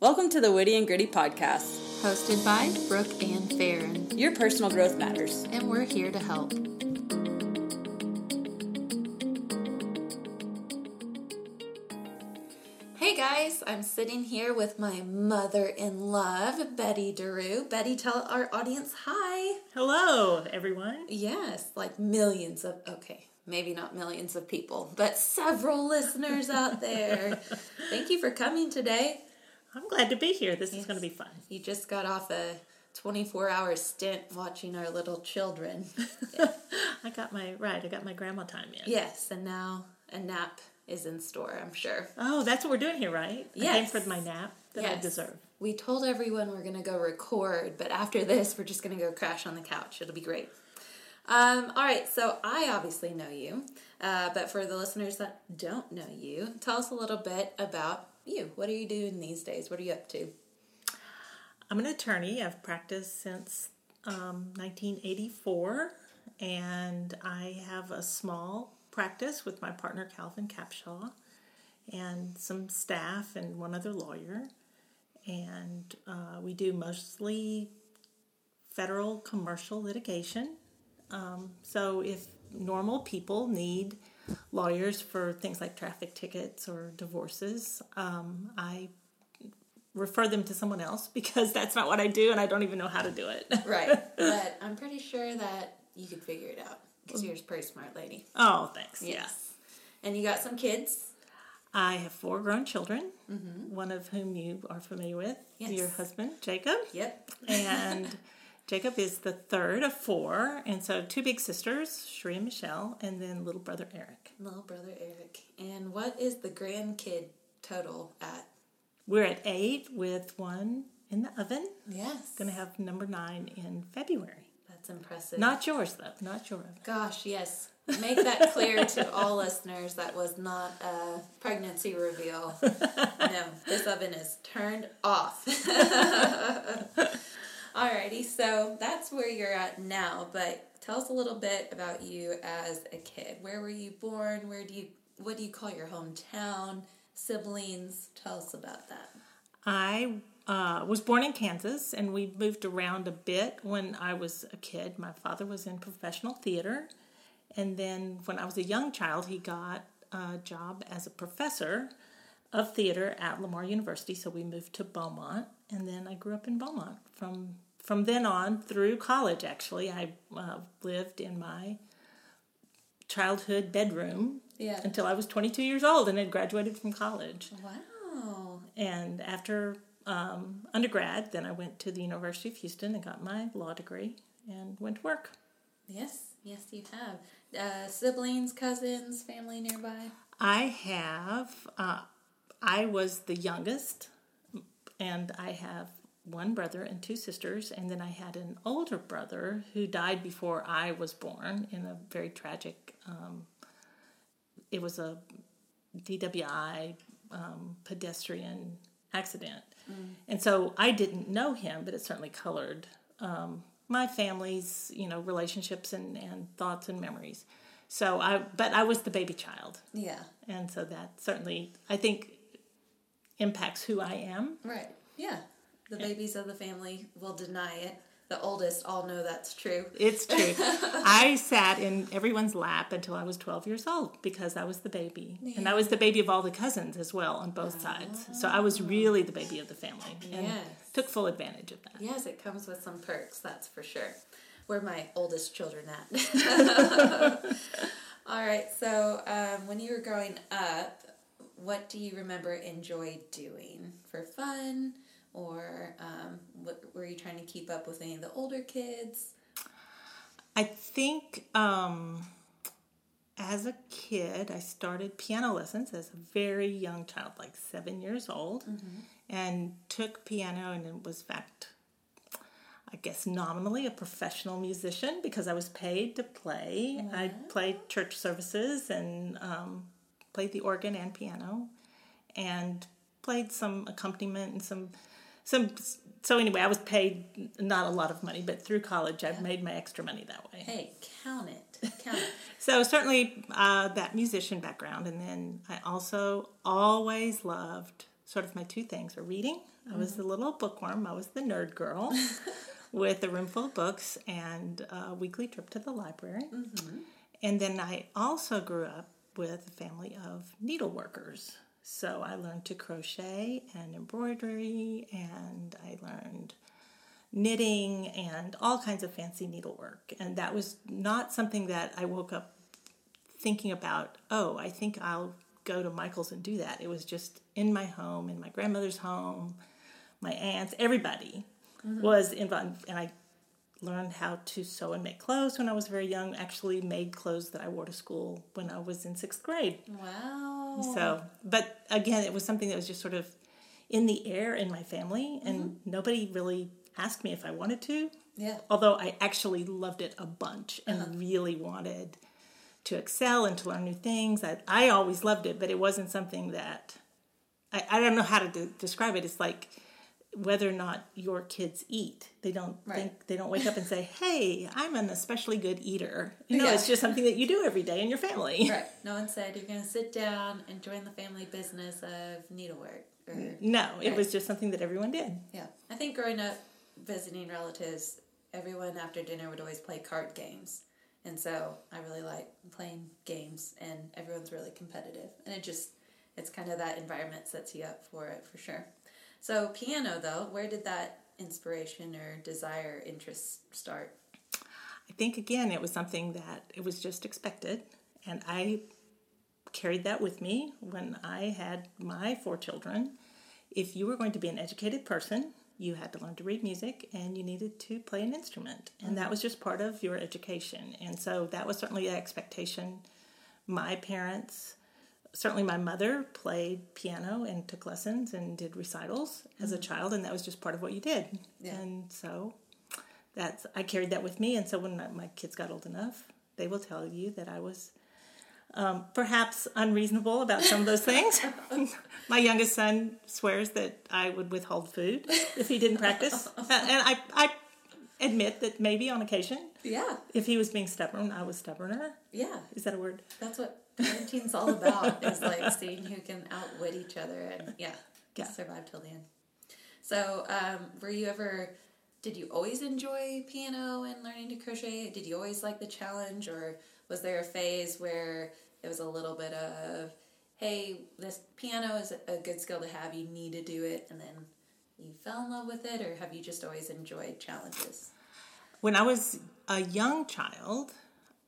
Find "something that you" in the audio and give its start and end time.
367.00-367.46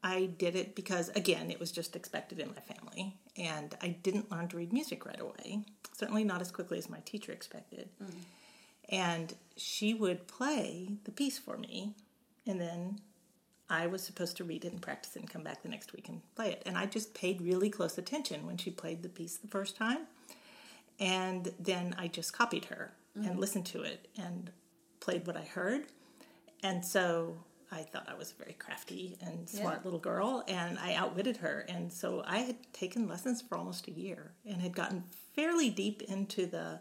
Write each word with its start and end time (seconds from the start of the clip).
I 0.03 0.31
did 0.39 0.57
it 0.57 0.75
because, 0.75 1.11
again, 1.11 1.51
it 1.51 1.61
was 1.61 1.71
just 1.73 1.95
expected 1.95 2.39
in 2.41 2.49
my 2.49 2.75
family. 2.75 3.17
And 3.37 3.77
I 3.83 3.89
didn't 4.03 4.31
learn 4.31 4.49
to 4.49 4.57
read 4.57 4.73
music 4.73 5.07
right 5.07 5.21
away, 5.21 5.61
certainly 5.93 6.25
not 6.25 6.41
as 6.41 6.51
quickly 6.51 6.79
as 6.79 6.91
my 6.91 7.01
teacher 7.05 7.33
expected. 7.33 7.89
Mm-hmm. 8.03 8.19
And 8.89 9.35
she 9.57 9.95
would 9.95 10.27
play 10.27 10.97
the 11.05 11.13
piece 11.13 11.39
for 11.39 11.57
me, 11.57 11.95
and 12.47 12.61
then 12.61 13.01
I 13.69 13.87
was 13.87 14.03
supposed 14.03 14.37
to 14.39 14.45
read 14.45 14.65
it 14.65 14.73
and 14.73 14.83
practice 14.83 15.15
it 15.15 15.21
and 15.21 15.31
come 15.31 15.45
back 15.45 15.63
the 15.63 15.69
next 15.69 15.93
week 15.93 16.09
and 16.09 16.23
play 16.35 16.51
it. 16.51 16.63
And 16.67 16.77
I 16.77 16.87
just 16.87 17.15
paid 17.15 17.41
really 17.41 17.71
close 17.71 17.97
attention 17.97 18.45
when 18.47 18.57
she 18.57 18.71
played 18.71 19.03
the 19.03 19.09
piece 19.09 19.37
the 19.37 19.47
first 19.47 19.77
time. 19.77 20.09
And 20.99 21.53
then 21.59 21.95
I 21.97 22.09
just 22.09 22.33
copied 22.33 22.65
her 22.67 22.93
and 23.21 23.33
mm-hmm. 23.33 23.41
listened 23.41 23.67
to 23.67 23.83
it 23.83 24.09
and 24.17 24.51
played 25.01 25.27
what 25.27 25.37
I 25.37 25.43
heard. 25.43 25.87
And 26.63 26.85
so 26.85 27.37
I 27.73 27.83
thought 27.83 28.09
I 28.09 28.15
was 28.15 28.33
a 28.33 28.43
very 28.43 28.55
crafty 28.55 29.17
and 29.21 29.49
smart 29.49 29.79
Yeah. 29.79 29.85
little 29.85 30.01
girl, 30.01 30.45
and 30.49 30.79
I 30.79 30.95
outwitted 30.95 31.39
her. 31.39 31.65
And 31.69 31.93
so 31.93 32.23
I 32.27 32.39
had 32.39 32.73
taken 32.73 33.09
lessons 33.09 33.41
for 33.43 33.57
almost 33.57 33.87
a 33.89 33.93
year 33.93 34.33
and 34.45 34.61
had 34.61 34.75
gotten 34.75 35.05
fairly 35.35 35.71
deep 35.71 36.03
into 36.03 36.47
the 36.47 36.81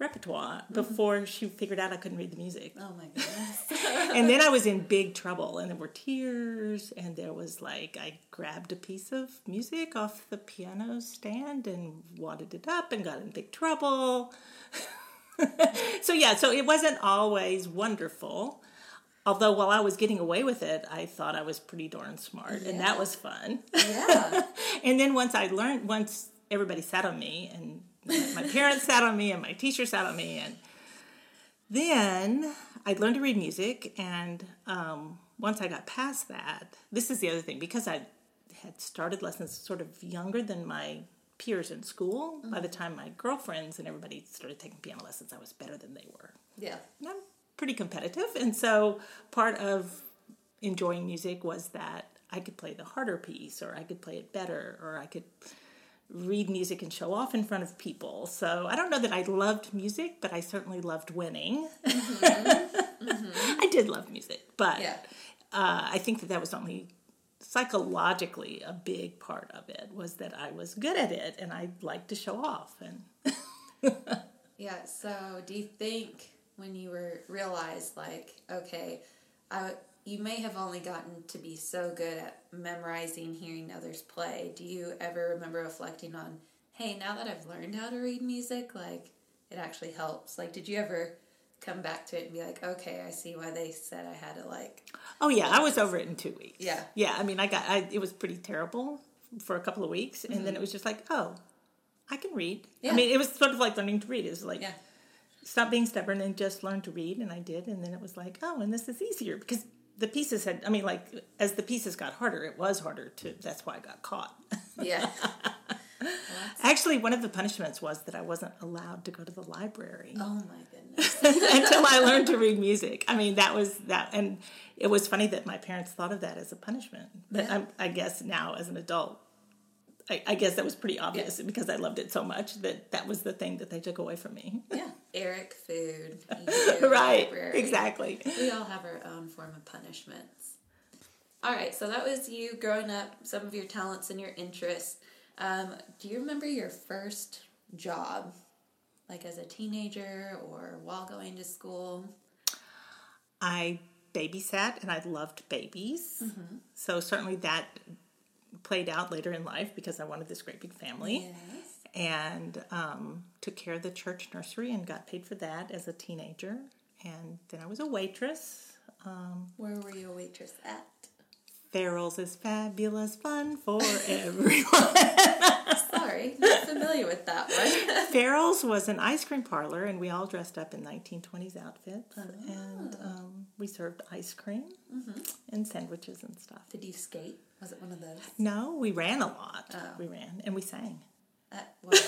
repertoire 0.00 0.62
mm-hmm. 0.62 0.74
before 0.74 1.26
she 1.26 1.48
figured 1.48 1.78
out 1.78 1.92
I 1.92 1.96
couldn't 1.96 2.18
read 2.18 2.32
the 2.32 2.36
music. 2.36 2.74
Oh 2.78 2.92
my 2.96 3.04
goodness! 3.14 3.66
and 4.14 4.28
then 4.28 4.40
I 4.40 4.48
was 4.48 4.66
in 4.66 4.80
big 4.88 5.14
trouble, 5.14 5.58
and 5.58 5.70
there 5.70 5.76
were 5.76 5.88
tears, 5.88 6.92
and 6.96 7.14
there 7.14 7.32
was 7.32 7.62
like 7.62 7.96
I 8.00 8.18
grabbed 8.32 8.72
a 8.72 8.76
piece 8.76 9.12
of 9.12 9.30
music 9.46 9.94
off 9.94 10.28
the 10.28 10.38
piano 10.38 11.00
stand 11.00 11.66
and 11.68 12.02
wadded 12.18 12.52
it 12.54 12.66
up 12.66 12.90
and 12.90 13.04
got 13.04 13.18
in 13.18 13.30
big 13.30 13.52
trouble. 13.52 14.34
so 16.02 16.12
yeah, 16.12 16.34
so 16.36 16.50
it 16.50 16.66
wasn't 16.66 16.98
always 17.02 17.68
wonderful. 17.68 18.62
Although 19.26 19.52
while 19.52 19.68
I 19.68 19.80
was 19.80 19.96
getting 19.96 20.18
away 20.18 20.42
with 20.44 20.62
it, 20.62 20.86
I 20.90 21.04
thought 21.06 21.36
I 21.36 21.42
was 21.42 21.60
pretty 21.60 21.88
darn 21.88 22.16
smart, 22.16 22.62
and 22.62 22.80
that 22.80 22.98
was 22.98 23.14
fun. 23.14 23.60
yeah, 23.74 24.42
And 24.84 24.98
then 24.98 25.12
once 25.12 25.34
I 25.34 25.46
learned, 25.48 25.86
once 25.86 26.30
everybody 26.50 26.80
sat 26.80 27.04
on 27.04 27.18
me, 27.18 27.50
and 27.54 27.82
my 28.34 28.42
parents 28.44 28.84
sat 28.84 29.02
on 29.02 29.16
me, 29.16 29.30
and 29.32 29.42
my 29.42 29.52
teacher 29.52 29.84
sat 29.84 30.06
on 30.06 30.16
me, 30.16 30.38
and 30.38 30.56
then 31.68 32.52
I 32.86 32.94
learned 32.94 33.16
to 33.16 33.20
read 33.20 33.36
music. 33.36 33.92
And 33.98 34.44
um, 34.66 35.18
once 35.38 35.60
I 35.60 35.68
got 35.68 35.86
past 35.86 36.28
that, 36.28 36.76
this 36.90 37.10
is 37.10 37.20
the 37.20 37.28
other 37.28 37.42
thing 37.42 37.58
because 37.58 37.86
I 37.86 38.00
had 38.62 38.80
started 38.80 39.22
lessons 39.22 39.52
sort 39.52 39.80
of 39.80 39.88
younger 40.02 40.42
than 40.42 40.66
my 40.66 41.00
peers 41.40 41.70
in 41.70 41.82
school. 41.82 42.40
By 42.44 42.60
the 42.60 42.68
mm-hmm. 42.68 42.82
time 42.82 42.96
my 42.96 43.10
girlfriends 43.16 43.78
and 43.78 43.88
everybody 43.88 44.24
started 44.30 44.58
taking 44.58 44.78
piano 44.82 45.02
lessons, 45.02 45.32
I 45.32 45.38
was 45.38 45.52
better 45.52 45.76
than 45.76 45.94
they 45.94 46.06
were. 46.12 46.30
yeah. 46.58 46.76
And 47.00 47.08
I'm 47.08 47.16
pretty 47.56 47.74
competitive, 47.74 48.30
and 48.40 48.54
so 48.54 49.00
part 49.30 49.56
of 49.58 50.02
enjoying 50.62 51.06
music 51.06 51.42
was 51.44 51.68
that 51.68 52.06
I 52.30 52.40
could 52.40 52.56
play 52.56 52.74
the 52.74 52.84
harder 52.84 53.16
piece, 53.16 53.62
or 53.62 53.74
I 53.74 53.82
could 53.82 54.00
play 54.00 54.16
it 54.18 54.32
better, 54.32 54.78
or 54.82 54.98
I 54.98 55.06
could 55.06 55.24
read 56.12 56.50
music 56.50 56.82
and 56.82 56.92
show 56.92 57.12
off 57.14 57.34
in 57.34 57.44
front 57.44 57.62
of 57.62 57.78
people. 57.78 58.26
So 58.26 58.66
I 58.68 58.74
don't 58.76 58.90
know 58.90 58.98
that 58.98 59.12
I 59.12 59.22
loved 59.22 59.72
music, 59.72 60.16
but 60.20 60.32
I 60.32 60.40
certainly 60.40 60.80
loved 60.80 61.10
winning. 61.10 61.68
Mm-hmm. 61.86 63.08
Mm-hmm. 63.08 63.60
I 63.62 63.66
did 63.70 63.88
love 63.88 64.10
music, 64.10 64.40
but 64.56 64.80
Yeah. 64.80 64.96
uh, 65.52 65.88
I 65.96 65.98
think 65.98 66.20
that 66.20 66.28
that 66.28 66.40
was 66.40 66.52
only 66.54 66.88
psychologically 67.40 68.62
a 68.64 68.72
big 68.72 69.18
part 69.18 69.50
of 69.52 69.68
it 69.68 69.90
was 69.92 70.14
that 70.14 70.38
I 70.38 70.50
was 70.50 70.74
good 70.74 70.96
at 70.96 71.10
it 71.10 71.36
and 71.38 71.52
I 71.52 71.70
liked 71.82 72.08
to 72.08 72.14
show 72.14 72.44
off 72.44 72.76
and 72.80 73.02
Yeah. 74.60 74.84
So, 74.84 75.42
do 75.46 75.54
you 75.54 75.64
think 75.64 76.28
when 76.56 76.74
you 76.74 76.90
were 76.90 77.22
realized 77.28 77.96
like, 77.96 78.34
okay, 78.50 79.00
I 79.50 79.72
you 80.04 80.18
may 80.18 80.36
have 80.40 80.56
only 80.56 80.80
gotten 80.80 81.24
to 81.28 81.38
be 81.38 81.56
so 81.56 81.92
good 81.96 82.18
at 82.18 82.42
memorizing, 82.52 83.34
hearing 83.34 83.72
others 83.72 84.02
play. 84.02 84.52
Do 84.56 84.64
you 84.64 84.94
ever 85.00 85.30
remember 85.34 85.60
reflecting 85.62 86.14
on, 86.14 86.38
hey, 86.72 86.96
now 86.98 87.14
that 87.16 87.26
I've 87.26 87.46
learned 87.46 87.74
how 87.74 87.90
to 87.90 87.96
read 87.96 88.22
music, 88.22 88.74
like 88.74 89.10
it 89.50 89.56
actually 89.56 89.92
helps. 89.92 90.36
Like, 90.36 90.52
did 90.52 90.68
you 90.68 90.76
ever 90.76 91.14
come 91.60 91.82
back 91.82 92.06
to 92.06 92.18
it 92.18 92.24
and 92.24 92.32
be 92.32 92.42
like, 92.42 92.62
okay, 92.62 93.02
I 93.06 93.10
see 93.10 93.36
why 93.36 93.50
they 93.50 93.70
said 93.70 94.06
I 94.06 94.14
had 94.14 94.42
to 94.42 94.48
like, 94.48 94.82
Oh 95.20 95.28
yeah, 95.28 95.48
I 95.48 95.60
was 95.60 95.78
over 95.78 95.96
it 95.96 96.08
in 96.08 96.16
two 96.16 96.34
weeks. 96.38 96.64
Yeah. 96.64 96.82
yeah. 96.94 97.14
I 97.16 97.22
mean, 97.22 97.38
I 97.38 97.46
got 97.46 97.64
I, 97.68 97.86
it 97.90 98.00
was 98.00 98.12
pretty 98.12 98.36
terrible 98.36 99.00
for 99.38 99.56
a 99.56 99.60
couple 99.60 99.84
of 99.84 99.90
weeks, 99.90 100.24
and 100.24 100.46
then 100.46 100.54
it 100.56 100.60
was 100.60 100.72
just 100.72 100.84
like, 100.84 101.04
oh, 101.10 101.34
I 102.10 102.16
can 102.16 102.34
read. 102.34 102.62
Mm-hmm. 102.62 102.86
Yeah. 102.86 102.92
I 102.92 102.94
mean, 102.94 103.10
it 103.10 103.18
was 103.18 103.28
sort 103.28 103.52
of 103.52 103.58
like 103.58 103.76
learning 103.76 104.00
to 104.00 104.06
read. 104.08 104.26
It 104.26 104.30
was 104.30 104.44
like 104.44 104.60
yeah, 104.60 104.72
stop 105.44 105.70
being 105.70 105.86
stubborn 105.86 106.20
and 106.20 106.36
just 106.36 106.64
learn 106.64 106.80
to 106.82 106.90
read, 106.90 107.18
and 107.18 107.30
I 107.30 107.38
did, 107.40 107.66
and 107.66 107.84
then 107.84 107.92
it 107.92 108.00
was 108.00 108.16
like, 108.16 108.38
oh, 108.42 108.60
and 108.60 108.72
this 108.72 108.88
is 108.88 109.00
easier 109.02 109.36
because 109.36 109.64
the 109.98 110.08
pieces 110.08 110.44
had. 110.44 110.62
I 110.66 110.70
mean, 110.70 110.84
like 110.84 111.06
as 111.38 111.52
the 111.52 111.62
pieces 111.62 111.96
got 111.96 112.14
harder, 112.14 112.44
it 112.44 112.58
was 112.58 112.80
harder 112.80 113.10
to. 113.16 113.34
That's 113.40 113.64
why 113.66 113.76
I 113.76 113.80
got 113.80 114.02
caught. 114.02 114.34
yeah, 114.80 115.10
Actually, 116.62 116.98
one 116.98 117.12
of 117.12 117.22
the 117.22 117.28
punishments 117.28 117.80
was 117.82 118.02
that 118.04 118.14
I 118.14 118.20
wasn't 118.20 118.52
allowed 118.60 119.04
to 119.06 119.10
go 119.10 119.24
to 119.24 119.32
the 119.32 119.42
library. 119.42 120.14
oh 120.18 120.34
my 120.34 120.62
goodness, 120.70 121.16
until 121.22 121.84
I 121.86 122.00
learned 122.00 122.26
to 122.28 122.36
read 122.38 122.58
music. 122.58 123.04
I 123.08 123.16
mean, 123.16 123.34
that 123.36 123.54
was 123.54 123.74
that, 123.88 124.10
and 124.12 124.38
it 124.76 124.88
was 124.88 125.06
funny 125.08 125.26
that 125.28 125.46
my 125.46 125.58
parents 125.58 125.90
thought 125.92 126.12
of 126.12 126.20
that 126.22 126.36
as 126.38 126.52
a 126.52 126.56
punishment. 126.56 127.08
But 127.30 127.44
Yeah. 127.44 127.54
I'm, 127.54 127.66
I 127.78 127.88
guess 127.88 128.22
now, 128.22 128.54
as 128.54 128.68
an 128.68 128.76
adult, 128.76 129.18
I, 130.10 130.22
I 130.26 130.34
guess 130.34 130.54
that 130.56 130.64
was 130.64 130.74
pretty 130.74 130.98
obvious 130.98 131.40
because 131.40 131.68
I 131.70 131.76
loved 131.76 131.98
it 131.98 132.10
so 132.10 132.24
much 132.24 132.60
that 132.62 132.90
that 132.92 133.06
was 133.06 133.22
the 133.22 133.32
thing 133.32 133.58
that 133.58 133.70
they 133.70 133.80
took 133.80 133.98
away 133.98 134.16
from 134.16 134.34
me. 134.34 134.62
yeah. 134.72 134.90
Eric, 135.14 135.54
food, 135.66 136.24
right? 136.82 137.24
library. 137.30 137.58
Exactly. 137.58 138.20
We 138.24 138.50
all 138.50 138.64
have 138.64 138.84
our 138.84 139.00
own 139.06 139.28
form 139.28 139.52
of 139.56 139.64
punishments. 139.64 140.54
All 141.42 141.52
right, 141.52 141.74
so 141.74 141.88
that 141.88 142.04
was 142.04 142.28
you 142.28 142.54
growing 142.60 142.90
up, 142.90 143.14
some 143.22 143.46
of 143.46 143.54
your 143.54 143.64
talents 143.64 144.10
and 144.10 144.20
your 144.20 144.30
interests. 144.36 144.96
Um, 145.40 145.74
do 145.98 146.06
you 146.08 146.20
remember 146.20 146.46
your 146.46 146.68
first 146.68 147.40
job, 147.74 148.34
like 149.08 149.24
as 149.24 149.38
a 149.38 149.44
teenager 149.44 150.38
or 150.48 150.78
while 150.84 151.06
going 151.06 151.36
to 151.36 151.44
school? 151.44 152.04
I 153.40 153.80
babysat 154.14 154.82
and 154.82 154.90
I 154.90 155.00
loved 155.04 155.48
babies. 155.48 156.22
Mm-hmm. 156.22 156.56
So 156.74 157.00
certainly 157.00 157.36
that 157.36 157.66
played 158.62 158.88
out 158.88 159.10
later 159.10 159.32
in 159.32 159.44
life 159.44 159.74
because 159.74 159.98
I 159.98 160.04
wanted 160.04 160.28
this 160.28 160.42
great 160.42 160.60
big 160.60 160.74
family. 160.74 161.26
Yes. 161.54 161.66
and 161.94 162.64
um, 162.70 163.24
took 163.40 163.56
care 163.56 163.74
of 163.74 163.82
the 163.82 163.90
church 163.90 164.28
nursery 164.34 164.72
and 164.72 164.86
got 164.86 165.06
paid 165.06 165.24
for 165.26 165.34
that 165.36 165.70
as 165.70 165.88
a 165.88 165.92
teenager. 165.92 166.58
And 167.04 167.38
then 167.48 167.60
I 167.62 167.66
was 167.66 167.80
a 167.80 167.86
waitress. 167.86 168.74
Where 169.56 169.76
were 169.80 169.94
you 169.96 170.10
a 170.10 170.14
waitress 170.14 170.52
at? 170.64 170.86
Farrell's 171.72 172.18
is 172.18 172.34
fabulous 172.34 173.14
fun 173.16 173.56
for 173.56 173.80
everyone. 174.08 174.64
Sorry, 175.90 176.34
not 176.38 176.66
familiar 176.66 177.06
with 177.06 177.26
that 177.26 177.48
one. 177.48 178.06
Farrell's 178.12 178.64
was 178.64 178.88
an 178.88 178.98
ice 178.98 179.24
cream 179.24 179.42
parlor, 179.42 179.84
and 179.84 180.00
we 180.00 180.10
all 180.10 180.26
dressed 180.26 180.58
up 180.58 180.74
in 180.74 180.82
1920s 180.82 181.56
outfits, 181.56 182.16
ah. 182.18 182.22
and 182.48 182.96
um, 183.02 183.46
we 183.58 183.66
served 183.66 184.02
ice 184.10 184.34
cream 184.34 184.64
mm-hmm. 184.92 185.20
and 185.52 185.66
sandwiches 185.66 186.22
and 186.24 186.38
stuff. 186.38 186.62
Did 186.70 186.84
you 186.84 186.92
skate? 186.92 187.38
Was 187.60 187.72
it 187.72 187.80
one 187.80 187.92
of 187.92 188.00
those? 188.00 188.18
No, 188.38 188.76
we 188.76 188.90
ran 188.90 189.22
a 189.22 189.26
lot. 189.26 189.66
Oh. 189.74 189.78
We 189.98 190.06
ran 190.06 190.42
and 190.44 190.54
we 190.54 190.62
sang. 190.62 191.00
That, 191.52 191.74
well, 191.82 192.00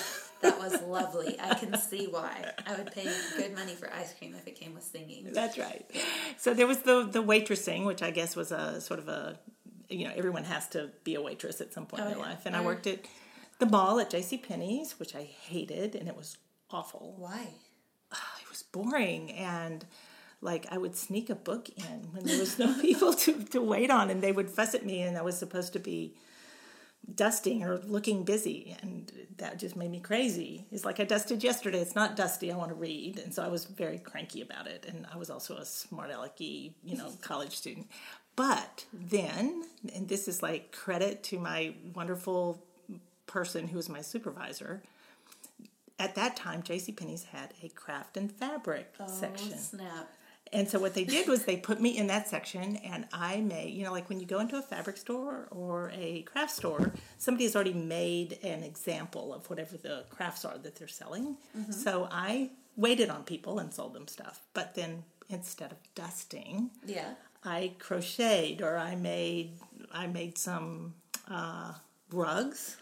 that 0.43 0.59
was 0.59 0.81
lovely. 0.83 1.39
I 1.41 1.55
can 1.55 1.77
see 1.79 2.07
why. 2.07 2.53
I 2.67 2.75
would 2.77 2.93
pay 2.93 3.11
good 3.37 3.55
money 3.55 3.75
for 3.75 3.93
ice 3.93 4.13
cream 4.19 4.35
if 4.35 4.47
it 4.47 4.57
came 4.57 4.75
with 4.75 4.85
singing. 4.85 5.29
That's 5.33 5.57
right. 5.59 5.85
So 6.39 6.53
there 6.55 6.67
was 6.67 6.79
the 6.81 7.05
the 7.11 7.23
waitressing, 7.23 7.85
which 7.87 8.03
I 8.03 8.11
guess 8.11 8.37
was 8.37 8.53
a 8.53 8.81
sort 8.81 8.99
of 9.01 9.09
a 9.09 9.39
you 9.89 10.07
know 10.07 10.13
everyone 10.17 10.45
has 10.45 10.69
to 10.71 10.91
be 11.05 11.15
a 11.15 11.21
waitress 11.23 11.61
at 11.61 11.73
some 11.73 11.87
point 11.87 12.03
Oh, 12.03 12.07
in 12.07 12.11
their 12.13 12.19
yeah. 12.21 12.29
life, 12.31 12.47
and 12.47 12.55
I 12.57 12.61
Oh, 12.61 12.65
worked 12.65 12.87
at 12.87 13.01
the 13.59 13.67
mall 13.67 13.99
at 14.01 14.11
J.C. 14.11 14.39
Penney's, 14.39 14.99
which 14.99 15.15
I 15.15 15.23
hated, 15.23 15.95
and 15.95 16.09
it 16.09 16.17
was 16.17 16.37
awful. 16.71 17.15
Why? 17.19 17.47
Ah, 18.13 18.33
it 18.43 18.49
was 18.51 18.63
boring, 18.63 19.31
and 19.33 19.85
like 20.41 20.67
I 20.71 20.77
would 20.79 20.97
sneak 20.97 21.31
a 21.31 21.35
book 21.37 21.69
in 21.77 22.09
when 22.13 22.25
there 22.25 22.39
was 22.39 22.59
no 22.59 22.73
people 22.81 23.13
to 23.15 23.45
to 23.45 23.61
wait 23.63 23.91
on, 23.91 24.11
and 24.11 24.21
they 24.23 24.33
would 24.33 24.51
fuss 24.51 24.75
at 24.75 24.85
me, 24.85 25.03
and 25.03 25.17
I 25.17 25.23
was 25.23 25.39
supposed 25.39 25.73
to 25.75 25.79
be 25.79 26.15
dusting 27.15 27.63
or 27.63 27.79
looking 27.79 28.25
busy 28.25 28.77
and 28.81 29.11
that 29.39 29.59
just 29.59 29.77
made 29.77 29.91
me 29.91 30.01
crazy. 30.01 30.67
It's 30.71 30.85
like 30.85 31.01
i 31.01 31.05
dusted 31.05 31.43
yesterday. 31.43 31.81
It's 31.81 31.95
not 31.95 32.17
dusty. 32.17 32.53
I 32.53 32.57
want 32.57 32.71
to 32.71 32.75
read. 32.75 33.19
And 33.19 33.35
so 33.35 33.43
i 33.43 33.49
was 33.49 33.65
very 33.65 33.99
cranky 33.99 34.41
about 34.41 34.67
it. 34.67 34.87
And 34.89 35.07
i 35.13 35.17
was 35.17 35.31
also 35.31 35.57
a 35.57 35.65
smart 35.65 36.11
alecky 36.11 36.73
you 36.85 36.97
know 36.97 37.11
college 37.21 37.57
student. 37.57 37.89
But 38.37 38.87
then 38.93 39.65
and 39.95 40.09
this 40.09 40.29
is 40.29 40.43
like 40.43 40.73
credit 40.73 41.23
to 41.25 41.39
my 41.39 41.75
wonderful 41.95 42.63
person 43.27 43.69
who 43.69 43.77
was 43.77 43.89
my 43.89 44.03
supervisor 44.03 44.83
at 45.99 46.15
that 46.17 46.37
time 46.37 46.63
jc 46.63 46.95
penney's 46.97 47.25
had 47.25 47.55
a 47.63 47.69
craft 47.69 48.17
and 48.17 48.31
fabric 48.31 48.93
oh, 49.01 49.07
section. 49.07 49.53
Oh, 49.55 49.59
snap. 49.59 50.11
And 50.53 50.69
so 50.69 50.79
what 50.79 50.95
they 50.95 51.05
did 51.05 51.27
was 51.29 51.45
they 51.45 51.57
put 51.57 51.81
me 51.81 51.97
in 51.97 52.07
that 52.09 52.29
section 52.29 52.77
and 52.77 53.07
I 53.13 53.41
made, 53.41 53.71
you 53.75 53.85
know, 53.85 53.93
like 53.93 54.09
when 54.09 54.21
you 54.21 54.27
go 54.27 54.39
into 54.41 54.57
a 54.59 54.63
fabric 54.63 54.97
store 54.97 55.49
or 55.51 55.91
a 55.95 56.23
craft 56.23 56.51
store, 56.53 56.93
somebody 57.19 57.45
has 57.45 57.55
already 57.57 57.73
made 57.73 58.39
an 58.43 58.63
example 58.63 59.33
of 59.33 59.49
whatever 59.49 59.77
the 59.77 60.05
crafts 60.11 60.45
are 60.45 60.59
that 60.59 60.77
they're 60.77 60.89
selling. 60.89 61.37
So 61.71 62.09
I 62.11 62.51
waited 62.77 63.09
on 63.11 63.25
people 63.25 63.59
and 63.59 63.73
sold 63.73 63.95
them 63.95 64.07
stuff. 64.09 64.41
But 64.55 64.75
then 64.75 65.05
instead 65.29 65.73
of 65.73 65.79
dusting, 65.95 66.71
Yeah. 66.87 67.15
I 67.45 67.73
crocheted 67.79 68.63
or 68.63 68.77
I 68.77 68.95
made 68.95 69.59
I 69.91 70.07
made 70.07 70.39
some 70.39 70.95
uh, 71.29 71.73
rugs, 72.13 72.77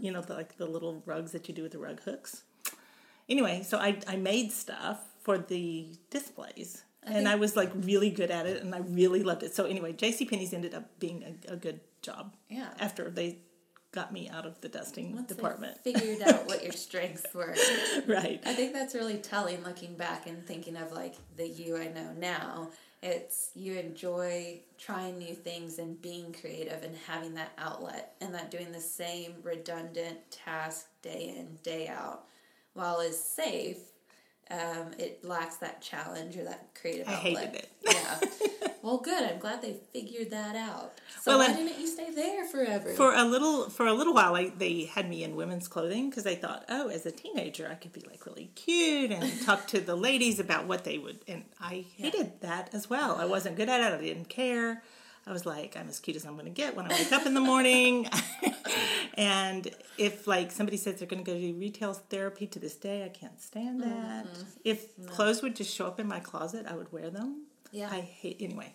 you 0.00 0.10
know, 0.12 0.20
the, 0.22 0.34
like 0.34 0.56
the 0.56 0.66
little 0.66 1.02
rugs 1.06 1.32
that 1.32 1.48
you 1.48 1.54
do 1.54 1.62
with 1.62 1.72
the 1.72 1.78
rug 1.78 2.00
hooks. 2.02 2.42
Anyway, 3.28 3.62
so 3.64 3.78
I, 3.78 3.98
I 4.06 4.16
made 4.16 4.52
stuff 4.52 5.00
for 5.22 5.36
the 5.38 5.88
displays. 6.10 6.84
And 7.06 7.28
I 7.28 7.36
was 7.36 7.56
like 7.56 7.70
really 7.74 8.10
good 8.10 8.30
at 8.30 8.46
it 8.46 8.62
and 8.62 8.74
I 8.74 8.78
really 8.78 9.22
loved 9.22 9.42
it. 9.42 9.54
So 9.54 9.64
anyway, 9.64 9.92
JC 9.92 10.28
Penney's 10.28 10.52
ended 10.52 10.74
up 10.74 10.98
being 10.98 11.38
a, 11.48 11.52
a 11.52 11.56
good 11.56 11.80
job. 12.02 12.34
Yeah. 12.48 12.68
After 12.78 13.10
they 13.10 13.38
got 13.92 14.12
me 14.12 14.28
out 14.28 14.44
of 14.44 14.60
the 14.60 14.68
dusting 14.68 15.14
Once 15.14 15.28
department. 15.28 15.78
figured 15.84 16.20
out 16.22 16.46
what 16.46 16.62
your 16.62 16.72
strengths 16.72 17.32
were. 17.32 17.54
right. 18.06 18.42
I 18.44 18.52
think 18.52 18.72
that's 18.72 18.94
really 18.94 19.16
telling 19.16 19.62
looking 19.62 19.94
back 19.94 20.26
and 20.26 20.46
thinking 20.46 20.76
of 20.76 20.92
like 20.92 21.14
the 21.36 21.48
you 21.48 21.76
I 21.76 21.88
know 21.88 22.12
now. 22.18 22.70
It's 23.02 23.50
you 23.54 23.74
enjoy 23.74 24.60
trying 24.78 25.18
new 25.18 25.34
things 25.34 25.78
and 25.78 26.00
being 26.00 26.34
creative 26.38 26.82
and 26.82 26.96
having 27.06 27.34
that 27.34 27.52
outlet 27.56 28.14
and 28.20 28.32
not 28.32 28.50
doing 28.50 28.72
the 28.72 28.80
same 28.80 29.34
redundant 29.42 30.18
task 30.30 30.88
day 31.02 31.34
in, 31.38 31.58
day 31.62 31.88
out. 31.88 32.24
While 32.74 33.00
is 33.00 33.18
safe, 33.18 33.78
um, 34.50 34.92
it 34.98 35.24
lacks 35.24 35.56
that 35.56 35.80
challenge 35.82 36.36
or 36.36 36.44
that 36.44 36.68
creative 36.80 37.08
I 37.08 37.14
outlet. 37.14 37.36
hated 37.36 37.54
it. 37.54 37.68
yeah. 37.82 38.68
Well, 38.82 38.98
good. 38.98 39.22
I'm 39.24 39.38
glad 39.40 39.62
they 39.62 39.76
figured 39.92 40.30
that 40.30 40.54
out. 40.54 40.92
So 41.20 41.36
Well, 41.36 41.48
why 41.48 41.56
didn't 41.56 41.80
you 41.80 41.88
stay 41.88 42.12
there 42.14 42.44
forever? 42.44 42.92
For 42.94 43.12
a 43.12 43.24
little 43.24 43.68
for 43.68 43.86
a 43.86 43.92
little 43.92 44.14
while, 44.14 44.36
I, 44.36 44.50
they 44.50 44.84
had 44.84 45.10
me 45.10 45.24
in 45.24 45.34
women's 45.34 45.66
clothing 45.66 46.08
because 46.08 46.22
they 46.22 46.36
thought, 46.36 46.64
oh, 46.68 46.88
as 46.88 47.04
a 47.06 47.10
teenager, 47.10 47.68
I 47.68 47.74
could 47.74 47.92
be 47.92 48.04
like 48.08 48.24
really 48.26 48.50
cute 48.54 49.10
and 49.10 49.42
talk 49.44 49.66
to 49.68 49.80
the 49.80 49.96
ladies 49.96 50.38
about 50.38 50.66
what 50.68 50.84
they 50.84 50.98
would. 50.98 51.18
And 51.26 51.44
I 51.60 51.84
hated 51.96 52.40
that 52.42 52.70
as 52.72 52.88
well. 52.88 53.16
I 53.16 53.24
wasn't 53.24 53.56
good 53.56 53.68
at 53.68 53.80
it. 53.80 53.98
I 53.98 54.00
didn't 54.00 54.28
care. 54.28 54.82
I 55.26 55.32
was 55.32 55.44
like, 55.44 55.76
I'm 55.76 55.88
as 55.88 55.98
cute 55.98 56.16
as 56.16 56.24
I'm 56.24 56.34
going 56.34 56.44
to 56.46 56.50
get 56.52 56.76
when 56.76 56.86
I 56.86 56.90
wake 56.90 57.10
up 57.10 57.26
in 57.26 57.34
the 57.34 57.40
morning. 57.40 58.08
and 59.14 59.68
if 59.98 60.26
like 60.26 60.52
somebody 60.52 60.76
says 60.76 61.00
they're 61.00 61.08
going 61.08 61.24
to 61.24 61.30
go 61.30 61.36
do 61.36 61.54
retail 61.54 61.94
therapy 61.94 62.46
to 62.46 62.58
this 62.60 62.76
day, 62.76 63.04
I 63.04 63.08
can't 63.08 63.40
stand 63.40 63.82
that. 63.82 64.26
If 64.64 65.06
clothes 65.08 65.42
would 65.42 65.56
just 65.56 65.74
show 65.74 65.86
up 65.86 65.98
in 65.98 66.06
my 66.06 66.20
closet, 66.20 66.66
I 66.68 66.76
would 66.76 66.92
wear 66.92 67.10
them. 67.10 67.46
Yeah. 67.72 67.88
I 67.90 68.00
hate 68.00 68.36
anyway. 68.40 68.72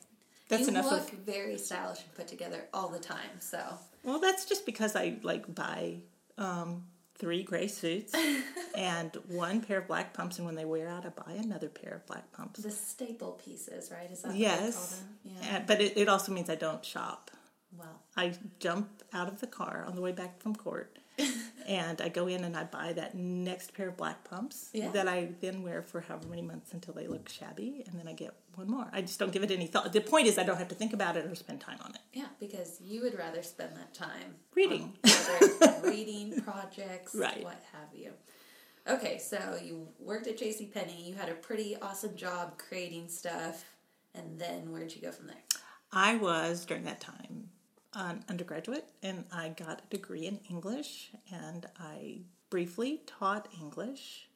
That's 0.49 0.63
you 0.63 0.69
enough 0.69 0.91
look 0.91 1.13
of 1.13 1.19
very 1.19 1.57
stylish 1.57 1.99
and 1.99 2.13
put 2.15 2.27
together 2.27 2.65
all 2.73 2.89
the 2.89 2.99
time. 2.99 3.39
So 3.39 3.59
Well, 4.03 4.19
that's 4.19 4.43
just 4.43 4.65
because 4.65 4.97
I 4.97 5.19
like 5.23 5.55
buy 5.55 5.99
um, 6.37 6.83
three 7.21 7.43
gray 7.43 7.67
suits 7.67 8.13
and 8.75 9.15
one 9.29 9.61
pair 9.61 9.77
of 9.77 9.87
black 9.87 10.13
pumps, 10.13 10.37
and 10.39 10.45
when 10.45 10.55
they 10.55 10.65
wear 10.65 10.89
out, 10.89 11.05
I 11.05 11.09
buy 11.09 11.33
another 11.33 11.69
pair 11.69 11.93
of 11.93 12.05
black 12.07 12.29
pumps. 12.33 12.61
the 12.61 12.71
staple 12.71 13.39
pieces, 13.45 13.91
right? 13.91 14.11
Is 14.11 14.23
that 14.23 14.35
Yes, 14.35 14.59
what 14.59 14.73
call 14.73 15.37
them? 15.37 15.47
Yeah. 15.49 15.57
Uh, 15.57 15.61
but 15.67 15.79
it, 15.81 15.97
it 15.97 16.09
also 16.09 16.33
means 16.33 16.49
I 16.49 16.55
don't 16.55 16.83
shop. 16.83 17.31
Well, 17.77 18.01
I 18.17 18.33
jump 18.59 19.03
out 19.13 19.29
of 19.29 19.39
the 19.39 19.47
car 19.47 19.85
on 19.87 19.95
the 19.95 20.01
way 20.01 20.11
back 20.11 20.41
from 20.41 20.55
court, 20.55 20.97
and 21.67 22.01
I 22.01 22.09
go 22.09 22.27
in 22.27 22.43
and 22.43 22.55
I 22.57 22.63
buy 22.63 22.93
that 22.93 23.15
next 23.15 23.73
pair 23.73 23.89
of 23.89 23.97
black 23.97 24.23
pumps 24.23 24.69
Yeah. 24.73 24.89
that 24.91 25.07
I 25.07 25.29
then 25.41 25.61
wear 25.63 25.81
for 25.81 26.01
however 26.01 26.27
many 26.27 26.41
months 26.41 26.73
until 26.73 26.93
they 26.93 27.07
look 27.07 27.29
shabby, 27.29 27.83
and 27.87 27.99
then 27.99 28.07
I 28.07 28.13
get 28.13 28.33
one 28.55 28.69
more. 28.69 28.87
I 28.91 29.01
just 29.01 29.19
don't 29.19 29.31
give 29.31 29.43
it 29.43 29.51
any 29.51 29.67
thought. 29.67 29.91
The 29.93 30.01
point 30.01 30.27
is, 30.27 30.37
I 30.37 30.43
don't 30.43 30.57
have 30.57 30.67
to 30.69 30.75
think 30.75 30.93
about 30.93 31.15
it 31.17 31.25
or 31.25 31.35
spend 31.35 31.61
time 31.61 31.77
on 31.83 31.91
it. 31.91 32.01
yeah, 32.13 32.27
because 32.39 32.79
you 32.81 33.01
would 33.01 33.17
rather 33.17 33.41
spend 33.43 33.75
that 33.77 33.93
time 33.93 34.35
Reading. 34.55 34.93
reading 35.83 36.41
projects, 36.41 37.15
Right. 37.15 37.43
what 37.43 37.61
have 37.71 37.89
you. 37.97 38.11
Okay, 38.87 39.19
so 39.19 39.57
you 39.63 39.87
worked 39.99 40.27
at 40.27 40.37
J.C. 40.37 40.65
Penney. 40.73 41.03
You 41.07 41.13
had 41.13 41.29
a 41.29 41.35
pretty 41.35 41.75
awesome 41.81 42.15
job 42.15 42.57
creating 42.57 43.09
stuff, 43.09 43.63
and 44.15 44.39
then 44.39 44.71
where'd 44.71 44.93
you 44.95 45.01
go 45.01 45.11
from 45.11 45.27
there? 45.27 45.35
I 45.93 46.15
was 46.17 46.65
during 46.65 46.85
that 46.85 46.99
time 46.99 47.49
an 47.93 48.23
undergraduate 48.29 48.87
and 49.03 49.25
I 49.31 49.49
got 49.49 49.81
a 49.85 49.89
degree 49.95 50.25
in 50.25 50.39
English 50.49 51.11
and 51.31 51.65
I 51.79 52.19
briefly 52.49 53.01
taught 53.05 53.47
English 53.59 54.27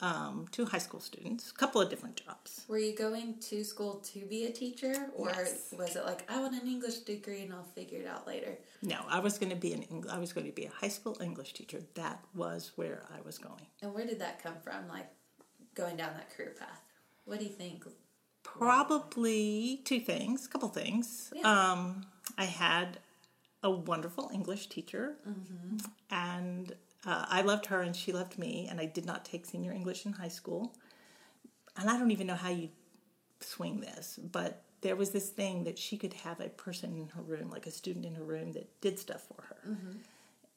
um, 0.00 0.46
to 0.52 0.66
high 0.66 0.76
school 0.78 1.00
students, 1.00 1.50
a 1.50 1.54
couple 1.54 1.80
of 1.80 1.88
different 1.88 2.16
jobs. 2.22 2.64
Were 2.68 2.76
you 2.78 2.94
going 2.94 3.38
to 3.48 3.64
school 3.64 3.94
to 4.12 4.26
be 4.26 4.44
a 4.44 4.50
teacher, 4.52 4.94
or 5.14 5.28
Yes. 5.30 5.72
was 5.72 5.96
it 5.96 6.04
like 6.04 6.30
I 6.30 6.38
want 6.38 6.52
an 6.60 6.68
English 6.68 6.98
degree 6.98 7.40
and 7.42 7.52
I'll 7.54 7.62
figure 7.62 8.00
it 8.00 8.06
out 8.06 8.26
later? 8.26 8.58
No, 8.82 8.98
I 9.08 9.20
was 9.20 9.38
going 9.38 9.48
to 9.50 9.56
be 9.56 9.72
an 9.72 9.84
Eng- 9.90 10.10
I 10.10 10.18
was 10.18 10.34
going 10.34 10.46
to 10.46 10.52
be 10.52 10.66
a 10.66 10.70
high 10.70 10.88
school 10.88 11.16
English 11.22 11.54
teacher. 11.54 11.80
That 11.94 12.22
was 12.34 12.72
where 12.76 13.04
I 13.16 13.22
was 13.24 13.38
going. 13.38 13.66
And 13.80 13.94
where 13.94 14.06
did 14.06 14.18
that 14.20 14.42
come 14.42 14.56
from? 14.62 14.86
Like 14.86 15.06
going 15.74 15.96
down 15.96 16.10
that 16.14 16.28
career 16.36 16.54
path. 16.58 16.82
What 17.24 17.38
do 17.38 17.46
you 17.46 17.52
think? 17.52 17.86
Probably 18.42 19.80
two 19.84 20.00
things, 20.00 20.44
a 20.44 20.48
couple 20.50 20.68
things. 20.68 21.32
Yeah. 21.34 21.50
Um, 21.72 22.04
I 22.38 22.44
had 22.44 22.98
a 23.62 23.70
wonderful 23.70 24.30
English 24.32 24.68
teacher, 24.68 25.14
and 26.10 26.72
uh, 27.04 27.26
I 27.28 27.42
loved 27.42 27.66
her, 27.66 27.80
and 27.80 27.94
she 27.94 28.12
loved 28.12 28.38
me. 28.38 28.66
And 28.70 28.80
I 28.80 28.86
did 28.86 29.06
not 29.06 29.24
take 29.24 29.46
senior 29.46 29.72
English 29.72 30.06
in 30.06 30.12
high 30.12 30.28
school, 30.28 30.74
and 31.76 31.88
I 31.90 31.98
don't 31.98 32.10
even 32.10 32.26
know 32.26 32.34
how 32.34 32.50
you 32.50 32.68
swing 33.40 33.80
this, 33.80 34.18
but 34.32 34.62
there 34.82 34.96
was 34.96 35.10
this 35.10 35.30
thing 35.30 35.64
that 35.64 35.78
she 35.78 35.96
could 35.96 36.12
have 36.12 36.40
a 36.40 36.48
person 36.48 36.96
in 36.96 37.08
her 37.08 37.22
room, 37.22 37.50
like 37.50 37.66
a 37.66 37.70
student 37.70 38.04
in 38.04 38.14
her 38.14 38.22
room, 38.22 38.52
that 38.52 38.80
did 38.80 38.98
stuff 38.98 39.22
for 39.22 39.42
her. 39.42 39.76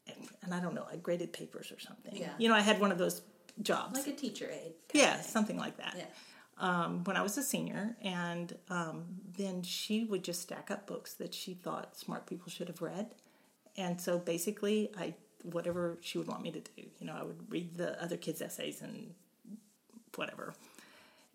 And, 0.08 0.28
and 0.44 0.54
I 0.54 0.60
don't 0.60 0.76
know, 0.76 0.86
I 0.92 0.98
graded 0.98 1.34
papers 1.34 1.72
or 1.72 1.80
something. 1.80 2.16
Yeah. 2.16 2.32
You 2.38 2.50
know, 2.50 2.56
I 2.56 2.62
had 2.62 2.80
one 2.80 2.92
of 2.92 2.98
those 2.98 3.22
jobs. 3.62 4.00
Like 4.00 4.08
a 4.08 4.18
teacher 4.20 4.50
aide. 4.52 4.74
yeah, 4.94 5.22
something 5.22 5.58
like 5.58 5.78
that 5.78 5.94
Yeah. 5.98 6.06
Um, 6.60 7.04
when 7.06 7.16
I 7.16 7.22
was 7.22 7.38
a 7.38 7.44
senior, 7.44 7.96
and 8.02 8.56
um, 8.70 9.06
then 9.38 9.64
she 9.64 10.04
would 10.04 10.24
just 10.24 10.42
stack 10.42 10.70
up 10.70 10.86
books 10.88 11.14
that 11.16 11.34
she 11.34 11.54
thought 11.54 11.98
smart 11.98 12.28
people 12.28 12.52
should 12.52 12.68
have 12.68 12.82
read, 12.82 13.16
and 13.78 14.00
so 14.00 14.20
basically, 14.20 14.90
I 14.98 15.16
whatever 15.44 15.98
she 16.02 16.18
would 16.18 16.28
want 16.28 16.42
me 16.42 16.52
to 16.52 16.60
do, 16.60 16.84
you 17.00 17.08
know, 17.08 17.16
I 17.18 17.24
would 17.24 17.50
read 17.50 17.78
the 17.78 18.02
other 18.04 18.18
kids' 18.18 18.42
essays 18.42 18.82
and 18.82 19.14
whatever, 20.16 20.54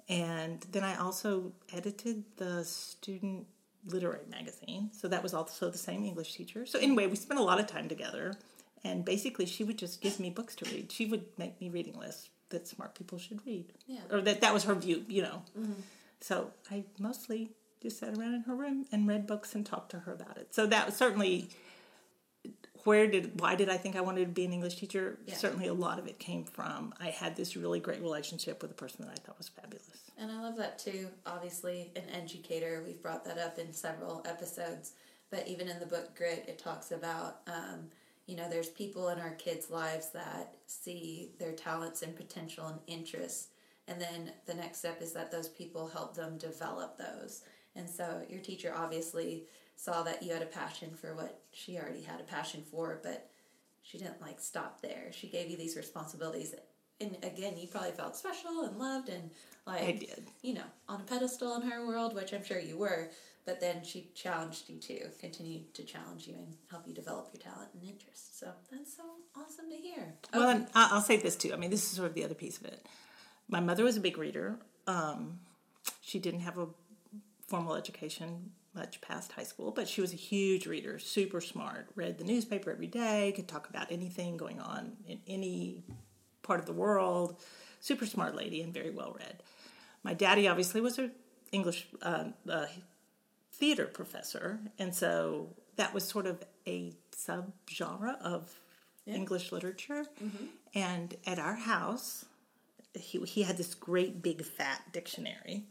and 0.08 0.60
then 0.72 0.84
I 0.84 0.96
also 0.96 1.52
edited 1.72 2.24
the 2.36 2.64
student 2.64 3.46
literary 3.86 4.26
magazine, 4.30 4.90
so 4.92 5.08
that 5.08 5.22
was 5.22 5.34
also 5.34 5.70
the 5.70 5.78
same 5.78 6.04
English 6.04 6.34
teacher. 6.34 6.66
So 6.66 6.78
anyway, 6.78 7.06
we 7.06 7.16
spent 7.16 7.40
a 7.40 7.42
lot 7.42 7.60
of 7.60 7.66
time 7.66 7.88
together, 7.88 8.34
and 8.82 9.04
basically, 9.04 9.46
she 9.46 9.64
would 9.64 9.78
just 9.78 10.02
give 10.02 10.20
me 10.20 10.28
books 10.28 10.54
to 10.56 10.70
read. 10.70 10.92
She 10.92 11.06
would 11.06 11.24
make 11.38 11.58
me 11.60 11.70
reading 11.70 11.98
lists 11.98 12.28
that 12.50 12.66
smart 12.68 12.94
people 12.94 13.18
should 13.18 13.44
read 13.46 13.72
Yeah. 13.86 14.00
or 14.10 14.20
that 14.22 14.40
that 14.42 14.52
was 14.54 14.64
her 14.64 14.74
view, 14.74 15.04
you 15.08 15.22
know. 15.22 15.42
So 16.20 16.52
I 16.70 16.84
mostly 16.98 17.50
just 17.82 17.98
sat 17.98 18.16
around 18.16 18.34
in 18.34 18.42
her 18.42 18.54
room 18.54 18.86
and 18.92 19.06
read 19.08 19.26
books 19.26 19.54
and 19.54 19.64
talked 19.66 19.90
to 19.90 20.00
her 20.00 20.12
about 20.12 20.36
it. 20.38 20.54
So 20.54 20.66
that 20.66 20.86
was 20.86 20.94
certainly 20.96 21.48
where 22.84 23.06
did 23.06 23.40
why 23.40 23.54
did 23.54 23.68
I 23.70 23.76
think 23.78 23.96
I 23.96 24.02
wanted 24.02 24.26
to 24.26 24.32
be 24.32 24.44
an 24.44 24.52
English 24.52 24.76
teacher? 24.76 25.18
Yeah. 25.26 25.34
Certainly 25.34 25.68
a 25.68 25.74
lot 25.74 25.98
of 25.98 26.06
it 26.06 26.18
came 26.18 26.44
from 26.44 26.92
I 27.00 27.08
had 27.10 27.34
this 27.36 27.56
really 27.56 27.80
great 27.80 28.00
relationship 28.02 28.60
with 28.62 28.70
a 28.70 28.74
person 28.74 29.04
that 29.04 29.10
I 29.10 29.14
thought 29.14 29.38
was 29.38 29.48
fabulous. 29.48 29.88
And 30.18 30.30
I 30.30 30.40
love 30.42 30.56
that 30.58 30.78
too. 30.78 31.08
Obviously, 31.26 31.90
an 31.96 32.02
educator, 32.12 32.82
we've 32.86 33.02
brought 33.02 33.24
that 33.24 33.38
up 33.38 33.58
in 33.58 33.72
several 33.72 34.22
episodes. 34.28 34.92
But 35.30 35.48
even 35.48 35.68
in 35.68 35.80
the 35.80 35.86
book 35.86 36.14
Grit, 36.16 36.44
it 36.46 36.58
talks 36.58 36.92
about, 36.92 37.40
um, 37.48 37.90
you 38.26 38.36
know, 38.36 38.48
there's 38.48 38.68
people 38.68 39.08
in 39.10 39.20
our 39.20 39.32
kids' 39.32 39.70
lives 39.70 40.10
that 40.10 40.54
see 40.66 41.32
their 41.38 41.52
talents 41.52 42.02
and 42.02 42.16
potential 42.16 42.66
and 42.66 42.78
interests. 42.86 43.48
And 43.86 44.00
then 44.00 44.32
the 44.46 44.54
next 44.54 44.78
step 44.78 45.02
is 45.02 45.12
that 45.12 45.30
those 45.30 45.48
people 45.48 45.88
help 45.88 46.14
them 46.14 46.38
develop 46.38 46.96
those. 46.96 47.42
And 47.76 47.88
so 47.88 48.22
your 48.30 48.40
teacher 48.40 48.72
obviously 48.74 49.44
saw 49.76 50.02
that 50.02 50.22
you 50.22 50.32
had 50.32 50.42
a 50.42 50.46
passion 50.46 50.90
for 50.94 51.14
what 51.14 51.40
she 51.52 51.76
already 51.76 52.02
had 52.02 52.20
a 52.20 52.24
passion 52.24 52.62
for, 52.70 53.00
but 53.02 53.28
she 53.82 53.98
didn't 53.98 54.22
like 54.22 54.40
stop 54.40 54.80
there. 54.80 55.10
She 55.12 55.28
gave 55.28 55.50
you 55.50 55.56
these 55.56 55.76
responsibilities. 55.76 56.54
And 57.00 57.16
again, 57.22 57.56
you 57.58 57.66
probably 57.66 57.90
felt 57.90 58.16
special 58.16 58.62
and 58.62 58.78
loved 58.78 59.08
and 59.08 59.30
like 59.66 59.82
I 59.82 59.92
did. 59.92 60.26
you 60.42 60.54
know, 60.54 60.64
on 60.88 61.00
a 61.00 61.04
pedestal 61.04 61.56
in 61.56 61.68
her 61.68 61.86
world, 61.86 62.14
which 62.14 62.32
I'm 62.32 62.44
sure 62.44 62.60
you 62.60 62.78
were, 62.78 63.10
but 63.46 63.60
then 63.60 63.84
she 63.84 64.10
challenged 64.14 64.68
you 64.68 64.78
to 64.78 65.08
continue 65.20 65.60
to 65.74 65.82
challenge 65.84 66.26
you 66.26 66.34
and 66.34 66.56
help 66.70 66.86
you 66.86 66.94
develop 66.94 67.28
your 67.32 67.42
talent 67.42 67.70
and 67.74 67.82
interests. 67.88 68.38
So 68.38 68.48
that's 68.70 68.96
so 68.96 69.02
awesome 69.36 69.68
to 69.70 69.76
hear. 69.76 70.14
Well, 70.32 70.48
and 70.48 70.66
I- 70.74 70.88
I'll 70.92 71.00
say 71.02 71.16
this 71.16 71.36
too. 71.36 71.52
I 71.52 71.56
mean, 71.56 71.70
this 71.70 71.82
is 71.82 71.90
sort 71.90 72.08
of 72.08 72.14
the 72.14 72.24
other 72.24 72.34
piece 72.34 72.58
of 72.58 72.64
it. 72.64 72.86
My 73.48 73.60
mother 73.60 73.84
was 73.84 73.96
a 73.96 74.00
big 74.00 74.16
reader. 74.18 74.58
Um, 74.86 75.40
she 76.00 76.18
didn't 76.18 76.40
have 76.40 76.58
a 76.58 76.68
formal 77.46 77.74
education 77.74 78.52
much 78.74 79.00
past 79.00 79.32
high 79.32 79.44
school, 79.44 79.70
but 79.70 79.86
she 79.86 80.00
was 80.00 80.12
a 80.12 80.16
huge 80.16 80.66
reader, 80.66 80.98
super 80.98 81.40
smart, 81.40 81.86
read 81.94 82.18
the 82.18 82.24
newspaper 82.24 82.70
every 82.72 82.88
day, 82.88 83.32
could 83.36 83.46
talk 83.46 83.68
about 83.68 83.92
anything 83.92 84.36
going 84.36 84.58
on 84.60 84.96
in 85.06 85.20
any 85.28 85.84
part 86.42 86.58
of 86.58 86.66
the 86.66 86.72
world. 86.72 87.40
Super 87.80 88.06
smart 88.06 88.34
lady 88.34 88.62
and 88.62 88.72
very 88.74 88.90
well 88.90 89.14
read. 89.18 89.42
My 90.02 90.14
daddy 90.14 90.48
obviously 90.48 90.80
was 90.80 90.98
an 90.98 91.12
English 91.52 91.86
uh, 92.02 92.24
uh, 92.48 92.66
theater 93.58 93.86
professor, 93.86 94.60
and 94.78 94.94
so 94.94 95.48
that 95.76 95.94
was 95.94 96.04
sort 96.06 96.26
of 96.26 96.42
a 96.66 96.92
subgenre 97.16 98.20
of 98.20 98.52
English 99.06 99.52
literature. 99.52 100.06
Mm-hmm. 100.22 100.46
And 100.74 101.14
at 101.26 101.38
our 101.38 101.54
house, 101.54 102.24
he 102.94 103.18
he 103.20 103.42
had 103.42 103.56
this 103.56 103.74
great 103.74 104.22
big 104.22 104.44
fat 104.44 104.82
dictionary, 104.92 105.64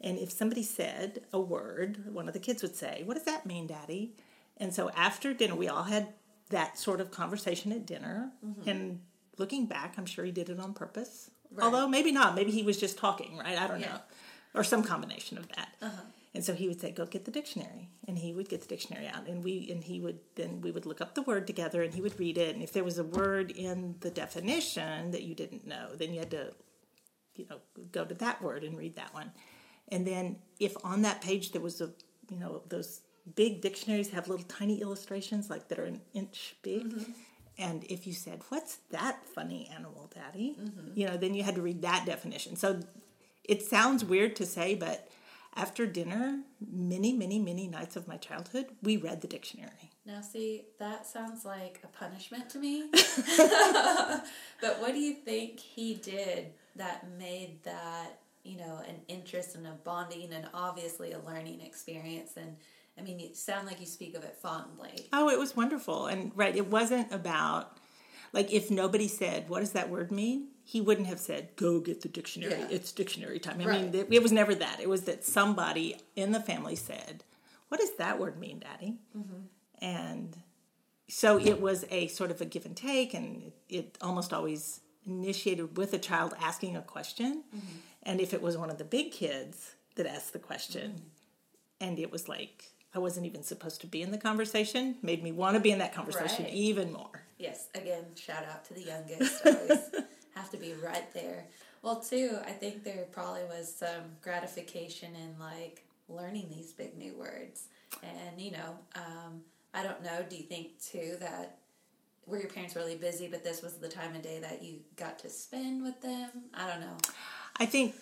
and 0.00 0.18
if 0.18 0.30
somebody 0.30 0.62
said 0.62 1.22
a 1.32 1.40
word, 1.40 2.12
one 2.12 2.28
of 2.28 2.34
the 2.34 2.40
kids 2.40 2.62
would 2.62 2.76
say, 2.76 3.02
"What 3.04 3.14
does 3.14 3.24
that 3.26 3.46
mean, 3.46 3.66
Daddy?" 3.66 4.12
And 4.56 4.74
so 4.74 4.90
after 4.90 5.32
dinner, 5.32 5.54
we 5.54 5.68
all 5.68 5.84
had 5.84 6.08
that 6.50 6.78
sort 6.78 7.00
of 7.00 7.10
conversation 7.10 7.72
at 7.72 7.86
dinner. 7.86 8.32
Mm-hmm. 8.44 8.68
And 8.68 9.00
looking 9.38 9.64
back, 9.66 9.94
I'm 9.96 10.04
sure 10.04 10.24
he 10.24 10.32
did 10.32 10.50
it 10.50 10.60
on 10.60 10.74
purpose. 10.74 11.30
Although 11.60 11.88
maybe 11.88 12.12
not. 12.12 12.34
Maybe 12.34 12.50
he 12.50 12.62
was 12.62 12.78
just 12.78 12.98
talking, 12.98 13.38
right? 13.38 13.58
I 13.58 13.66
don't 13.66 13.80
Yeah. 13.80 13.92
know, 13.92 14.00
or 14.54 14.62
some 14.64 14.82
combination 14.82 15.38
of 15.38 15.48
that. 15.48 15.68
Uh-huh. 15.80 16.02
And 16.32 16.44
so 16.44 16.54
he 16.54 16.68
would 16.68 16.80
say, 16.80 16.92
"Go 16.92 17.06
get 17.06 17.24
the 17.24 17.32
dictionary," 17.32 17.90
and 18.06 18.16
he 18.16 18.32
would 18.32 18.48
get 18.48 18.60
the 18.60 18.68
dictionary 18.68 19.08
out, 19.08 19.26
and 19.26 19.42
we 19.42 19.68
and 19.70 19.82
he 19.82 20.00
would 20.00 20.20
then 20.36 20.60
we 20.60 20.70
would 20.70 20.86
look 20.86 21.00
up 21.00 21.14
the 21.14 21.22
word 21.22 21.46
together, 21.46 21.82
and 21.82 21.92
he 21.92 22.00
would 22.00 22.18
read 22.20 22.38
it, 22.38 22.54
and 22.54 22.62
if 22.62 22.72
there 22.72 22.84
was 22.84 22.98
a 22.98 23.04
word 23.04 23.50
in 23.50 23.96
the 24.00 24.10
definition 24.10 25.10
that 25.10 25.22
you 25.22 25.34
didn't 25.34 25.66
know, 25.66 25.88
then 25.96 26.12
you 26.12 26.20
had 26.20 26.30
to, 26.30 26.52
you 27.34 27.46
know, 27.50 27.58
go 27.90 28.04
to 28.04 28.14
that 28.14 28.40
word 28.40 28.62
and 28.62 28.78
read 28.78 28.94
that 28.94 29.12
one, 29.12 29.32
and 29.88 30.06
then 30.06 30.36
if 30.60 30.76
on 30.84 31.02
that 31.02 31.20
page 31.20 31.50
there 31.50 31.60
was 31.60 31.80
a, 31.80 31.90
you 32.30 32.38
know, 32.38 32.62
those 32.68 33.00
big 33.34 33.60
dictionaries 33.60 34.10
have 34.10 34.28
little 34.28 34.46
tiny 34.46 34.80
illustrations 34.80 35.50
like 35.50 35.68
that 35.68 35.78
are 35.78 35.84
an 35.84 36.00
inch 36.14 36.56
big. 36.62 36.84
Mm-hmm. 36.84 37.12
And 37.58 37.84
if 37.90 38.06
you 38.06 38.12
said, 38.12 38.42
"What's 38.50 38.76
that 38.90 39.26
funny 39.26 39.68
animal, 39.74 40.10
Daddy?" 40.14 40.56
Mm-hmm. 40.58 40.92
you 40.94 41.06
know, 41.06 41.16
then 41.16 41.34
you 41.34 41.42
had 41.42 41.56
to 41.56 41.62
read 41.62 41.82
that 41.82 42.06
definition. 42.06 42.54
So 42.54 42.80
it 43.44 43.62
sounds 43.62 44.04
weird 44.04 44.36
to 44.36 44.46
say, 44.46 44.76
but 44.76 45.08
after 45.56 45.86
dinner, 45.86 46.40
many, 46.70 47.12
many, 47.12 47.38
many 47.38 47.66
nights 47.66 47.96
of 47.96 48.06
my 48.06 48.16
childhood, 48.16 48.66
we 48.82 48.96
read 48.96 49.20
the 49.20 49.28
dictionary. 49.28 49.90
Now, 50.06 50.20
see, 50.20 50.62
that 50.78 51.06
sounds 51.06 51.44
like 51.44 51.80
a 51.82 51.88
punishment 51.88 52.48
to 52.50 52.58
me. 52.58 52.88
but 53.36 54.80
what 54.80 54.92
do 54.92 54.98
you 55.00 55.14
think 55.14 55.58
he 55.60 55.94
did 55.94 56.52
that 56.76 57.06
made 57.18 57.62
that, 57.64 58.20
you 58.44 58.56
know, 58.56 58.80
an 58.88 58.96
interest 59.08 59.56
and 59.56 59.66
a 59.66 59.72
bonding 59.84 60.32
and 60.32 60.48
obviously 60.54 61.12
a 61.12 61.18
learning 61.18 61.60
experience? 61.60 62.32
And 62.36 62.56
I 62.96 63.02
mean, 63.02 63.18
you 63.18 63.34
sound 63.34 63.66
like 63.66 63.80
you 63.80 63.86
speak 63.86 64.16
of 64.16 64.22
it 64.24 64.36
fondly. 64.40 65.08
Oh, 65.12 65.28
it 65.28 65.38
was 65.38 65.56
wonderful. 65.56 66.06
And 66.06 66.32
right, 66.36 66.54
it 66.54 66.68
wasn't 66.68 67.12
about 67.12 67.76
like 68.32 68.52
if 68.52 68.70
nobody 68.70 69.08
said, 69.08 69.48
"What 69.48 69.60
does 69.60 69.72
that 69.72 69.90
word 69.90 70.12
mean?" 70.12 70.48
He 70.70 70.80
wouldn't 70.80 71.08
have 71.08 71.18
said, 71.18 71.56
"Go 71.56 71.80
get 71.80 72.02
the 72.02 72.08
dictionary. 72.08 72.52
Yeah. 72.52 72.68
It's 72.70 72.92
dictionary 72.92 73.40
time." 73.40 73.60
I 73.60 73.64
Right. 73.64 73.80
mean, 73.82 73.94
it, 73.94 74.06
it 74.12 74.22
was 74.22 74.30
never 74.30 74.54
that. 74.54 74.78
It 74.78 74.88
was 74.88 75.02
that 75.02 75.24
somebody 75.24 75.96
in 76.14 76.30
the 76.30 76.38
family 76.38 76.76
said, 76.76 77.24
"What 77.68 77.80
does 77.80 77.96
that 77.96 78.20
word 78.20 78.38
mean, 78.38 78.60
Daddy?" 78.60 78.94
Mm-hmm. 79.18 79.40
And 79.84 80.36
so 81.08 81.40
it 81.40 81.60
was 81.60 81.84
a 81.90 82.06
sort 82.06 82.30
of 82.30 82.40
a 82.40 82.44
give 82.44 82.66
and 82.66 82.76
take, 82.76 83.14
and 83.14 83.50
it, 83.68 83.98
almost 84.00 84.32
always 84.32 84.80
initiated 85.04 85.76
with 85.76 85.92
a 85.92 85.98
child 85.98 86.34
asking 86.40 86.76
a 86.76 86.82
question. 86.82 87.42
Mm-hmm. 87.56 87.76
And 88.04 88.20
if 88.20 88.32
it 88.32 88.40
was 88.40 88.56
one 88.56 88.70
of 88.70 88.78
the 88.78 88.84
big 88.84 89.10
kids 89.10 89.72
that 89.96 90.06
asked 90.06 90.32
the 90.32 90.38
question, 90.38 90.90
mm-hmm. 90.92 91.84
and 91.88 91.98
it 91.98 92.12
was 92.12 92.28
like 92.28 92.66
I 92.94 93.00
wasn't 93.00 93.26
even 93.26 93.42
supposed 93.42 93.80
to 93.80 93.88
be 93.88 94.02
in 94.02 94.12
the 94.12 94.18
conversation, 94.18 94.96
made 95.02 95.20
me 95.24 95.32
want 95.32 95.54
to 95.54 95.60
be 95.60 95.72
in 95.72 95.78
that 95.80 95.92
conversation 95.94 96.44
Right. 96.44 96.54
even 96.54 96.92
more. 96.92 97.24
Yes, 97.38 97.66
again, 97.74 98.04
shout 98.14 98.44
out 98.44 98.64
to 98.66 98.74
the 98.74 98.82
youngest. 98.82 99.42
Have 100.40 100.50
to 100.52 100.56
be 100.56 100.72
right 100.72 101.12
there. 101.12 101.44
Well, 101.82 102.00
too, 102.00 102.38
I 102.46 102.52
think 102.52 102.82
there 102.82 103.04
probably 103.12 103.42
was 103.44 103.70
some 103.70 104.16
gratification 104.22 105.14
in 105.14 105.38
like 105.38 105.84
learning 106.08 106.48
these 106.50 106.72
big 106.72 106.96
new 106.96 107.14
words. 107.14 107.64
And, 108.02 108.40
you 108.40 108.52
know, 108.52 108.78
um, 108.94 109.42
I 109.74 109.82
don't 109.82 110.02
know, 110.02 110.24
do 110.26 110.36
you 110.36 110.44
think 110.44 110.80
too 110.82 111.18
that 111.20 111.58
were 112.26 112.38
your 112.38 112.48
parents 112.48 112.74
really 112.74 112.96
busy, 112.96 113.28
but 113.28 113.44
this 113.44 113.60
was 113.60 113.74
the 113.74 113.88
time 113.88 114.16
of 114.16 114.22
day 114.22 114.38
that 114.40 114.62
you 114.62 114.78
got 114.96 115.18
to 115.18 115.28
spend 115.28 115.82
with 115.82 116.00
them? 116.00 116.30
I 116.54 116.66
don't 116.66 116.80
know. 116.80 116.96
I 117.58 117.66
think 117.66 117.94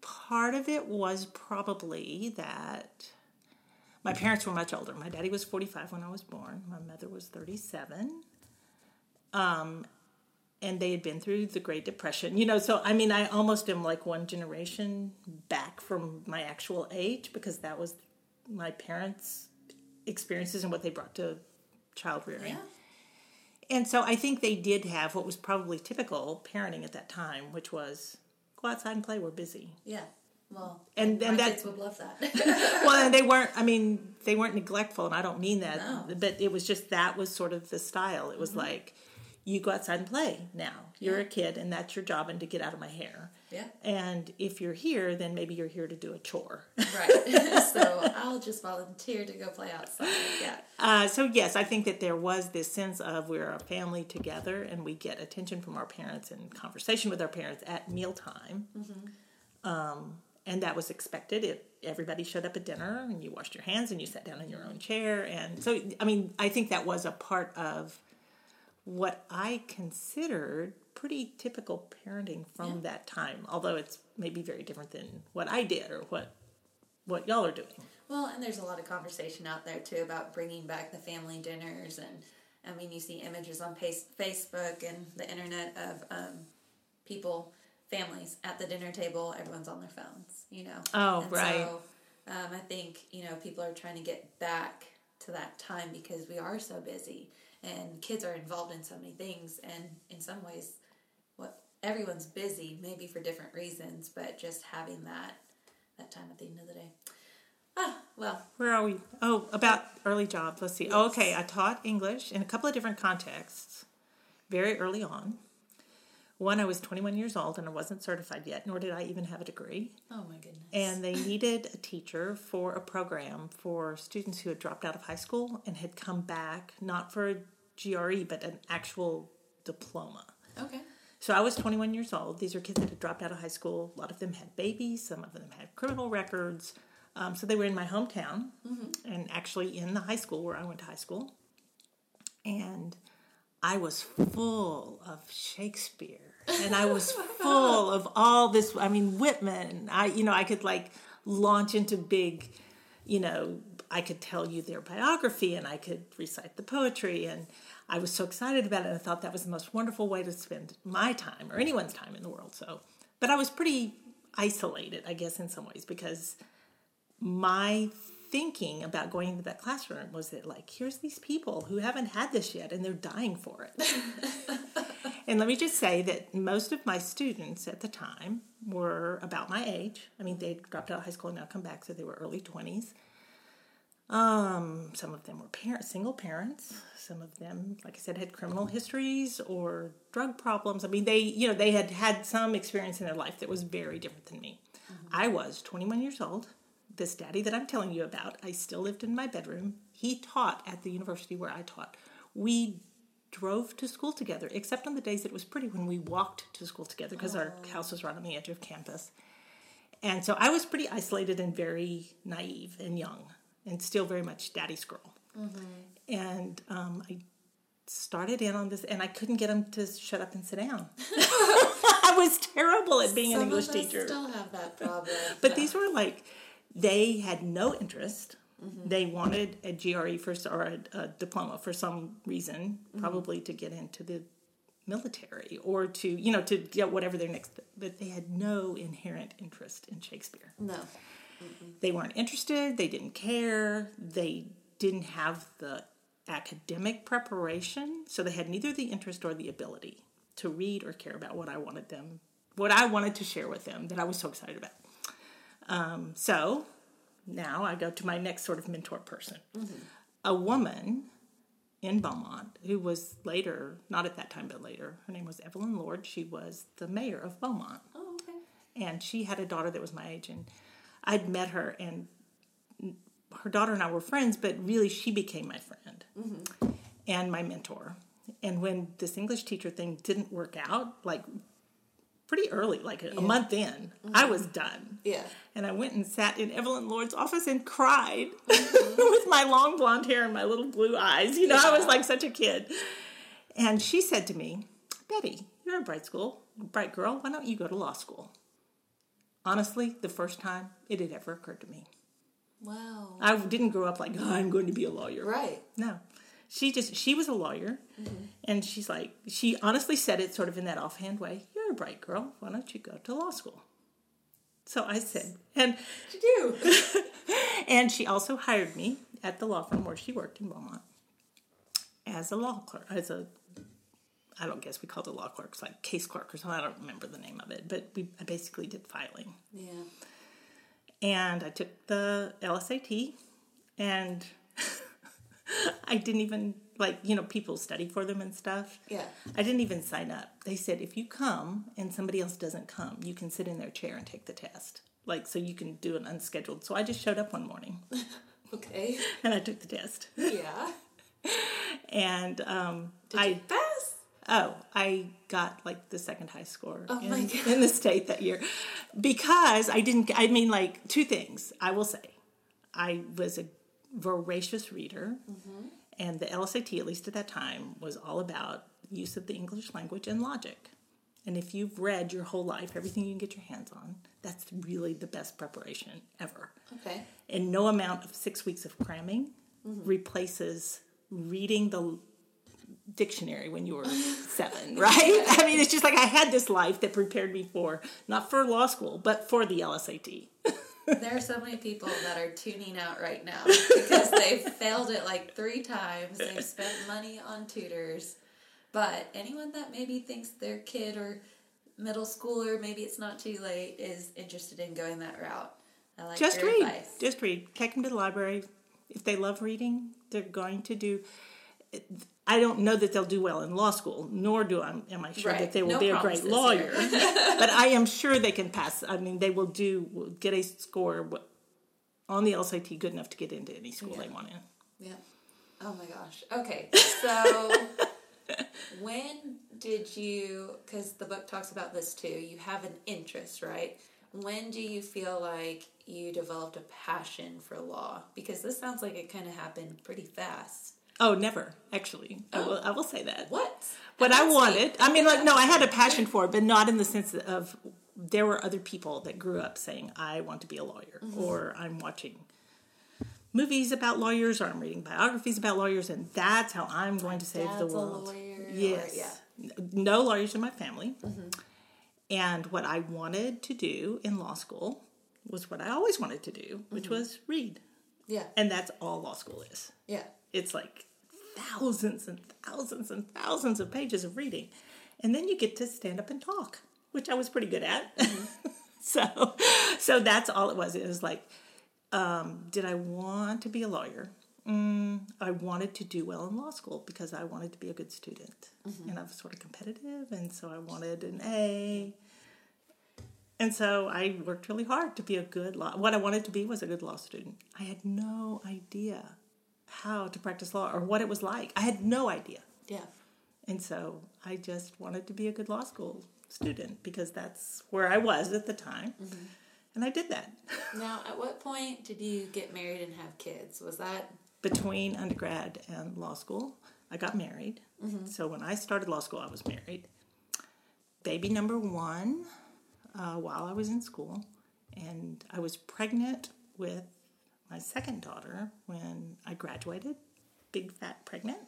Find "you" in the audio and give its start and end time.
12.36-12.46, 39.48-39.60, 63.22-63.30, 64.00-64.06, 82.90-83.00, 90.50-90.64, 93.10-93.24, 150.06-150.24, 153.04-153.20, 154.48-154.62, 191.18-191.46, 197.92-198.02, 236.08-236.32, 291.38-291.48, 297.46-297.56, 312.74-312.80, 316.12-316.20, 337.02-337.14, 340.96-341.04, 343.02-343.14, 345.38-345.54, 353.26-353.40, 373.04-373.10, 383.66-383.76, 429.96-430.56, 432.08-432.36, 434.60-434.82, 435.86-436.12, 475.28-475.38, 512.00-512.26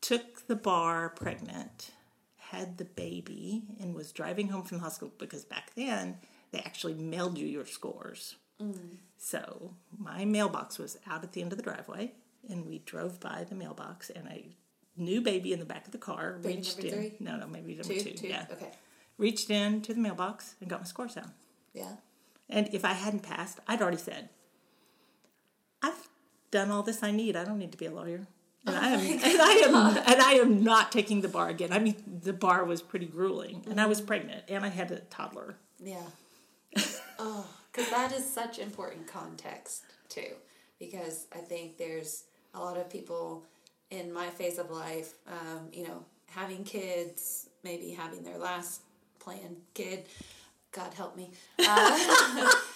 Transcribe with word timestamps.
Took 0.00 0.46
the 0.46 0.56
bar 0.56 1.10
pregnant, 1.10 1.90
had 2.36 2.78
the 2.78 2.84
baby, 2.84 3.62
and 3.80 3.94
was 3.94 4.12
driving 4.12 4.48
home 4.48 4.62
from 4.62 4.78
the 4.78 4.84
hospital 4.84 5.12
because 5.18 5.44
back 5.44 5.72
then 5.74 6.18
they 6.52 6.58
actually 6.60 6.94
mailed 6.94 7.38
you 7.38 7.46
your 7.46 7.66
scores. 7.66 8.36
Mm. 8.62 8.96
So 9.18 9.74
my 9.98 10.24
mailbox 10.24 10.78
was 10.78 10.98
out 11.08 11.24
at 11.24 11.32
the 11.32 11.42
end 11.42 11.52
of 11.52 11.58
the 11.58 11.64
driveway, 11.64 12.12
and 12.48 12.66
we 12.66 12.78
drove 12.78 13.18
by 13.20 13.44
the 13.48 13.54
mailbox, 13.56 14.10
and 14.10 14.28
a 14.28 14.48
new 14.96 15.20
baby 15.20 15.52
in 15.52 15.58
the 15.58 15.64
back 15.66 15.86
of 15.86 15.92
the 15.92 15.98
car 15.98 16.38
Baby 16.40 16.56
reached 16.56 16.78
in. 16.78 16.90
three? 16.92 17.16
No, 17.20 17.36
no, 17.36 17.46
maybe 17.46 17.74
number 17.74 17.94
two? 17.94 18.00
two. 18.00 18.10
Two? 18.12 18.28
Yeah, 18.28 18.46
Okay. 18.50 18.70
reached 19.18 19.50
in 19.50 19.82
to 19.82 19.92
the 19.92 20.00
mailbox 20.00 20.54
and 20.60 20.70
got 20.70 20.80
my 20.80 20.86
scores 20.86 21.14
down. 21.14 21.32
Yeah. 21.74 21.96
And 22.48 22.72
if 22.72 22.84
I 22.84 22.92
hadn't 22.92 23.22
passed, 23.24 23.58
I'd 23.66 23.82
already 23.82 23.96
said, 23.98 24.28
"I've 24.28 24.30
done 26.50 26.70
all 26.70 26.82
this 26.82 27.02
I 27.02 27.10
need. 27.10 27.36
I 27.36 27.44
don't 27.44 27.58
need 27.58 27.72
to 27.72 27.78
be 27.78 27.86
a 27.86 27.92
lawyer." 27.92 28.26
And 28.66 28.74
I 28.76 28.90
am, 28.90 29.00
and 29.00 29.42
I 29.42 29.52
am, 29.52 29.96
and 29.96 30.22
I 30.22 30.32
am 30.34 30.64
not 30.64 30.90
taking 30.90 31.20
the 31.20 31.28
bar 31.28 31.48
again. 31.48 31.72
I 31.72 31.78
mean, 31.78 31.96
the 32.22 32.32
bar 32.32 32.64
was 32.64 32.82
pretty 32.82 33.06
grueling, 33.06 33.64
and 33.70 33.80
I 33.80 33.86
was 33.86 34.00
pregnant, 34.00 34.44
and 34.48 34.64
I 34.64 34.68
had 34.68 34.90
a 34.90 35.00
toddler. 35.00 35.56
Yeah. 35.78 36.06
oh, 37.18 37.46
because 37.70 37.90
that 37.90 38.12
is 38.12 38.28
such 38.28 38.58
important 38.58 39.06
context 39.06 39.84
too. 40.08 40.34
Because 40.78 41.26
I 41.34 41.38
think 41.38 41.78
there's 41.78 42.24
a 42.54 42.60
lot 42.60 42.76
of 42.76 42.90
people 42.90 43.44
in 43.90 44.12
my 44.12 44.28
phase 44.28 44.58
of 44.58 44.70
life, 44.70 45.14
um, 45.26 45.68
you 45.72 45.84
know, 45.84 46.04
having 46.30 46.64
kids, 46.64 47.48
maybe 47.62 47.90
having 47.90 48.22
their 48.22 48.38
last 48.38 48.82
planned 49.18 49.56
kid. 49.74 50.04
God 50.72 50.92
help 50.92 51.16
me. 51.16 51.30
Uh, 51.58 52.50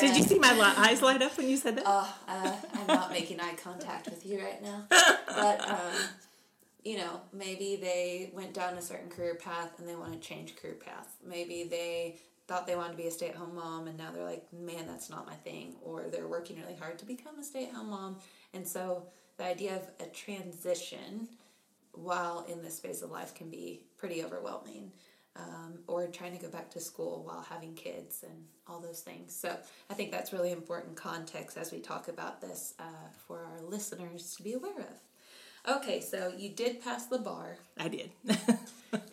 Did 0.00 0.16
you 0.16 0.22
see 0.22 0.38
my 0.38 0.74
eyes 0.76 1.02
light 1.02 1.22
up 1.22 1.36
when 1.36 1.48
you 1.48 1.56
said 1.56 1.76
that? 1.76 1.84
Oh, 1.86 2.16
uh, 2.28 2.56
I'm 2.74 2.86
not 2.86 3.10
making 3.10 3.40
eye 3.40 3.54
contact 3.54 4.06
with 4.08 4.24
you 4.26 4.42
right 4.42 4.62
now. 4.62 4.84
But, 5.26 5.68
um, 5.70 5.94
you 6.82 6.96
know, 6.96 7.20
maybe 7.32 7.76
they 7.76 8.30
went 8.34 8.52
down 8.52 8.74
a 8.74 8.82
certain 8.82 9.08
career 9.08 9.36
path 9.36 9.78
and 9.78 9.88
they 9.88 9.94
want 9.94 10.12
to 10.12 10.18
change 10.18 10.56
career 10.56 10.74
path. 10.74 11.08
Maybe 11.24 11.64
they 11.64 12.16
thought 12.50 12.66
they 12.66 12.74
wanted 12.74 12.90
to 12.90 12.96
be 12.96 13.06
a 13.06 13.10
stay-at-home 13.12 13.54
mom 13.54 13.86
and 13.86 13.96
now 13.96 14.10
they're 14.10 14.24
like 14.24 14.44
man 14.52 14.84
that's 14.84 15.08
not 15.08 15.24
my 15.24 15.34
thing 15.34 15.76
or 15.82 16.06
they're 16.10 16.26
working 16.26 16.58
really 16.60 16.74
hard 16.74 16.98
to 16.98 17.06
become 17.06 17.38
a 17.38 17.44
stay-at-home 17.44 17.88
mom 17.88 18.16
and 18.52 18.66
so 18.66 19.04
the 19.36 19.44
idea 19.44 19.76
of 19.76 19.82
a 20.04 20.10
transition 20.10 21.28
while 21.92 22.44
in 22.48 22.60
this 22.60 22.80
phase 22.80 23.02
of 23.02 23.10
life 23.12 23.36
can 23.36 23.48
be 23.50 23.82
pretty 23.96 24.24
overwhelming 24.24 24.90
um, 25.36 25.78
or 25.86 26.06
trying 26.08 26.36
to 26.36 26.42
go 26.42 26.50
back 26.50 26.70
to 26.70 26.80
school 26.80 27.22
while 27.24 27.42
having 27.48 27.74
kids 27.74 28.24
and 28.28 28.44
all 28.66 28.80
those 28.80 29.00
things 29.00 29.34
so 29.34 29.56
i 29.88 29.94
think 29.94 30.10
that's 30.10 30.32
really 30.32 30.50
important 30.52 30.96
context 30.96 31.56
as 31.56 31.72
we 31.72 31.78
talk 31.78 32.08
about 32.08 32.40
this 32.40 32.74
uh, 32.78 33.08
for 33.26 33.44
our 33.44 33.62
listeners 33.62 34.34
to 34.36 34.42
be 34.42 34.52
aware 34.54 34.80
of 34.80 35.76
okay 35.78 36.00
so 36.00 36.32
you 36.36 36.48
did 36.48 36.82
pass 36.82 37.06
the 37.06 37.18
bar 37.18 37.56
I 37.78 37.88
did. 37.88 38.10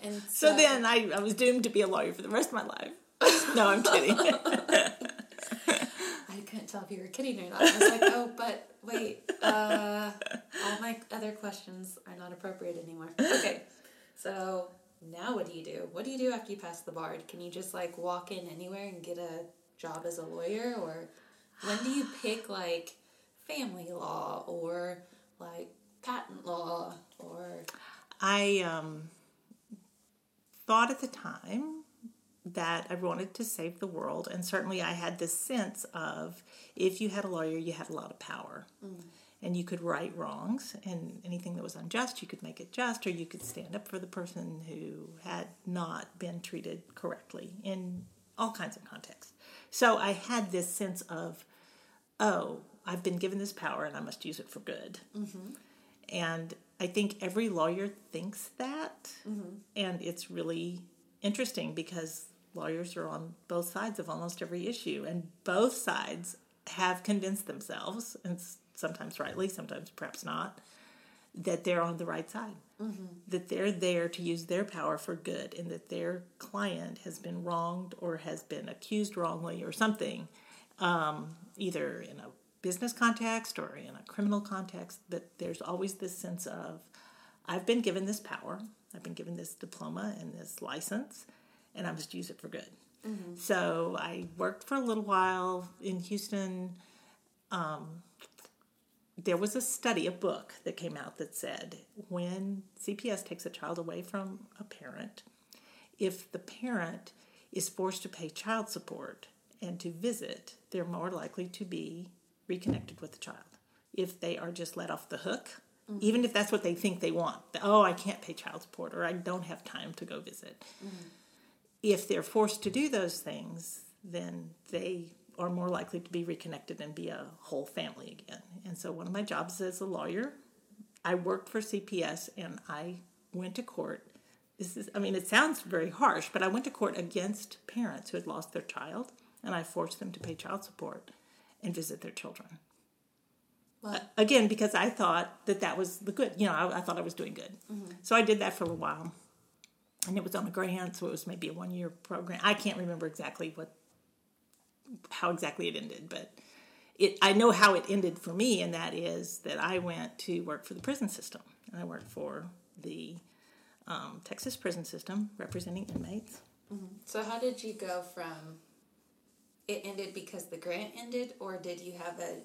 and 0.03 0.21
so 0.29 0.55
then 0.55 0.85
I, 0.85 1.09
I 1.15 1.19
was 1.19 1.33
doomed 1.33 1.63
to 1.63 1.69
be 1.69 1.81
a 1.81 1.87
lawyer 1.87 2.13
for 2.13 2.21
the 2.21 2.29
rest 2.29 2.49
of 2.49 2.55
my 2.55 2.65
life. 2.65 2.91
No, 3.55 3.69
I'm 3.69 3.81
kidding. 3.81 4.11
I 4.19 4.91
couldn't 6.45 6.67
tell 6.67 6.83
if 6.83 6.91
you 6.91 7.01
were 7.01 7.07
kidding 7.07 7.39
or 7.39 7.49
not. 7.49 7.61
I 7.61 7.63
was 7.63 7.89
like, 7.89 8.01
oh, 8.03 8.29
but 8.37 8.69
wait, 8.83 9.23
uh, 9.41 10.11
all 10.65 10.81
my 10.81 10.99
other 11.11 11.31
questions 11.31 11.97
are 12.05 12.15
not 12.17 12.33
appropriate 12.33 12.77
anymore. 12.83 13.09
Okay, 13.19 13.63
so 14.15 14.67
now 15.01 15.35
what 15.35 15.45
do 15.45 15.57
you 15.57 15.63
do? 15.63 15.89
What 15.91 16.05
do 16.05 16.11
you 16.11 16.17
do 16.17 16.31
after 16.31 16.51
you 16.51 16.57
pass 16.57 16.81
the 16.81 16.91
bar? 16.91 17.15
Can 17.27 17.41
you 17.41 17.51
just 17.51 17.73
like 17.73 17.97
walk 17.97 18.31
in 18.31 18.47
anywhere 18.47 18.87
and 18.87 19.03
get 19.03 19.17
a 19.17 19.41
job 19.77 20.03
as 20.05 20.17
a 20.17 20.25
lawyer, 20.25 20.75
or 20.81 21.09
when 21.63 21.77
do 21.83 21.91
you 21.91 22.05
pick 22.21 22.49
like 22.49 22.95
family 23.47 23.87
law 23.91 24.43
or 24.47 24.99
like 25.39 25.69
patent 26.01 26.45
law 26.45 26.93
or 27.19 27.63
I 28.19 28.59
um, 28.59 29.09
thought 30.65 30.89
at 30.89 31.01
the 31.01 31.07
time 31.07 31.83
that 32.45 32.87
I 32.89 32.95
wanted 32.95 33.33
to 33.35 33.43
save 33.43 33.79
the 33.79 33.87
world, 33.87 34.27
and 34.31 34.43
certainly 34.43 34.81
I 34.81 34.93
had 34.93 35.19
this 35.19 35.37
sense 35.37 35.85
of 35.93 36.43
if 36.75 37.01
you 37.01 37.09
had 37.09 37.25
a 37.25 37.27
lawyer, 37.27 37.57
you 37.57 37.73
had 37.73 37.89
a 37.89 37.93
lot 37.93 38.09
of 38.09 38.19
power. 38.19 38.65
And 39.41 39.55
you 39.55 39.63
could 39.63 39.81
right 39.81 40.11
wrongs, 40.15 40.75
and 40.83 41.21
anything 41.23 41.55
that 41.55 41.63
was 41.63 41.75
unjust, 41.75 42.23
you 42.23 42.27
could 42.27 42.41
make 42.41 42.59
it 42.59 42.71
just, 42.71 43.05
or 43.05 43.11
you 43.11 43.25
could 43.27 43.43
stand 43.43 43.75
up 43.75 43.87
for 43.87 43.99
the 43.99 44.07
person 44.07 44.61
who 44.67 45.09
had 45.23 45.47
not 45.65 46.17
been 46.17 46.41
treated 46.41 46.81
correctly 46.95 47.51
in 47.63 48.05
all 48.35 48.51
kinds 48.51 48.75
of 48.75 48.83
contexts. 48.83 49.33
So 49.69 49.97
I 49.97 50.13
had 50.13 50.51
this 50.51 50.73
sense 50.73 51.01
of, 51.01 51.45
oh, 52.19 52.61
I've 52.85 53.03
been 53.03 53.17
given 53.17 53.37
this 53.37 53.53
power 53.53 53.85
and 53.85 53.95
I 53.95 53.99
must 53.99 54.25
use 54.25 54.39
it 54.39 54.49
for 54.49 54.59
good. 54.59 55.01
Mm-hmm. 55.15 55.51
And 56.09 56.55
I 56.79 56.87
think 56.87 57.17
every 57.21 57.49
lawyer 57.49 57.89
thinks 58.11 58.49
that. 58.57 59.11
Mm-hmm. 59.27 59.57
And 59.75 60.01
it's 60.01 60.31
really 60.31 60.81
interesting 61.21 61.73
because 61.73 62.25
lawyers 62.55 62.97
are 62.97 63.07
on 63.07 63.35
both 63.47 63.69
sides 63.69 63.99
of 63.99 64.09
almost 64.09 64.41
every 64.41 64.67
issue, 64.67 65.05
and 65.07 65.27
both 65.43 65.75
sides 65.75 66.37
have 66.67 67.03
convinced 67.03 67.45
themselves, 67.45 68.17
and 68.23 68.41
sometimes 68.77 69.19
rightly, 69.19 69.49
sometimes 69.49 69.89
perhaps 69.89 70.23
not, 70.23 70.59
that 71.33 71.63
they're 71.63 71.81
on 71.81 71.97
the 71.97 72.05
right 72.05 72.29
side. 72.29 72.55
That 73.27 73.49
they're 73.49 73.71
there 73.71 74.07
to 74.07 74.21
use 74.21 74.45
their 74.45 74.63
power 74.63 74.97
for 74.99 75.15
good, 75.15 75.55
and 75.57 75.67
that 75.71 75.89
their 75.89 76.21
client 76.37 76.99
has 77.05 77.17
been 77.17 77.43
wronged 77.43 77.95
or 77.97 78.17
has 78.17 78.43
been 78.43 78.69
accused 78.69 79.17
wrongly 79.17 79.63
or 79.63 79.71
something, 79.71 80.27
um, 80.79 81.35
either 81.57 82.01
in 82.01 82.19
a 82.19 82.29
business 82.61 82.93
context 82.93 83.57
or 83.57 83.75
in 83.75 83.95
a 83.95 84.03
criminal 84.07 84.41
context. 84.41 84.99
But 85.09 85.23
there's 85.39 85.61
always 85.61 85.95
this 85.95 86.15
sense 86.15 86.45
of, 86.45 86.81
I've 87.47 87.65
been 87.65 87.81
given 87.81 88.05
this 88.05 88.19
power, 88.19 88.59
I've 88.93 89.03
been 89.03 89.15
given 89.15 89.37
this 89.37 89.55
diploma 89.55 90.15
and 90.19 90.33
this 90.33 90.61
license, 90.61 91.25
and 91.73 91.87
I 91.87 91.91
must 91.91 92.13
use 92.13 92.29
it 92.29 92.39
for 92.39 92.47
good. 92.47 92.69
So 93.39 93.95
I 93.99 94.25
worked 94.37 94.67
for 94.67 94.75
a 94.75 94.81
little 94.81 95.03
while 95.03 95.69
in 95.81 95.99
Houston. 95.99 96.75
Um, 97.51 98.03
there 99.17 99.37
was 99.37 99.55
a 99.55 99.61
study, 99.61 100.05
a 100.05 100.11
book 100.11 100.53
that 100.63 100.77
came 100.77 100.95
out 100.95 101.17
that 101.17 101.35
said 101.35 101.77
when 102.07 102.63
CPS 102.79 103.25
takes 103.25 103.45
a 103.45 103.49
child 103.49 103.79
away 103.79 104.01
from 104.01 104.47
a 104.59 104.63
parent, 104.63 105.23
if 105.97 106.31
the 106.31 106.39
parent 106.39 107.11
is 107.51 107.69
forced 107.69 108.03
to 108.03 108.09
pay 108.09 108.29
child 108.29 108.69
support 108.69 109.27
and 109.61 109.79
to 109.79 109.91
visit, 109.91 110.53
they're 110.69 110.85
more 110.85 111.09
likely 111.09 111.47
to 111.47 111.65
be 111.65 112.09
reconnected 112.47 113.01
with 113.01 113.13
the 113.13 113.17
child. 113.17 113.37
If 113.93 114.19
they 114.19 114.37
are 114.37 114.51
just 114.51 114.77
let 114.77 114.91
off 114.91 115.09
the 115.09 115.17
hook, 115.17 115.49
mm-hmm. 115.89 115.99
even 116.01 116.23
if 116.23 116.31
that's 116.31 116.51
what 116.51 116.61
they 116.61 116.75
think 116.75 116.99
they 116.99 117.11
want, 117.11 117.41
oh, 117.63 117.81
I 117.81 117.93
can't 117.93 118.21
pay 118.21 118.33
child 118.33 118.61
support 118.61 118.93
or 118.93 119.03
I 119.03 119.13
don't 119.13 119.45
have 119.45 119.63
time 119.63 119.93
to 119.95 120.05
go 120.05 120.19
visit. 120.19 120.63
Mm-hmm. 120.85 121.07
If 121.81 122.07
they're 122.07 122.23
forced 122.23 122.61
to 122.63 122.69
do 122.69 122.89
those 122.89 123.19
things, 123.19 123.81
then 124.03 124.51
they 124.69 125.05
are 125.37 125.49
more 125.49 125.69
likely 125.69 125.99
to 125.99 126.09
be 126.09 126.23
reconnected 126.23 126.81
and 126.81 126.95
be 126.95 127.09
a 127.09 127.25
whole 127.39 127.65
family 127.65 128.17
again. 128.19 128.41
And 128.65 128.77
so, 128.77 128.91
one 128.91 129.07
of 129.07 129.13
my 129.13 129.21
jobs 129.21 129.61
as 129.61 129.81
a 129.81 129.85
lawyer, 129.85 130.33
I 131.05 131.15
worked 131.15 131.49
for 131.49 131.61
CPS 131.61 132.29
and 132.37 132.59
I 132.67 132.97
went 133.33 133.55
to 133.55 133.63
court. 133.63 134.07
This 134.57 134.75
is, 134.75 134.89
I 134.95 134.99
mean, 134.99 135.15
it 135.15 135.27
sounds 135.27 135.61
very 135.61 135.89
harsh, 135.89 136.29
but 136.33 136.41
I 136.41 136.47
went 136.47 136.65
to 136.65 136.71
court 136.71 136.97
against 136.97 137.65
parents 137.67 138.09
who 138.09 138.17
had 138.17 138.25
lost 138.25 138.53
their 138.53 138.63
child 138.63 139.11
and 139.43 139.53
I 139.53 139.63
forced 139.63 139.99
them 139.99 140.11
to 140.11 140.19
pay 140.19 140.33
child 140.33 140.63
support 140.63 141.11
and 141.61 141.73
visit 141.73 142.01
their 142.01 142.11
children. 142.11 142.57
well, 143.81 144.01
Again, 144.17 144.47
because 144.47 144.73
I 144.73 144.89
thought 144.89 145.45
that 145.45 145.61
that 145.61 145.77
was 145.77 145.99
the 145.99 146.11
good, 146.11 146.33
you 146.37 146.47
know, 146.47 146.53
I, 146.53 146.77
I 146.77 146.81
thought 146.81 146.97
I 146.97 147.01
was 147.01 147.13
doing 147.13 147.33
good. 147.33 147.53
Mm-hmm. 147.71 147.91
So 148.01 148.15
I 148.15 148.21
did 148.21 148.39
that 148.39 148.53
for 148.53 148.65
a 148.65 148.73
while. 148.73 149.13
And 150.07 150.17
it 150.17 150.23
was 150.23 150.35
on 150.35 150.47
a 150.47 150.49
grant, 150.49 150.95
so 150.95 151.07
it 151.07 151.11
was 151.11 151.27
maybe 151.27 151.49
a 151.49 151.53
one 151.53 151.69
year 151.69 151.89
program. 151.89 152.39
I 152.43 152.53
can't 152.53 152.77
remember 152.77 153.07
exactly 153.07 153.51
what, 153.55 153.73
how 155.09 155.31
exactly 155.31 155.67
it 155.67 155.75
ended, 155.75 156.07
but 156.09 156.33
it, 156.97 157.17
I 157.21 157.33
know 157.33 157.51
how 157.51 157.75
it 157.75 157.85
ended 157.89 158.17
for 158.17 158.33
me, 158.33 158.61
and 158.61 158.73
that 158.73 158.93
is 158.93 159.39
that 159.39 159.59
I 159.59 159.79
went 159.79 160.17
to 160.19 160.41
work 160.41 160.65
for 160.65 160.73
the 160.73 160.81
prison 160.81 161.09
system. 161.09 161.41
And 161.71 161.81
I 161.81 161.85
worked 161.85 162.09
for 162.09 162.49
the 162.81 163.15
um, 163.87 164.21
Texas 164.23 164.55
prison 164.55 164.85
system 164.85 165.29
representing 165.37 165.85
inmates. 165.93 166.41
So 167.05 167.23
how 167.23 167.39
did 167.39 167.63
you 167.63 167.73
go 167.73 168.03
from 168.13 168.59
it 169.67 169.81
ended 169.83 170.13
because 170.13 170.45
the 170.45 170.57
grant 170.57 170.93
ended, 170.97 171.33
or 171.39 171.57
did 171.57 171.81
you 171.81 171.93
have 171.93 172.19
a 172.19 172.37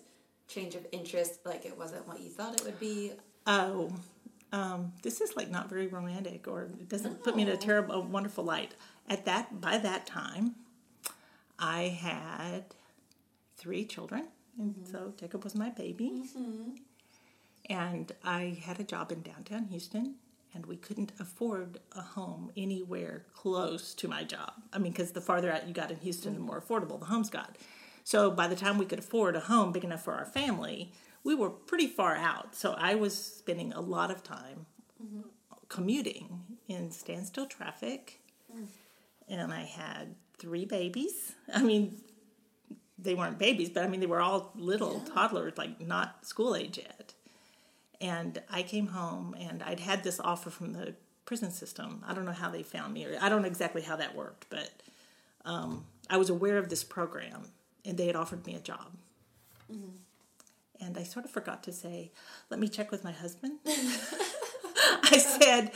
change 0.48 0.74
of 0.74 0.86
interest, 0.92 1.40
like 1.44 1.64
it 1.64 1.76
wasn't 1.76 2.06
what 2.06 2.20
you 2.20 2.28
thought 2.28 2.54
it 2.54 2.64
would 2.64 2.80
be? 2.80 3.12
Oh, 3.46 3.90
um, 4.52 4.92
this 5.02 5.20
is 5.20 5.36
like 5.36 5.50
not 5.50 5.68
very 5.68 5.86
romantic, 5.86 6.48
or 6.48 6.62
it 6.62 6.88
doesn't 6.88 7.22
put 7.22 7.36
me 7.36 7.42
in 7.42 7.48
a 7.48 7.56
terrible, 7.56 7.94
a 7.94 8.00
wonderful 8.00 8.44
light. 8.44 8.74
At 9.08 9.24
that, 9.24 9.60
by 9.60 9.78
that 9.78 10.06
time, 10.06 10.56
I 11.62 11.96
had 12.00 12.64
three 13.56 13.84
children, 13.84 14.26
and 14.58 14.74
mm-hmm. 14.74 14.90
so 14.90 15.14
Jacob 15.16 15.44
was 15.44 15.54
my 15.54 15.70
baby, 15.70 16.24
mm-hmm. 16.36 16.70
and 17.70 18.10
I 18.24 18.58
had 18.60 18.80
a 18.80 18.84
job 18.84 19.12
in 19.12 19.22
downtown 19.22 19.66
Houston, 19.66 20.16
and 20.52 20.66
we 20.66 20.76
couldn't 20.76 21.12
afford 21.20 21.78
a 21.94 22.00
home 22.02 22.50
anywhere 22.56 23.26
close 23.32 23.94
to 23.94 24.08
my 24.08 24.24
job. 24.24 24.54
I 24.72 24.78
mean, 24.78 24.90
because 24.90 25.12
the 25.12 25.20
farther 25.20 25.52
out 25.52 25.68
you 25.68 25.72
got 25.72 25.92
in 25.92 25.98
Houston, 25.98 26.34
the 26.34 26.40
more 26.40 26.60
affordable 26.60 26.98
the 26.98 27.06
homes 27.06 27.30
got. 27.30 27.56
So 28.02 28.32
by 28.32 28.48
the 28.48 28.56
time 28.56 28.76
we 28.76 28.84
could 28.84 28.98
afford 28.98 29.36
a 29.36 29.40
home 29.40 29.70
big 29.70 29.84
enough 29.84 30.02
for 30.02 30.14
our 30.14 30.26
family, 30.26 30.90
we 31.22 31.36
were 31.36 31.50
pretty 31.50 31.86
far 31.86 32.16
out. 32.16 32.56
So 32.56 32.74
I 32.76 32.96
was 32.96 33.16
spending 33.16 33.72
a 33.72 33.80
lot 33.80 34.10
of 34.10 34.24
time 34.24 34.66
mm-hmm. 35.00 35.20
commuting 35.68 36.40
in 36.66 36.90
standstill 36.90 37.46
traffic, 37.46 38.20
mm. 38.52 38.66
and 39.28 39.52
I 39.52 39.62
had 39.62 40.16
three 40.42 40.64
babies. 40.66 41.32
I 41.54 41.62
mean, 41.62 42.00
they 42.98 43.14
weren't 43.14 43.38
babies, 43.38 43.70
but 43.70 43.84
I 43.84 43.88
mean, 43.88 44.00
they 44.00 44.06
were 44.06 44.20
all 44.20 44.52
little 44.56 45.00
Yeah. 45.06 45.14
toddlers, 45.14 45.56
like 45.56 45.80
not 45.80 46.26
school 46.26 46.54
age 46.56 46.78
yet. 46.78 47.14
And 48.00 48.42
I 48.50 48.62
came 48.64 48.88
home 48.88 49.34
and 49.38 49.62
I'd 49.62 49.80
had 49.80 50.02
this 50.02 50.18
offer 50.20 50.50
from 50.50 50.72
the 50.72 50.94
prison 51.24 51.50
system. 51.52 52.02
I 52.06 52.12
don't 52.14 52.24
know 52.24 52.32
how 52.32 52.50
they 52.50 52.64
found 52.64 52.92
me, 52.92 53.06
or 53.06 53.16
I 53.20 53.28
don't 53.28 53.42
know 53.42 53.48
exactly 53.48 53.82
how 53.82 53.94
that 53.96 54.14
worked, 54.16 54.46
but 54.50 54.70
um, 55.44 55.84
I 56.10 56.16
was 56.16 56.28
aware 56.28 56.58
of 56.58 56.68
this 56.68 56.82
program 56.84 57.42
and 57.84 57.96
they 57.96 58.06
had 58.06 58.16
offered 58.16 58.44
me 58.46 58.54
a 58.56 58.60
job. 58.60 58.92
And 60.80 60.98
I 60.98 61.04
sort 61.04 61.24
of 61.24 61.30
forgot 61.30 61.62
to 61.64 61.72
say, 61.72 62.10
let 62.50 62.58
me 62.58 62.68
check 62.68 62.90
with 62.90 63.04
my 63.04 63.12
husband. 63.12 63.58
I 63.66 65.18
said, 65.18 65.70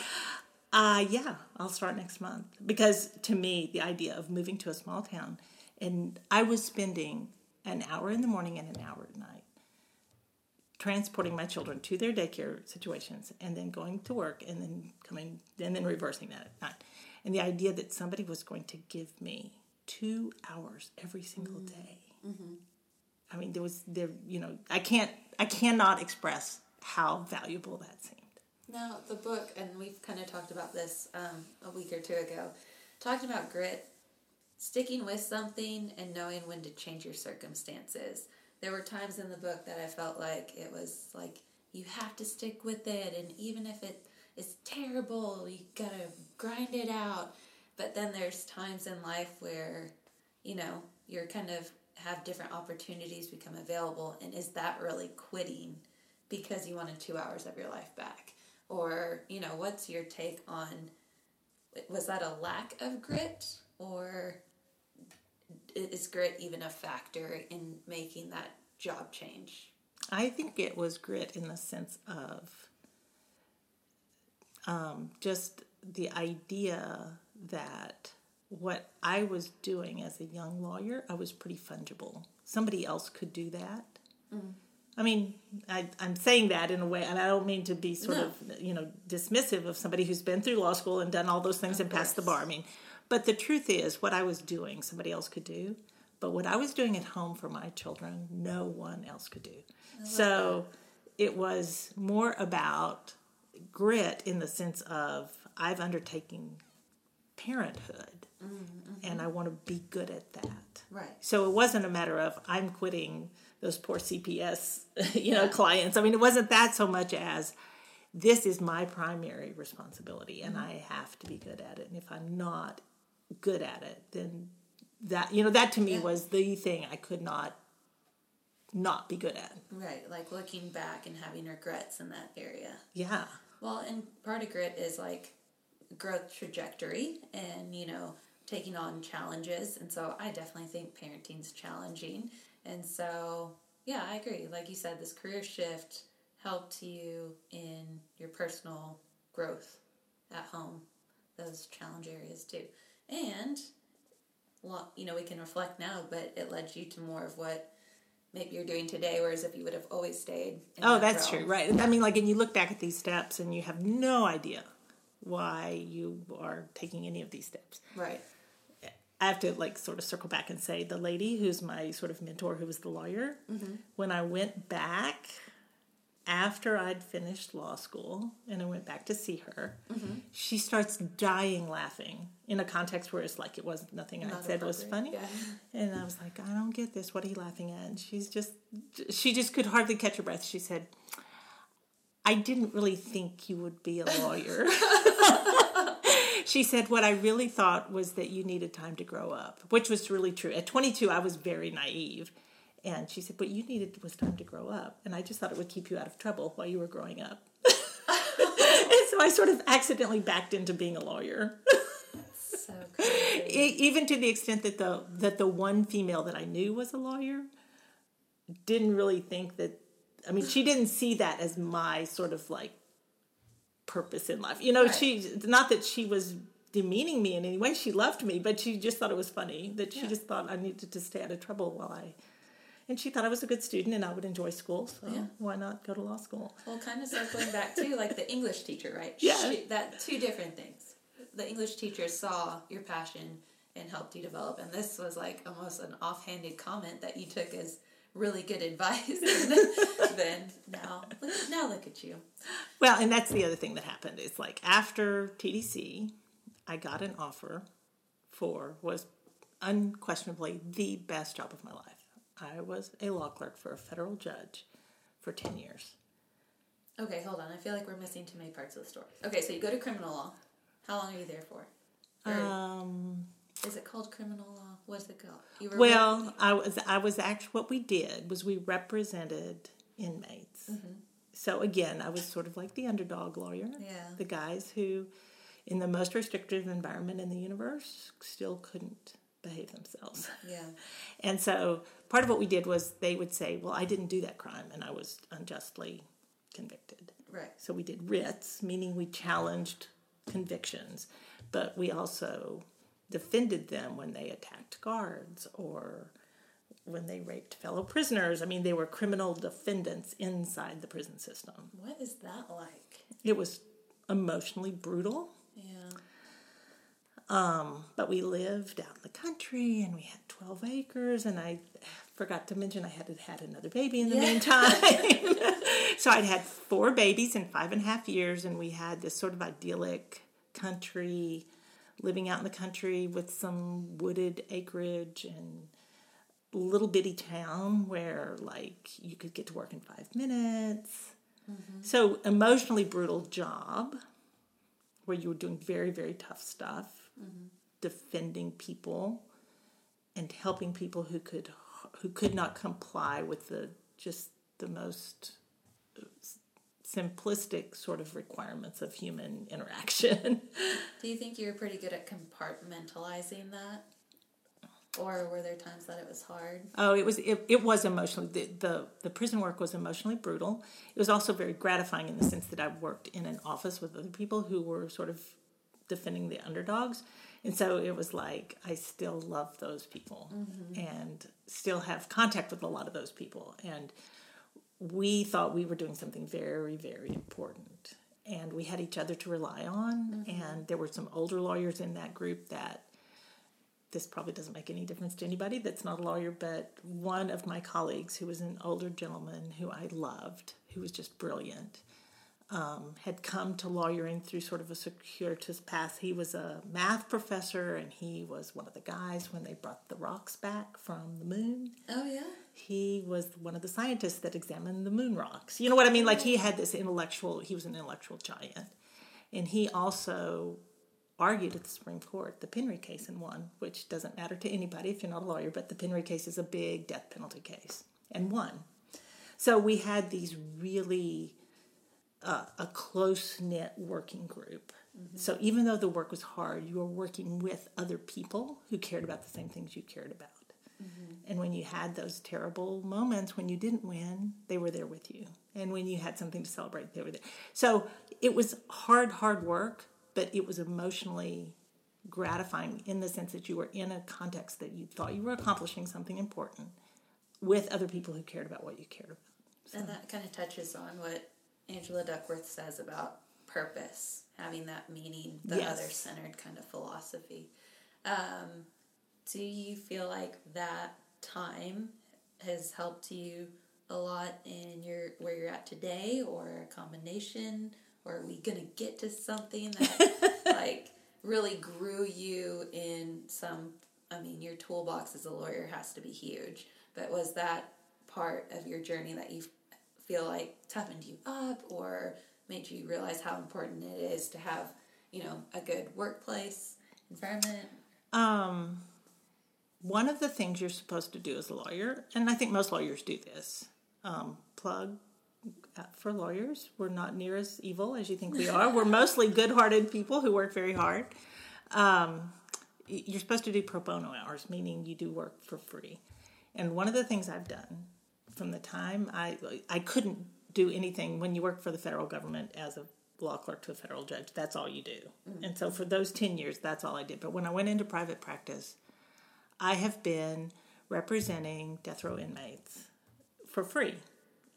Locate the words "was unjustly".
294.91-296.03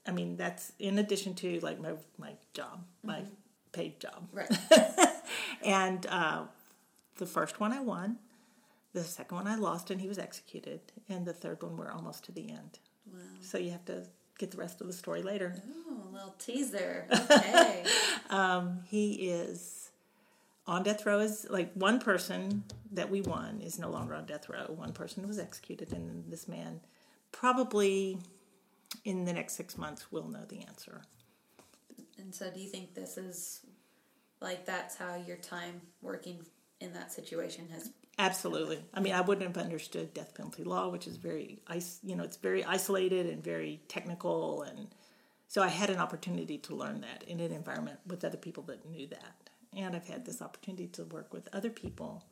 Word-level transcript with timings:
I 0.06 0.12
mean, 0.12 0.38
that's 0.38 0.74
in 0.80 1.00
addition 1.00 1.34
to 1.36 1.60
like 1.62 1.80
my 1.80 1.94
my 2.18 2.34
job, 2.54 2.84
my 3.04 3.24
paid 3.72 4.00
job. 4.00 4.28
Right. 4.32 4.52
And 5.62 6.06
uh, 6.08 6.44
the 7.18 7.26
first 7.26 7.60
one 7.60 7.74
I 7.74 7.82
won, 7.82 8.18
the 8.94 9.04
second 9.04 9.36
one 9.36 9.48
I 9.48 9.56
lost, 9.56 9.92
and 9.92 10.02
he 10.02 10.08
was 10.08 10.18
executed, 10.18 10.80
and 11.08 11.26
the 11.26 11.34
third 11.34 11.62
one 11.62 11.78
we're 11.78 11.92
almost 11.92 12.24
to 12.26 12.32
the 12.32 12.50
end. 12.50 12.80
Wow. 13.14 13.20
So 13.41 13.57
you 13.57 13.72
have 13.72 13.86
to 13.86 14.03
get 14.38 14.51
the 14.51 14.57
rest 14.57 14.82
of 14.82 14.88
the 14.88 14.93
story 14.93 15.22
later. 15.22 15.55
Oh, 15.89 16.10
a 16.10 16.14
little 16.14 16.36
teaser. 16.39 17.05
Okay. 17.12 17.84
Um, 18.30 18.82
he 18.86 19.14
is 19.32 19.89
on 20.68 20.84
death 20.84 21.03
row. 21.03 21.18
Is 21.20 21.47
like 21.49 21.72
one 21.74 21.99
person 21.99 22.64
that 22.91 23.10
we 23.10 23.22
won 23.22 23.60
is 23.60 23.80
no 23.80 23.89
longer 23.89 24.14
on 24.14 24.28
death 24.28 24.49
row. 24.49 24.66
One 24.68 24.93
person 24.93 25.28
was 25.28 25.39
executed, 25.39 25.91
and 25.93 26.30
this 26.32 26.47
man 26.47 26.82
probably 27.32 28.20
in 29.03 29.26
the 29.26 29.34
next 29.34 29.53
six 29.53 29.80
months 29.80 30.12
will 30.12 30.28
know 30.28 30.45
the 30.47 30.62
answer. 30.62 31.01
and 32.20 32.34
so 32.36 32.51
do 32.51 32.60
you 32.60 32.70
think 32.70 32.93
this 32.93 33.18
is 33.18 33.62
like 34.41 34.66
that's 34.66 34.95
how 34.95 35.16
your 35.16 35.38
time 35.38 35.82
working 36.01 36.45
in 36.80 36.93
that 36.93 37.12
situation 37.12 37.68
has 37.72 37.91
Absolutely. 38.20 38.80
I 38.94 39.00
mean, 39.00 39.14
I 39.14 39.22
wouldn't 39.22 39.48
have 39.48 39.64
understood 39.64 40.14
death 40.14 40.36
penalty 40.36 40.66
law, 40.66 40.90
which 40.90 41.08
is 41.08 41.16
very, 41.16 41.62
you 42.04 42.18
know, 42.18 42.24
it's 42.24 42.36
very 42.36 42.66
isolated 42.66 43.26
and 43.26 43.42
very 43.42 43.82
technical, 43.88 44.64
and 44.64 44.90
so 45.48 45.64
I 45.64 45.70
had 45.70 45.90
an 45.90 46.00
opportunity 46.00 46.58
to 46.60 46.76
learn 46.76 47.00
that 47.02 47.24
in 47.28 47.40
an 47.40 47.54
environment 47.54 48.00
with 48.06 48.26
other 48.26 48.38
people 48.38 48.62
that 48.64 48.86
knew 48.86 49.08
that, 49.08 49.50
and 49.76 49.96
I've 49.96 50.08
had 50.08 50.26
this 50.26 50.42
opportunity 50.42 50.88
to 50.88 51.06
work 51.06 51.34
with 51.34 51.48
other 51.54 51.70
people 51.70 52.26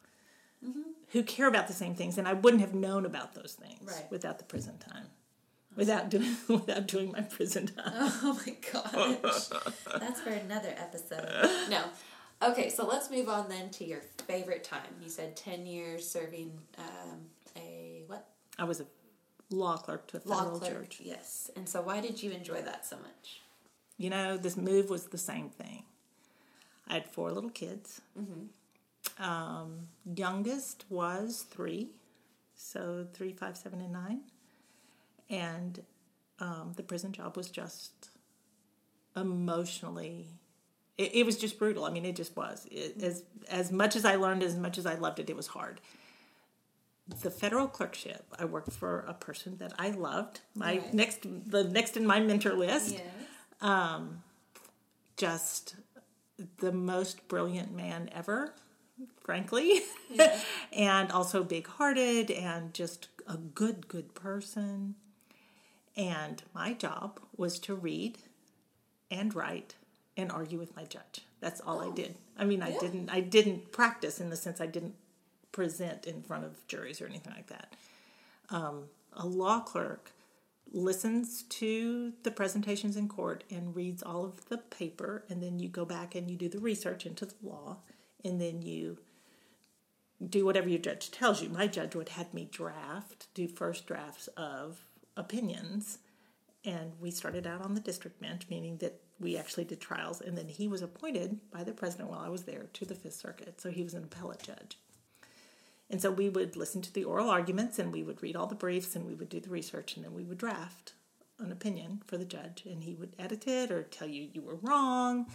mm-hmm. 0.64 0.82
who 1.14 1.24
care 1.24 1.48
about 1.48 1.68
the 1.70 1.74
same 1.74 1.96
things, 1.96 2.18
and 2.18 2.28
I 2.28 2.34
wouldn't 2.34 2.62
have 2.62 2.76
known 2.76 3.06
about 3.06 3.34
those 3.34 3.54
things 3.54 3.90
Right. 3.90 4.12
without 4.12 4.40
the 4.40 4.44
prison 4.44 4.78
time, 4.80 5.08
without 5.78 6.10
doing 6.10 6.36
without 6.50 6.88
doing 6.88 7.14
my 7.14 7.22
prison 7.22 7.72
oh 7.78 7.82
time. 7.82 8.12
Oh 8.24 8.42
my 8.46 8.56
gosh. 8.74 9.48
That's 10.00 10.20
for 10.20 10.32
another 10.32 10.76
episode. 10.78 11.30
No. 11.70 11.86
Okay, 12.42 12.70
so 12.70 12.86
let's 12.86 13.10
move 13.10 13.30
on 13.30 13.50
then 13.50 13.70
to 13.72 13.86
your 13.86 14.02
favorite 14.28 14.64
time. 14.64 14.82
You 15.02 15.10
said 15.10 15.36
10 15.36 15.66
years 15.66 16.08
serving 16.08 16.52
um, 16.78 17.20
a 17.56 18.04
what? 18.08 18.28
I 18.60 18.64
was 18.64 18.80
a 18.80 18.86
law 19.50 19.78
clerk 19.78 20.08
to 20.08 20.18
a 20.18 20.22
Law 20.26 20.38
federal 20.40 20.60
clerk. 20.60 20.90
judge. 20.90 21.02
Yes. 21.04 21.50
And 21.56 21.68
so 21.68 21.82
why 21.82 22.00
did 22.02 22.22
you 22.22 22.32
enjoy 22.32 22.62
that 22.62 22.86
so 22.86 22.98
much? 22.98 23.42
You 23.98 24.12
know, 24.12 24.38
this 24.38 24.56
move 24.56 24.90
was 24.90 25.06
the 25.08 25.18
same 25.18 25.50
thing. 25.50 25.84
I 26.88 26.94
had 26.96 27.08
four 27.08 27.32
little 27.32 27.50
kids. 27.50 28.02
Um, 29.20 29.88
youngest 30.16 30.86
was 30.90 31.46
three, 31.50 31.90
so 32.56 33.08
three, 33.14 33.34
five, 33.34 33.58
seven, 33.58 33.82
and 33.82 33.92
nine. 33.94 34.22
And 35.30 35.84
um, 36.40 36.74
the 36.76 36.84
prison 36.84 37.12
job 37.12 37.36
was 37.36 37.50
just 37.50 38.12
emotionally 39.16 40.28
It, 40.98 41.16
it 41.16 41.26
was 41.26 41.38
just 41.38 41.60
brutal. 41.60 41.86
I 41.86 41.89
mean, 41.91 42.06
it 42.06 42.16
just 42.16 42.36
was. 42.36 42.68
It, 42.72 43.02
as 43.02 43.24
as 43.50 43.72
much 43.72 43.95
as 43.95 44.06
I 44.06 44.16
learned, 44.16 44.43
as 44.43 44.56
much 44.56 44.78
as 44.78 44.86
I 44.86 44.95
loved 44.95 45.20
it, 45.20 45.30
it 45.30 45.36
was 45.36 45.48
hard. 45.48 45.80
The 47.22 47.32
federal 47.32 47.68
clerkship, 47.68 48.26
I 48.38 48.43
worked 48.45 48.74
for 48.74 49.00
a 49.08 49.14
person 49.14 49.58
that 49.58 49.74
I 49.80 49.91
loved. 49.91 50.41
My 50.56 50.80
Right. 50.80 50.93
next, 50.93 51.20
the 51.50 51.64
next 51.64 51.95
in 51.95 52.06
my 52.06 52.20
mentor 52.20 52.54
list. 52.54 52.95
Yes. 52.95 53.04
Um, 53.62 54.24
just 55.16 55.76
the 56.58 56.72
most 56.74 57.28
brilliant 57.30 57.74
man 57.74 58.10
ever, 58.14 58.54
frankly, 59.24 59.82
and 60.74 61.10
also 61.12 61.43
big 61.43 61.66
hearted 61.68 62.30
and 62.30 62.74
just 62.74 63.08
a 63.26 63.38
good, 63.38 63.88
good 63.88 64.14
person. 64.14 64.95
And 65.95 66.43
my 66.54 66.74
job 66.74 67.20
was 67.38 67.58
to 67.60 67.74
read 67.74 68.18
and 69.10 69.34
write 69.34 69.76
and 70.18 70.32
argue 70.32 70.57
with 70.59 70.76
my 70.76 70.84
judge. 70.84 71.22
That's 71.39 71.61
all 71.61 71.80
I 71.80 71.93
did. 71.93 72.15
I 72.38 72.43
mean, 72.43 72.61
I 72.61 72.70
Yeah. 72.70 72.80
didn't 72.80 73.09
I 73.09 73.22
didn't 73.22 73.72
practice 73.72 74.20
in 74.20 74.30
the 74.30 74.36
sense 74.36 74.59
I 74.59 74.65
didn't 74.65 74.95
present 75.51 76.05
in 76.05 76.22
front 76.24 76.43
of 76.43 76.68
juries 76.68 76.99
or 77.01 77.05
anything 77.05 77.34
like 77.34 77.47
that. 77.47 77.74
Um, 78.49 78.89
a 79.13 79.26
law 79.26 79.59
clerk 79.61 80.11
listens 80.72 81.43
to 81.43 82.13
the 82.24 82.32
presentations 82.32 82.97
in 82.97 83.07
court 83.07 83.43
and 83.49 83.76
reads 83.76 84.03
all 84.03 84.26
of 84.26 84.49
the 84.49 84.57
paper 84.57 85.24
and 85.30 85.41
then 85.41 85.59
you 85.59 85.70
go 85.70 85.86
back 85.86 86.13
and 86.13 86.30
you 86.30 86.36
do 86.36 86.49
the 86.49 86.59
research 86.59 87.05
into 87.05 87.26
the 87.26 87.36
law 87.41 87.78
and 88.26 88.41
then 88.41 88.61
you 88.61 88.97
do 90.30 90.43
whatever 90.45 90.68
your 90.68 90.80
judge 90.80 91.09
tells 91.09 91.41
you 91.41 91.47
my 91.47 91.68
judge 91.68 91.95
would 91.95 92.09
have 92.09 92.34
me 92.34 92.47
draft 92.51 93.28
do 93.34 93.47
first 93.47 93.88
drafts 93.88 94.28
of 94.36 94.82
opinions 95.15 95.99
and 96.65 96.91
we 96.99 97.11
started 97.11 97.47
out 97.47 97.61
on 97.61 97.74
the 97.74 97.80
district 97.80 98.20
bench 98.20 98.43
meaning 98.49 98.76
that 98.78 98.99
we 99.20 99.38
actually 99.38 99.63
did 99.63 99.80
trials 99.80 100.22
and 100.22 100.38
then 100.38 100.47
he 100.47 100.68
was 100.68 100.82
appointed 100.82 101.39
by 101.51 101.63
the 101.63 101.74
president 101.74 102.09
while 102.09 102.20
i 102.20 102.30
was 102.30 102.43
there 102.43 102.68
to 102.74 102.86
the 102.86 102.95
fifth 102.95 103.15
circuit 103.15 103.59
so 103.59 103.70
he 103.70 103.84
was 103.84 103.93
an 103.93 104.03
appellate 104.03 104.41
judge 104.41 104.78
and 105.89 106.01
so 106.01 106.11
we 106.11 106.30
would 106.30 106.55
listen 106.57 106.82
to 106.82 106.93
the 106.93 107.03
oral 107.03 107.30
arguments 107.30 107.80
and 107.80 107.93
we 107.93 108.03
would 108.03 108.22
read 108.22 108.36
all 108.36 108.47
the 108.47 108.55
briefs 108.55 108.95
and 108.95 109.05
we 109.05 109.15
would 109.15 109.30
do 109.30 109.39
the 109.39 109.49
research 109.49 109.95
and 109.95 110.03
then 110.03 110.13
we 110.13 110.24
would 110.24 110.38
draft 110.38 110.93
an 111.39 111.51
opinion 111.51 112.01
for 112.05 112.18
the 112.18 112.26
judge 112.26 112.63
and 112.65 112.84
he 112.84 112.95
would 112.95 113.15
edit 113.18 113.47
it 113.47 113.72
or 113.72 113.84
tell 113.84 114.07
you 114.07 114.28
you 114.34 114.41
were 114.41 114.55
wrong. 114.55 115.28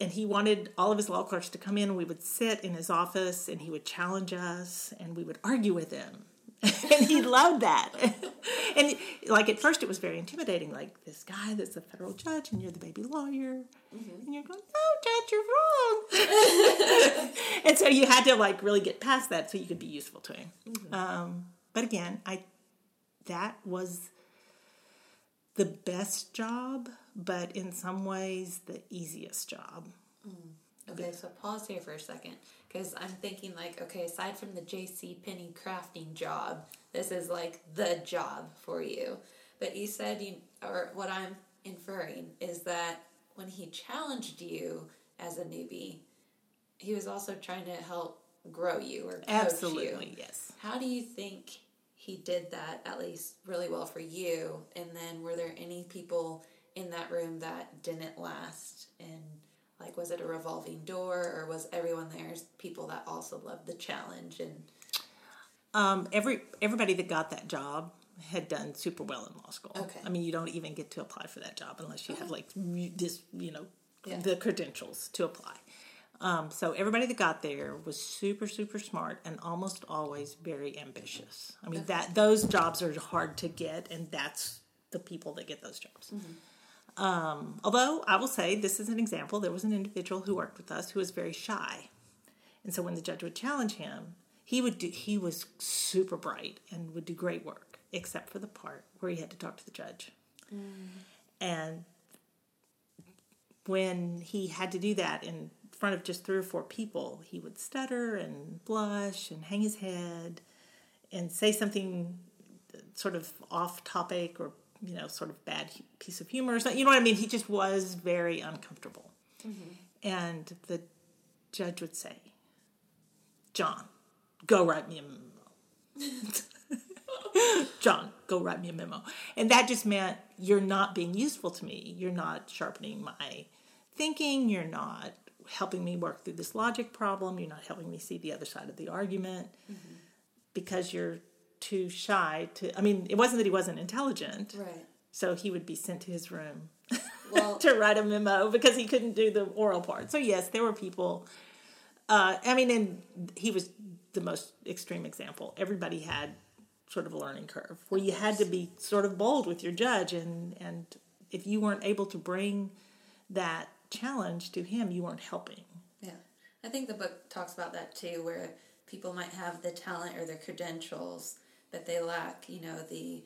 And 0.00 0.10
he 0.10 0.26
wanted 0.26 0.72
all 0.76 0.90
of 0.90 0.98
his 0.98 1.08
law 1.08 1.22
clerks 1.22 1.48
to 1.50 1.58
come 1.58 1.78
in 1.78 1.96
we 1.96 2.04
would 2.04 2.22
sit 2.22 2.60
in 2.60 2.74
his 2.74 2.90
office 2.90 3.48
and 3.48 3.60
he 3.60 3.70
would 3.70 3.84
challenge 3.84 4.32
us 4.32 4.92
and 4.98 5.16
we 5.16 5.24
would 5.24 5.38
argue 5.44 5.74
with 5.74 5.92
him. 5.92 6.24
and 6.92 7.06
he 7.06 7.22
loved 7.22 7.62
that. 7.62 7.90
and 8.76 8.96
like 9.26 9.48
at 9.48 9.58
first 9.58 9.82
it 9.82 9.88
was 9.88 9.98
very 9.98 10.18
intimidating, 10.18 10.72
like 10.72 11.04
this 11.04 11.24
guy 11.24 11.54
that's 11.54 11.76
a 11.76 11.80
federal 11.80 12.12
judge 12.12 12.52
and 12.52 12.62
you're 12.62 12.70
the 12.70 12.78
baby 12.78 13.02
lawyer. 13.02 13.62
Mm-hmm. 13.94 14.26
And 14.26 14.34
you're 14.34 14.42
going, 14.42 14.60
no, 14.60 14.80
judge, 15.04 15.32
you're 15.32 15.44
wrong. 17.22 17.30
and 17.64 17.78
so 17.78 17.88
you 17.88 18.06
had 18.06 18.24
to 18.24 18.36
like 18.36 18.62
really 18.62 18.80
get 18.80 19.00
past 19.00 19.30
that 19.30 19.50
so 19.50 19.58
you 19.58 19.66
could 19.66 19.78
be 19.78 19.86
useful 19.86 20.20
to 20.22 20.32
him. 20.32 20.52
Mm-hmm. 20.68 20.94
Um, 20.94 21.46
but 21.72 21.84
again, 21.84 22.20
I 22.24 22.42
that 23.26 23.56
was 23.64 24.10
the 25.54 25.64
best 25.64 26.34
job, 26.34 26.88
but 27.16 27.52
in 27.52 27.72
some 27.72 28.04
ways 28.04 28.60
the 28.66 28.80
easiest 28.90 29.48
job. 29.48 29.88
Mm. 30.26 30.90
Okay, 30.90 31.12
so 31.12 31.28
pause 31.28 31.66
here 31.66 31.80
for 31.80 31.92
a 31.92 31.98
second 31.98 32.36
because 32.74 32.94
I'm 32.96 33.08
thinking 33.08 33.54
like, 33.54 33.80
okay, 33.80 34.02
aside 34.02 34.36
from 34.36 34.52
the 34.54 34.60
J.C. 34.60 35.20
Penney 35.24 35.54
crafting 35.64 36.12
job, 36.12 36.66
this 36.92 37.12
is 37.12 37.28
like 37.28 37.60
the 37.74 38.02
job 38.04 38.50
for 38.56 38.82
you. 38.82 39.16
But 39.60 39.76
you 39.76 39.86
said 39.86 40.20
you, 40.20 40.34
or 40.60 40.90
what 40.94 41.08
I'm 41.08 41.36
inferring 41.64 42.30
is 42.40 42.62
that 42.62 42.96
when 43.36 43.46
he 43.46 43.66
challenged 43.66 44.40
you 44.40 44.88
as 45.20 45.38
a 45.38 45.44
newbie, 45.44 45.98
he 46.78 46.94
was 46.94 47.06
also 47.06 47.36
trying 47.36 47.64
to 47.66 47.70
help 47.70 48.20
grow 48.50 48.78
you 48.78 49.08
or 49.08 49.18
coach 49.18 49.28
you. 49.28 49.34
Absolutely, 49.34 50.16
yes. 50.18 50.52
How 50.58 50.76
do 50.76 50.86
you 50.86 51.02
think 51.02 51.52
he 51.94 52.16
did 52.16 52.50
that 52.50 52.82
at 52.84 52.98
least 52.98 53.36
really 53.46 53.68
well 53.68 53.86
for 53.86 54.00
you? 54.00 54.64
And 54.74 54.86
then 54.92 55.22
were 55.22 55.36
there 55.36 55.54
any 55.56 55.84
people 55.84 56.44
in 56.74 56.90
that 56.90 57.12
room 57.12 57.38
that 57.38 57.84
didn't 57.84 58.18
last? 58.18 58.88
And 58.98 59.22
like, 59.84 59.96
was 59.96 60.10
it 60.10 60.20
a 60.20 60.26
revolving 60.26 60.80
door 60.84 61.16
or 61.36 61.46
was 61.48 61.68
everyone 61.72 62.08
there 62.10 62.34
people 62.58 62.86
that 62.88 63.02
also 63.06 63.40
loved 63.44 63.66
the 63.66 63.74
challenge? 63.74 64.40
And 64.40 64.62
Um, 65.74 66.08
every 66.12 66.42
everybody 66.62 66.94
that 66.94 67.08
got 67.08 67.30
that 67.30 67.48
job 67.48 67.92
had 68.30 68.46
done 68.48 68.74
super 68.74 69.02
well 69.02 69.26
in 69.26 69.36
law 69.42 69.50
school. 69.50 69.72
Okay. 69.76 70.00
I 70.04 70.08
mean, 70.08 70.22
you 70.22 70.30
don't 70.32 70.48
even 70.48 70.72
get 70.74 70.90
to 70.92 71.00
apply 71.00 71.26
for 71.26 71.40
that 71.40 71.56
job 71.56 71.76
unless 71.80 72.08
you 72.08 72.14
have 72.14 72.30
like 72.30 72.46
this, 72.54 73.22
you 73.32 73.50
know, 73.50 73.66
Yeah. 74.06 74.18
the 74.20 74.36
credentials 74.36 75.08
to 75.14 75.24
apply. 75.24 75.56
Um, 76.20 76.50
so 76.50 76.72
everybody 76.72 77.06
that 77.06 77.16
got 77.16 77.42
there 77.42 77.74
was 77.84 78.00
super, 78.00 78.46
super 78.46 78.78
smart 78.78 79.20
and 79.24 79.38
almost 79.40 79.84
always 79.88 80.34
very 80.34 80.78
ambitious. 80.78 81.52
I 81.64 81.68
mean, 81.68 81.84
that 81.86 82.14
those 82.14 82.44
jobs 82.44 82.80
are 82.82 82.98
hard 82.98 83.36
to 83.38 83.48
get, 83.48 83.90
and 83.90 84.08
that's 84.12 84.60
the 84.92 85.00
people 85.00 85.34
that 85.34 85.48
get 85.48 85.60
those 85.60 85.80
jobs. 85.80 86.12
Um, 86.96 87.58
although 87.64 88.04
I 88.06 88.16
will 88.16 88.28
say, 88.28 88.54
this 88.54 88.78
is 88.78 88.88
an 88.88 88.98
example. 89.00 89.40
There 89.40 89.50
was 89.50 89.64
an 89.64 89.72
individual 89.72 90.22
who 90.22 90.36
worked 90.36 90.58
with 90.58 90.70
us 90.70 90.90
who 90.90 91.00
was 91.00 91.10
very 91.10 91.32
shy, 91.32 91.90
and 92.62 92.72
so 92.72 92.82
when 92.82 92.94
the 92.94 93.02
judge 93.02 93.22
would 93.22 93.34
challenge 93.34 93.74
him, 93.74 94.14
he 94.44 94.60
would 94.60 94.78
do. 94.78 94.88
He 94.88 95.18
was 95.18 95.46
super 95.58 96.16
bright 96.16 96.60
and 96.70 96.94
would 96.94 97.04
do 97.04 97.14
great 97.14 97.44
work, 97.44 97.80
except 97.92 98.30
for 98.30 98.38
the 98.38 98.46
part 98.46 98.84
where 99.00 99.10
he 99.10 99.20
had 99.20 99.30
to 99.30 99.36
talk 99.36 99.56
to 99.56 99.64
the 99.64 99.70
judge. 99.72 100.12
And 101.40 101.84
when 103.66 104.20
he 104.20 104.48
had 104.48 104.70
to 104.72 104.78
do 104.78 104.94
that 104.94 105.24
in 105.24 105.50
front 105.72 105.94
of 105.94 106.04
just 106.04 106.24
three 106.24 106.36
or 106.36 106.42
four 106.42 106.62
people, 106.62 107.22
he 107.24 107.40
would 107.40 107.58
stutter 107.58 108.14
and 108.14 108.64
blush 108.64 109.30
and 109.30 109.44
hang 109.44 109.62
his 109.62 109.76
head 109.76 110.40
and 111.10 111.32
say 111.32 111.50
something 111.52 112.18
sort 112.94 113.16
of 113.16 113.32
off 113.50 113.82
topic 113.84 114.38
or 114.38 114.52
you 114.84 114.94
know 114.94 115.08
sort 115.08 115.30
of 115.30 115.44
bad 115.44 115.70
piece 115.98 116.20
of 116.20 116.28
humor 116.28 116.54
or 116.54 116.60
something. 116.60 116.78
You 116.78 116.84
know 116.84 116.90
what 116.90 117.00
I 117.00 117.02
mean? 117.02 117.14
He 117.14 117.26
just 117.26 117.48
was 117.48 117.94
very 117.94 118.40
uncomfortable. 118.40 119.10
Mm-hmm. 119.46 119.70
And 120.02 120.54
the 120.66 120.80
judge 121.52 121.80
would 121.80 121.96
say, 121.96 122.16
"John, 123.54 123.84
go 124.46 124.64
write 124.64 124.88
me 124.88 124.98
a 124.98 125.02
memo." 125.02 125.20
John, 127.80 128.10
go 128.26 128.40
write 128.40 128.60
me 128.60 128.68
a 128.68 128.72
memo. 128.72 129.02
And 129.36 129.50
that 129.50 129.68
just 129.68 129.84
meant 129.84 130.18
you're 130.38 130.60
not 130.60 130.94
being 130.94 131.14
useful 131.14 131.50
to 131.50 131.64
me. 131.64 131.94
You're 131.98 132.12
not 132.12 132.48
sharpening 132.48 133.02
my 133.02 133.46
thinking. 133.96 134.48
You're 134.48 134.64
not 134.64 135.12
helping 135.48 135.84
me 135.84 135.96
work 135.96 136.24
through 136.24 136.34
this 136.34 136.54
logic 136.54 136.92
problem. 136.92 137.38
You're 137.38 137.48
not 137.48 137.64
helping 137.66 137.90
me 137.90 137.98
see 137.98 138.18
the 138.18 138.32
other 138.32 138.44
side 138.44 138.68
of 138.68 138.76
the 138.76 138.88
argument 138.88 139.48
mm-hmm. 139.70 139.94
because 140.54 140.92
you're 140.92 141.18
too 141.64 141.88
shy 141.88 142.48
to. 142.54 142.76
I 142.78 142.82
mean, 142.82 143.06
it 143.08 143.16
wasn't 143.16 143.38
that 143.38 143.46
he 143.46 143.50
wasn't 143.50 143.78
intelligent. 143.78 144.54
right. 144.58 144.84
So 145.12 145.34
he 145.34 145.50
would 145.50 145.64
be 145.64 145.76
sent 145.76 146.00
to 146.02 146.10
his 146.10 146.32
room 146.32 146.68
Well, 147.32 147.56
to 147.64 147.74
write 147.74 147.96
a 147.98 148.02
memo 148.02 148.50
because 148.50 148.76
he 148.76 148.86
couldn't 148.86 149.14
do 149.14 149.30
the 149.30 149.44
oral 149.44 149.80
part. 149.80 150.10
So 150.10 150.18
yes, 150.18 150.48
there 150.48 150.62
were 150.62 150.72
people. 150.72 151.26
Uh, 152.08 152.36
I 152.44 152.54
mean, 152.54 152.70
and 152.70 153.02
he 153.36 153.50
was 153.50 153.70
the 154.12 154.20
most 154.20 154.52
extreme 154.66 155.06
example. 155.06 155.54
Everybody 155.56 156.00
had 156.00 156.30
sort 156.90 157.06
of 157.06 157.12
a 157.12 157.18
learning 157.18 157.46
curve 157.46 157.78
where 157.88 158.00
you 158.00 158.12
had 158.12 158.36
to 158.38 158.44
be 158.44 158.70
sort 158.76 159.04
of 159.04 159.16
bold 159.16 159.46
with 159.46 159.62
your 159.62 159.72
judge, 159.72 160.12
and 160.12 160.56
and 160.60 160.84
if 161.30 161.46
you 161.46 161.60
weren't 161.60 161.84
able 161.84 162.06
to 162.06 162.18
bring 162.18 162.70
that 163.30 163.68
challenge 163.90 164.52
to 164.52 164.62
him, 164.62 164.90
you 164.90 165.02
weren't 165.02 165.20
helping. 165.20 165.64
Yeah. 166.00 166.10
I 166.64 166.68
think 166.68 166.88
the 166.88 166.94
book 166.94 167.28
talks 167.30 167.54
about 167.54 167.72
that 167.72 167.94
too, 167.94 168.22
where 168.24 168.50
people 168.86 169.14
might 169.14 169.32
have 169.32 169.62
the 169.62 169.70
talent 169.70 170.16
or 170.18 170.26
the 170.26 170.36
credentials, 170.36 171.36
but 171.74 171.86
they 171.86 172.00
lack, 172.00 172.44
you 172.48 172.60
know, 172.60 172.76
the 172.88 173.24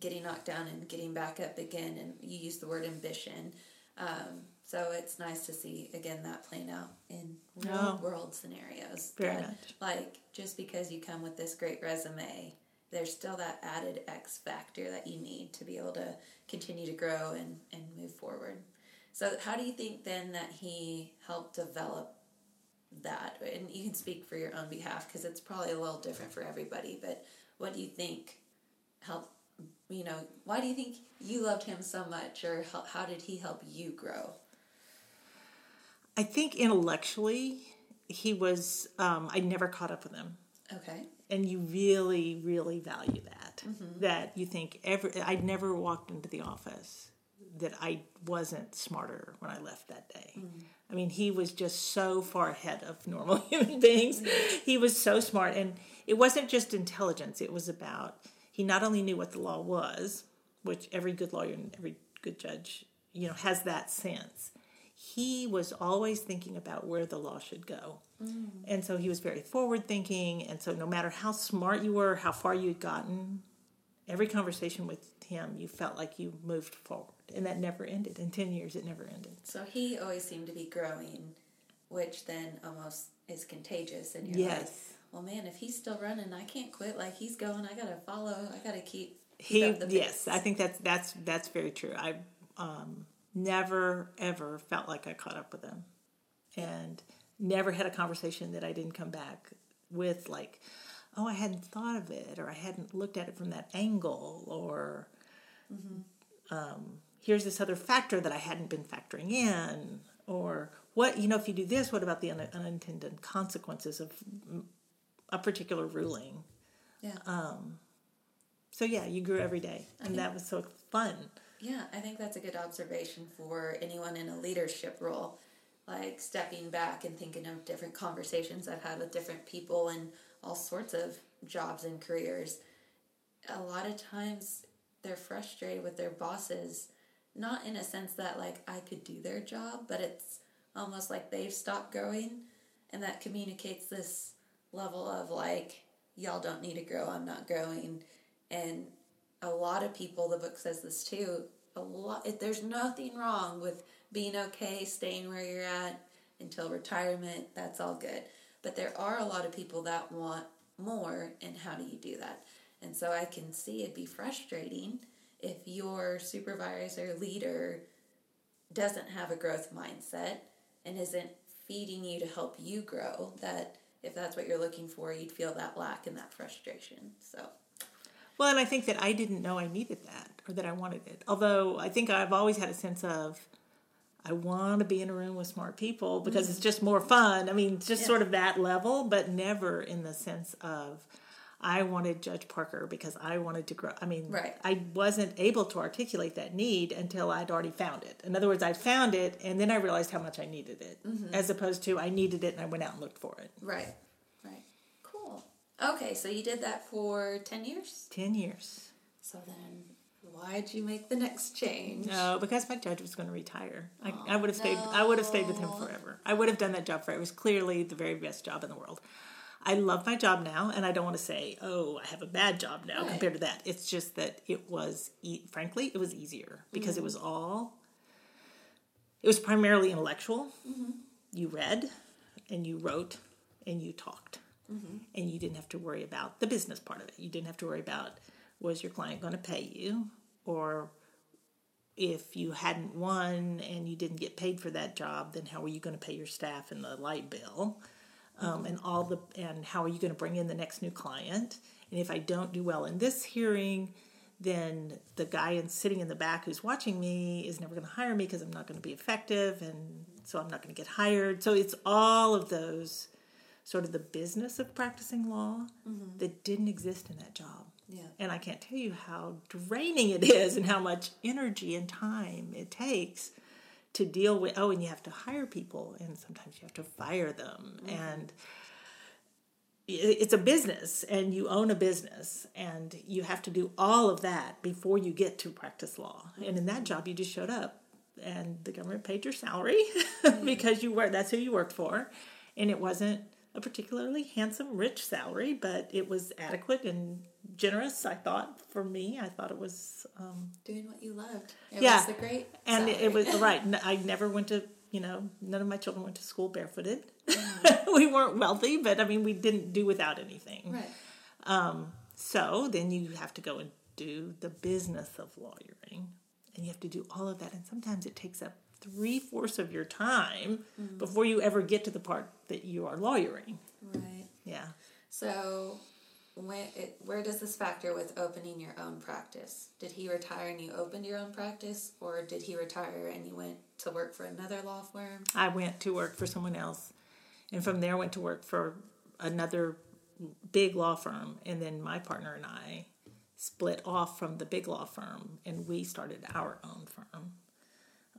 getting 0.00 0.22
knocked 0.22 0.44
down 0.44 0.66
and 0.68 0.86
getting 0.86 1.14
back 1.14 1.40
up 1.40 1.56
again. 1.56 1.96
And 1.98 2.12
you 2.20 2.36
use 2.38 2.58
the 2.58 2.66
word 2.68 2.84
ambition. 2.84 3.54
Um, 3.96 4.42
so 4.66 4.90
it's 4.92 5.18
nice 5.18 5.46
to 5.46 5.54
see, 5.54 5.88
again, 5.94 6.22
that 6.24 6.44
playing 6.46 6.68
out 6.70 6.90
in 7.08 7.36
real 7.56 7.72
Oh. 7.98 8.00
world 8.02 8.34
scenarios. 8.34 9.14
Very 9.16 9.36
much. 9.40 9.74
Like, 9.80 10.18
just 10.34 10.58
because 10.58 10.92
you 10.92 11.00
come 11.00 11.22
with 11.22 11.38
this 11.38 11.54
great 11.54 11.80
resume, 11.82 12.52
there's 12.90 13.10
still 13.10 13.38
that 13.38 13.60
added 13.62 14.02
X 14.08 14.36
factor 14.36 14.90
that 14.90 15.06
you 15.06 15.18
need 15.18 15.54
to 15.54 15.64
be 15.64 15.78
able 15.78 15.92
to 15.92 16.14
continue 16.48 16.84
to 16.84 16.92
grow 16.92 17.30
and, 17.30 17.58
and 17.72 17.82
move 17.96 18.12
forward. 18.14 18.58
So, 19.14 19.32
how 19.42 19.56
do 19.56 19.64
you 19.64 19.72
think 19.72 20.04
then 20.04 20.32
that 20.32 20.50
he 20.52 21.14
helped 21.26 21.54
develop 21.54 22.12
that? 23.02 23.40
And 23.54 23.70
you 23.70 23.84
can 23.84 23.94
speak 23.94 24.26
for 24.26 24.36
your 24.36 24.54
own 24.54 24.68
behalf 24.68 25.06
because 25.08 25.24
it's 25.24 25.40
probably 25.40 25.72
a 25.72 25.80
little 25.80 26.00
different 26.00 26.32
for 26.32 26.42
everybody. 26.42 26.98
But 27.00 27.24
what 27.58 27.74
do 27.74 27.80
you 27.80 27.88
think 27.88 28.38
helped? 29.00 29.32
You 29.88 30.04
know, 30.04 30.16
why 30.44 30.60
do 30.60 30.66
you 30.66 30.74
think 30.74 30.96
you 31.20 31.44
loved 31.44 31.62
him 31.64 31.80
so 31.80 32.04
much, 32.06 32.44
or 32.44 32.64
how, 32.72 32.82
how 32.82 33.04
did 33.06 33.22
he 33.22 33.36
help 33.38 33.62
you 33.66 33.90
grow? 33.90 34.34
I 36.16 36.22
think 36.22 36.54
intellectually, 36.56 37.60
he 38.08 38.34
was. 38.34 38.88
Um, 38.98 39.28
I 39.32 39.40
never 39.40 39.68
caught 39.68 39.90
up 39.90 40.04
with 40.04 40.14
him. 40.14 40.36
Okay. 40.72 41.06
and 41.30 41.46
you 41.46 41.60
really 41.60 42.40
really 42.44 42.80
value 42.80 43.22
that 43.22 43.62
that 44.00 44.32
you 44.36 44.44
think 44.44 44.80
every 44.82 45.10
i'd 45.22 45.44
never 45.44 45.72
walked 45.74 46.10
into 46.10 46.28
the 46.28 46.40
office 46.40 47.10
that 47.60 47.74
I 47.80 48.00
wasn't 48.26 48.74
smarter 48.74 49.34
when 49.38 49.50
I 49.50 49.58
left 49.60 49.88
that 49.88 50.08
day. 50.12 50.42
I 50.90 50.94
mean, 50.94 51.10
he 51.10 51.30
was 51.30 51.50
just 51.52 51.90
so 51.92 52.22
far 52.22 52.50
ahead 52.50 52.82
of 52.84 53.06
normal 53.06 53.36
human 53.50 53.80
beings. 53.80 54.22
He 54.64 54.78
was 54.78 55.00
so 55.00 55.20
smart. 55.20 55.56
And 55.56 55.74
it 56.06 56.14
wasn't 56.18 56.48
just 56.48 56.74
intelligence, 56.74 57.40
it 57.40 57.52
was 57.52 57.68
about 57.68 58.18
he 58.50 58.64
not 58.64 58.82
only 58.82 59.02
knew 59.02 59.18
what 59.18 59.32
the 59.32 59.38
law 59.38 59.60
was, 59.60 60.24
which 60.62 60.88
every 60.90 61.12
good 61.12 61.34
lawyer 61.34 61.52
and 61.52 61.74
every 61.76 61.96
good 62.22 62.38
judge, 62.38 62.86
you 63.12 63.28
know, 63.28 63.34
has 63.34 63.62
that 63.64 63.90
sense. 63.90 64.50
He 64.94 65.46
was 65.46 65.72
always 65.72 66.20
thinking 66.20 66.56
about 66.56 66.86
where 66.86 67.04
the 67.04 67.18
law 67.18 67.38
should 67.38 67.66
go. 67.66 67.98
And 68.66 68.82
so 68.82 68.96
he 68.96 69.10
was 69.10 69.20
very 69.20 69.42
forward 69.42 69.86
thinking. 69.86 70.42
And 70.44 70.62
so 70.62 70.72
no 70.72 70.86
matter 70.86 71.10
how 71.10 71.32
smart 71.32 71.82
you 71.82 71.92
were, 71.92 72.14
how 72.16 72.32
far 72.32 72.54
you'd 72.54 72.80
gotten, 72.80 73.42
every 74.08 74.26
conversation 74.26 74.86
with 74.86 75.04
him, 75.26 75.56
you 75.58 75.68
felt 75.68 75.98
like 75.98 76.18
you 76.18 76.32
moved 76.42 76.74
forward. 76.76 77.12
And 77.34 77.44
that 77.46 77.58
never 77.58 77.84
ended. 77.84 78.18
In 78.18 78.30
10 78.30 78.52
years, 78.52 78.76
it 78.76 78.84
never 78.84 79.04
ended. 79.12 79.36
So 79.42 79.64
he 79.64 79.98
always 79.98 80.22
seemed 80.22 80.46
to 80.46 80.52
be 80.52 80.66
growing, 80.66 81.34
which 81.88 82.24
then 82.24 82.60
almost 82.64 83.06
is 83.28 83.44
contagious. 83.44 84.14
And 84.14 84.28
you're 84.28 84.48
like, 84.48 84.58
Yes. 84.60 84.92
well, 85.12 85.22
man, 85.22 85.46
if 85.46 85.56
he's 85.56 85.76
still 85.76 85.98
running, 86.00 86.32
I 86.32 86.44
can't 86.44 86.70
quit 86.72 86.96
like 86.96 87.16
he's 87.16 87.36
going. 87.36 87.66
I 87.66 87.74
gotta 87.74 87.96
follow. 88.06 88.48
I 88.54 88.64
gotta 88.64 88.80
keep. 88.80 89.20
keep 89.38 89.82
He, 89.90 89.96
yes. 89.96 90.28
I 90.28 90.38
think 90.38 90.56
that's 90.58 90.78
that's 90.78 91.12
that's 91.24 91.48
very 91.48 91.70
true. 91.72 91.92
I 91.96 92.14
um, 92.58 93.06
never 93.34 94.10
ever 94.18 94.58
felt 94.58 94.88
like 94.88 95.06
I 95.06 95.12
caught 95.12 95.36
up 95.36 95.52
with 95.52 95.64
him, 95.64 95.84
and 96.56 97.02
never 97.38 97.72
had 97.72 97.86
a 97.86 97.90
conversation 97.90 98.52
that 98.52 98.62
I 98.64 98.72
didn't 98.72 98.92
come 98.92 99.10
back 99.10 99.50
with 99.90 100.28
like, 100.28 100.60
oh, 101.16 101.26
I 101.26 101.32
hadn't 101.34 101.64
thought 101.64 101.96
of 101.96 102.10
it, 102.10 102.38
or 102.38 102.48
I 102.48 102.54
hadn't 102.54 102.94
looked 102.94 103.16
at 103.16 103.28
it 103.28 103.36
from 103.36 103.50
that 103.50 103.68
angle, 103.74 104.44
or 104.46 105.08
um, 106.50 106.98
here's 107.26 107.44
this 107.44 107.60
other 107.60 107.74
factor 107.74 108.20
that 108.20 108.30
I 108.30 108.38
hadn't 108.38 108.70
been 108.70 108.84
factoring 108.84 109.32
in, 109.32 110.00
or 110.28 110.70
what 110.94 111.18
you 111.18 111.26
know, 111.26 111.36
if 111.36 111.48
you 111.48 111.54
do 111.54 111.66
this, 111.66 111.90
what 111.90 112.04
about 112.04 112.20
the 112.20 112.30
un- 112.30 112.48
unintended 112.54 113.20
consequences 113.20 113.98
of 113.98 114.12
a 115.30 115.38
particular 115.38 115.86
ruling? 115.86 116.44
yeah. 117.02 117.16
Um, 117.26 117.78
so 118.70 118.84
yeah, 118.84 119.06
you 119.06 119.22
grew 119.22 119.40
every 119.40 119.60
day, 119.60 119.86
and 120.00 120.16
that 120.18 120.32
was 120.32 120.46
so 120.46 120.64
fun. 120.90 121.14
Yeah, 121.60 121.84
I 121.92 122.00
think 122.00 122.18
that's 122.18 122.36
a 122.36 122.40
good 122.40 122.54
observation 122.54 123.26
for 123.36 123.76
anyone 123.80 124.16
in 124.16 124.28
a 124.28 124.38
leadership 124.38 124.98
role. 125.00 125.38
Like 125.88 126.20
stepping 126.20 126.70
back 126.70 127.04
and 127.04 127.18
thinking 127.18 127.46
of 127.46 127.64
different 127.64 127.94
conversations 127.94 128.68
I've 128.68 128.82
had 128.82 128.98
with 128.98 129.12
different 129.12 129.46
people 129.46 129.88
and 129.88 130.10
all 130.44 130.54
sorts 130.54 130.94
of 130.94 131.16
jobs 131.46 131.84
and 131.84 132.00
careers. 132.00 132.58
A 133.48 133.62
lot 133.62 133.86
of 133.86 133.96
times 133.96 134.66
they're 135.02 135.16
frustrated 135.16 135.82
with 135.82 135.96
their 135.96 136.10
bosses, 136.10 136.88
not 137.38 137.66
in 137.66 137.76
a 137.76 137.84
sense 137.84 138.12
that 138.14 138.38
like 138.38 138.56
I 138.68 138.80
could 138.80 139.04
do 139.04 139.20
their 139.20 139.40
job, 139.40 139.80
but 139.88 140.00
it's 140.00 140.40
almost 140.74 141.10
like 141.10 141.30
they've 141.30 141.52
stopped 141.52 141.92
growing 141.92 142.42
and 142.90 143.02
that 143.02 143.20
communicates 143.20 143.86
this 143.86 144.32
level 144.72 145.08
of 145.08 145.30
like 145.30 145.82
y'all 146.16 146.40
don't 146.40 146.62
need 146.62 146.74
to 146.74 146.82
grow, 146.82 147.08
I'm 147.08 147.24
not 147.24 147.46
growing. 147.46 148.02
And 148.50 148.86
a 149.42 149.50
lot 149.50 149.82
of 149.82 149.94
people 149.94 150.28
the 150.28 150.38
book 150.38 150.58
says 150.58 150.80
this 150.80 151.04
too 151.04 151.42
a 151.76 151.80
lot 151.80 152.26
if 152.26 152.40
there's 152.40 152.62
nothing 152.62 153.14
wrong 153.16 153.60
with 153.60 153.84
being 154.10 154.34
okay 154.34 154.84
staying 154.84 155.28
where 155.28 155.44
you're 155.44 155.62
at 155.62 156.00
until 156.40 156.70
retirement 156.70 157.46
that's 157.54 157.80
all 157.80 157.94
good. 157.94 158.22
But 158.62 158.76
there 158.76 158.98
are 158.98 159.20
a 159.20 159.24
lot 159.24 159.44
of 159.44 159.54
people 159.54 159.82
that 159.82 160.10
want 160.10 160.44
more 160.78 161.32
and 161.42 161.56
how 161.56 161.74
do 161.74 161.84
you 161.84 161.96
do 161.96 162.16
that? 162.18 162.44
And 162.82 162.96
so 162.96 163.10
i 163.12 163.24
can 163.24 163.52
see 163.52 163.82
it 163.82 163.94
be 163.94 164.06
frustrating 164.06 165.00
if 165.40 165.56
your 165.64 166.18
supervisor 166.18 167.16
leader 167.20 167.80
doesn't 168.72 169.08
have 169.08 169.30
a 169.30 169.36
growth 169.36 169.74
mindset 169.74 170.38
and 170.84 170.98
isn't 170.98 171.30
feeding 171.66 172.04
you 172.04 172.20
to 172.20 172.26
help 172.26 172.56
you 172.58 172.80
grow 172.82 173.32
that 173.40 173.76
if 174.02 174.14
that's 174.14 174.36
what 174.36 174.46
you're 174.46 174.58
looking 174.58 174.88
for 174.88 175.12
you'd 175.12 175.32
feel 175.32 175.52
that 175.54 175.76
lack 175.76 176.06
and 176.06 176.16
that 176.16 176.32
frustration 176.32 177.12
so 177.20 177.40
Well, 178.38 178.50
and 178.50 178.58
I 178.58 178.64
think 178.64 178.86
that 178.86 179.02
I 179.02 179.12
didn't 179.12 179.42
know 179.42 179.58
I 179.58 179.66
needed 179.66 179.98
that 180.04 180.30
or 180.48 180.52
that 180.54 180.66
I 180.66 180.72
wanted 180.72 181.00
it. 181.06 181.22
Although 181.26 181.78
I 181.78 181.88
think 181.88 182.10
I've 182.10 182.32
always 182.32 182.56
had 182.56 182.68
a 182.68 182.74
sense 182.74 183.02
of 183.02 183.40
I 184.24 184.32
want 184.32 184.80
to 184.80 184.84
be 184.84 185.00
in 185.02 185.08
a 185.08 185.12
room 185.12 185.36
with 185.36 185.46
smart 185.46 185.76
people 185.76 186.20
because 186.20 186.44
mm-hmm. 186.44 186.52
it's 186.52 186.60
just 186.60 186.82
more 186.82 187.00
fun. 187.00 187.48
I 187.48 187.52
mean, 187.52 187.78
just 187.78 188.02
Yeah. 188.02 188.06
sort 188.08 188.22
of 188.22 188.32
that 188.32 188.58
level, 188.60 189.04
but 189.04 189.28
never 189.28 189.80
in 189.80 190.02
the 190.02 190.12
sense 190.12 190.54
of 190.60 191.04
I 191.60 191.82
wanted 191.82 192.22
Judge 192.22 192.48
Parker 192.48 192.86
because 192.86 193.16
I 193.20 193.38
wanted 193.38 193.66
to 193.68 193.74
grow. 193.74 193.92
I 194.00 194.06
mean, 194.06 194.30
Right. 194.30 194.56
I 194.64 194.82
wasn't 194.94 195.32
able 195.38 195.64
to 195.66 195.78
articulate 195.78 196.34
that 196.34 196.54
need 196.54 196.92
until 196.92 197.30
I'd 197.30 197.50
already 197.50 197.70
found 197.70 198.04
it. 198.04 198.20
In 198.24 198.36
other 198.36 198.48
words, 198.48 198.62
I 198.62 198.72
found 198.72 199.14
it 199.14 199.40
and 199.42 199.58
then 199.58 199.70
I 199.70 199.76
realized 199.76 200.10
how 200.10 200.18
much 200.18 200.38
I 200.38 200.46
needed 200.46 200.82
it, 200.82 200.98
mm-hmm. 201.06 201.34
as 201.34 201.48
opposed 201.50 201.82
to 201.84 201.98
I 201.98 202.10
needed 202.10 202.44
it 202.44 202.54
and 202.54 202.62
I 202.62 202.66
went 202.66 202.82
out 202.82 202.92
and 202.92 203.00
looked 203.00 203.18
for 203.18 203.36
it. 203.40 203.50
Right, 203.60 203.94
right. 204.44 204.62
Cool. 205.02 205.44
Okay, 205.82 206.14
so 206.14 206.28
you 206.28 206.42
did 206.42 206.62
that 206.62 206.88
for 206.88 207.38
10 207.44 207.64
years? 207.64 208.08
10 208.10 208.34
years. 208.34 208.90
So 209.22 209.38
then, 209.46 209.84
why'd 210.22 210.72
you 210.72 210.82
make 210.84 211.08
the 211.08 211.16
next 211.16 211.56
change? 211.56 212.06
No, 212.06 212.38
because 212.40 212.68
my 212.68 212.76
judge 212.76 213.00
was 213.00 213.14
going 213.14 213.28
to 213.28 213.32
retire. 213.32 213.90
I, 214.04 214.12
I 214.28 214.36
would 214.36 214.50
have 214.50 214.56
stayed. 214.56 214.78
I 214.78 215.02
would 215.04 215.18
have 215.18 215.26
stayed 215.26 215.46
with 215.46 215.58
him 215.58 215.70
forever. 215.78 216.20
I 216.24 216.34
would 216.34 216.48
have 216.48 216.58
done 216.58 216.72
that 216.72 216.86
job 216.86 217.04
for. 217.04 217.12
It 217.12 217.18
was 217.18 217.32
clearly 217.32 217.82
the 217.82 217.94
very 217.94 218.14
best 218.14 218.44
job 218.44 218.62
in 218.62 218.70
the 218.70 218.76
world. 218.76 219.00
I 219.68 219.74
love 219.74 220.06
my 220.06 220.14
job 220.14 220.44
now, 220.44 220.72
and 220.74 220.86
I 220.86 220.92
don't 220.92 221.04
want 221.04 221.16
to 221.16 221.22
say, 221.22 221.58
"Oh, 221.60 221.98
I 222.02 222.06
have 222.06 222.22
a 222.22 222.26
bad 222.26 222.60
job 222.60 222.84
now" 222.86 223.02
Right. 223.02 223.10
compared 223.10 223.34
to 223.34 223.40
that. 223.40 223.62
It's 223.64 223.90
just 223.90 224.14
that 224.14 224.40
it 224.46 224.70
was, 224.70 225.10
e- 225.22 225.42
frankly, 225.50 225.90
it 225.92 225.98
was 225.98 226.14
easier 226.14 226.64
because 226.72 226.96
it 226.96 227.00
mm-hmm. 227.00 227.04
was 227.04 227.16
all. 227.16 227.76
It 229.22 229.26
was 229.26 229.40
primarily 229.40 229.90
intellectual. 229.90 230.54
Mm-hmm. 230.66 230.92
You 231.32 231.48
read, 231.48 231.90
and 232.48 232.64
you 232.64 232.78
wrote, 232.78 233.16
and 233.66 233.82
you 233.82 233.92
talked, 233.92 234.38
mm-hmm. 234.72 234.98
and 235.16 235.28
you 235.28 235.40
didn't 235.40 235.56
have 235.56 235.68
to 235.70 235.78
worry 235.78 236.04
about 236.04 236.38
the 236.38 236.46
business 236.46 236.78
part 236.78 237.02
of 237.02 237.08
it. 237.08 237.14
You 237.18 237.28
didn't 237.28 237.48
have 237.48 237.56
to 237.58 237.66
worry 237.66 237.80
about 237.80 238.20
was 238.60 238.84
your 238.84 238.92
client 238.92 239.20
going 239.20 239.32
to 239.32 239.38
pay 239.38 239.70
you, 239.74 240.06
or 240.44 240.90
if 241.96 242.36
you 242.36 242.52
hadn't 242.52 242.94
won 242.94 243.60
and 243.68 243.88
you 243.88 243.96
didn't 243.96 244.20
get 244.20 244.36
paid 244.36 244.60
for 244.60 244.70
that 244.70 244.96
job, 244.96 245.32
then 245.32 245.46
how 245.46 245.64
are 245.64 245.68
you 245.68 245.80
going 245.80 245.98
to 245.98 246.06
pay 246.06 246.12
your 246.12 246.26
staff 246.26 246.70
and 246.70 246.84
the 246.84 246.96
light 246.96 247.30
bill, 247.30 247.78
um, 248.40 248.66
and 248.66 248.78
all 248.84 249.04
the 249.04 249.18
and 249.40 249.64
how 249.64 249.82
are 249.82 249.88
you 249.88 249.98
going 249.98 250.12
to 250.12 250.18
bring 250.18 250.36
in 250.36 250.46
the 250.46 250.54
next 250.54 250.82
new 250.82 250.90
client? 250.90 251.58
And 251.90 252.00
if 252.00 252.10
I 252.10 252.18
don't 252.18 252.52
do 252.52 252.62
well 252.62 252.84
in 252.84 252.98
this 252.98 253.24
hearing, 253.24 253.94
then 254.40 254.98
the 255.16 255.24
guy 255.24 255.52
in, 255.52 255.68
sitting 255.68 256.00
in 256.00 256.08
the 256.08 256.14
back 256.14 256.44
who's 256.44 256.62
watching 256.62 257.00
me 257.00 257.46
is 257.46 257.60
never 257.60 257.74
going 257.74 257.86
to 257.86 257.92
hire 257.92 258.14
me 258.14 258.24
because 258.26 258.42
I'm 258.42 258.52
not 258.52 258.66
going 258.66 258.80
to 258.80 258.86
be 258.86 258.92
effective, 258.92 259.62
and 259.62 260.04
so 260.24 260.38
I'm 260.38 260.48
not 260.48 260.62
going 260.62 260.74
to 260.74 260.78
get 260.78 260.88
hired. 260.88 261.42
So 261.42 261.54
it's 261.54 261.74
all 261.84 262.34
of 262.34 262.48
those 262.48 263.08
sort 263.64 263.84
of 263.84 263.92
the 263.92 263.98
business 263.98 264.58
of 264.58 264.74
practicing 264.74 265.28
law 265.28 265.66
that 266.18 266.44
didn't 266.44 266.68
exist 266.68 267.10
in 267.10 267.18
that 267.18 267.34
job. 267.34 267.66
Yeah. 267.88 268.02
And 268.18 268.32
I 268.32 268.38
can't 268.38 268.60
tell 268.60 268.78
you 268.78 268.92
how 268.92 269.36
draining 269.48 270.10
it 270.10 270.24
is 270.24 270.56
and 270.56 270.66
how 270.66 270.78
much 270.78 271.10
energy 271.24 271.74
and 271.74 271.88
time 271.88 272.52
it 272.54 272.70
takes 272.70 273.30
to 273.96 274.04
deal 274.04 274.38
with. 274.38 274.58
Oh, 274.58 274.70
and 274.70 274.82
you 274.82 274.88
have 274.88 275.02
to 275.04 275.10
hire 275.10 275.46
people, 275.46 275.96
and 275.98 276.16
sometimes 276.16 276.56
you 276.56 276.62
have 276.62 276.74
to 276.74 276.84
fire 276.84 277.32
them. 277.32 277.80
Mm-hmm. 277.84 277.88
And 277.88 278.32
it's 279.88 280.32
a 280.32 280.38
business, 280.38 281.04
and 281.04 281.32
you 281.32 281.48
own 281.48 281.70
a 281.70 281.74
business, 281.74 282.46
and 282.54 282.94
you 283.06 283.22
have 283.22 283.40
to 283.42 283.50
do 283.50 283.70
all 283.78 284.10
of 284.10 284.20
that 284.22 284.60
before 284.60 284.98
you 284.98 285.12
get 285.12 285.38
to 285.38 285.50
practice 285.50 285.98
law. 285.98 286.30
And 286.44 286.58
in 286.58 286.66
that 286.66 286.84
job, 286.84 287.06
you 287.06 287.14
just 287.14 287.32
showed 287.32 287.50
up, 287.50 287.82
and 288.22 288.58
the 288.64 288.72
government 288.72 289.04
paid 289.04 289.24
your 289.24 289.32
salary 289.32 289.82
mm-hmm. 290.24 290.44
because 290.44 290.82
you 290.82 290.92
were 290.92 291.08
that's 291.08 291.30
who 291.30 291.38
you 291.38 291.52
worked 291.52 291.72
for, 291.72 292.10
and 292.56 292.70
it 292.70 292.80
wasn't 292.80 293.22
a 293.54 293.60
particularly 293.60 294.24
handsome, 294.24 294.76
rich 294.76 295.06
salary, 295.06 295.54
but 295.54 295.88
it 295.92 296.08
was 296.08 296.32
adequate 296.36 296.84
and 296.84 297.22
generous. 297.56 298.04
I 298.06 298.14
thought 298.14 298.60
for 298.70 298.82
me, 298.84 299.18
I 299.20 299.28
thought 299.28 299.50
it 299.50 299.58
was, 299.58 300.06
um, 300.18 300.50
Doing 300.64 300.86
what 300.86 301.02
you 301.02 301.12
loved. 301.14 301.54
It 301.70 301.82
yeah, 301.82 301.96
was 301.98 302.06
the 302.06 302.12
great. 302.14 302.46
and 302.66 302.88
it, 302.88 303.00
it 303.00 303.12
was 303.12 303.34
right. 303.36 303.62
I 303.84 303.96
never 303.96 304.28
went 304.28 304.48
to, 304.48 304.62
you 304.90 305.00
know, 305.00 305.28
none 305.40 305.60
of 305.60 305.66
my 305.68 305.76
children 305.76 306.02
went 306.04 306.16
to 306.16 306.22
school 306.22 306.48
barefooted. 306.48 307.04
Mm. 307.28 307.86
we 307.94 308.06
weren't 308.06 308.38
wealthy, 308.38 308.78
but 308.78 309.00
I 309.00 309.04
mean, 309.04 309.22
we 309.24 309.32
didn't 309.32 309.72
do 309.72 309.86
without 309.86 310.18
anything. 310.18 310.72
Right. 310.72 310.90
So 312.14 312.68
then 312.68 312.90
you 312.90 313.10
have 313.10 313.34
to 313.34 313.40
go 313.40 313.58
and 313.58 313.70
do 313.96 314.34
the 314.40 314.48
business 314.48 315.10
of 315.18 315.28
lawyering, 315.36 316.08
and 316.54 316.64
you 316.64 316.70
have 316.70 316.80
to 316.80 316.88
do 316.88 317.06
all 317.14 317.28
of 317.28 317.38
that, 317.40 317.52
and 317.52 317.64
sometimes 317.66 318.06
it 318.06 318.16
takes 318.16 318.40
up 318.42 318.54
three 318.80 319.18
fourths 319.18 319.58
of 319.58 319.72
your 319.72 319.84
time 319.84 320.64
Mm-hmm. 320.80 320.98
before 320.98 321.24
you 321.24 321.40
ever 321.40 321.62
get 321.62 321.84
to 321.84 321.90
the 321.90 322.00
part 322.00 322.30
that 322.48 322.64
you 322.64 322.86
are 322.86 322.96
lawyering. 322.96 323.58
Right. 323.94 324.26
Yeah. 324.44 324.66
So, 325.10 325.78
when 326.36 326.66
it, 326.76 326.96
where 327.04 327.22
does 327.22 327.40
this 327.40 327.56
factor 327.56 327.94
with 327.94 328.18
opening 328.18 328.60
your 328.60 328.74
own 328.78 329.00
practice? 329.00 329.70
Did 329.80 329.90
he 329.90 330.08
retire 330.08 330.48
and 330.48 330.60
you 330.60 330.70
opened 330.72 331.06
your 331.06 331.18
own 331.18 331.32
practice, 331.32 331.92
or 331.98 332.22
did 332.22 332.42
he 332.42 332.54
retire 332.56 333.10
and 333.12 333.26
you 333.26 333.34
went 333.34 333.56
to 333.78 333.90
work 333.90 334.14
for 334.14 334.24
another 334.26 334.60
law 334.62 334.82
firm? 334.82 335.24
I 335.34 335.48
went 335.48 335.80
to 335.80 335.94
work 335.94 336.14
for 336.16 336.26
someone 336.26 336.54
else, 336.54 336.92
and 337.52 337.64
from 337.64 337.80
there 337.80 337.96
went 337.96 338.12
to 338.12 338.20
work 338.20 338.44
for 338.44 338.76
another 339.18 339.76
big 340.52 340.76
law 340.76 340.94
firm, 340.94 341.38
and 341.46 341.60
then 341.60 341.80
my 341.80 341.98
partner 341.98 342.34
and 342.34 342.44
I 342.44 342.86
split 343.36 343.80
off 343.86 344.18
from 344.18 344.36
the 344.38 344.44
big 344.46 344.68
law 344.68 344.84
firm, 344.84 345.38
and 345.46 345.66
we 345.66 345.84
started 345.84 346.24
our 346.34 346.58
own 346.62 346.86
firm. 346.86 347.32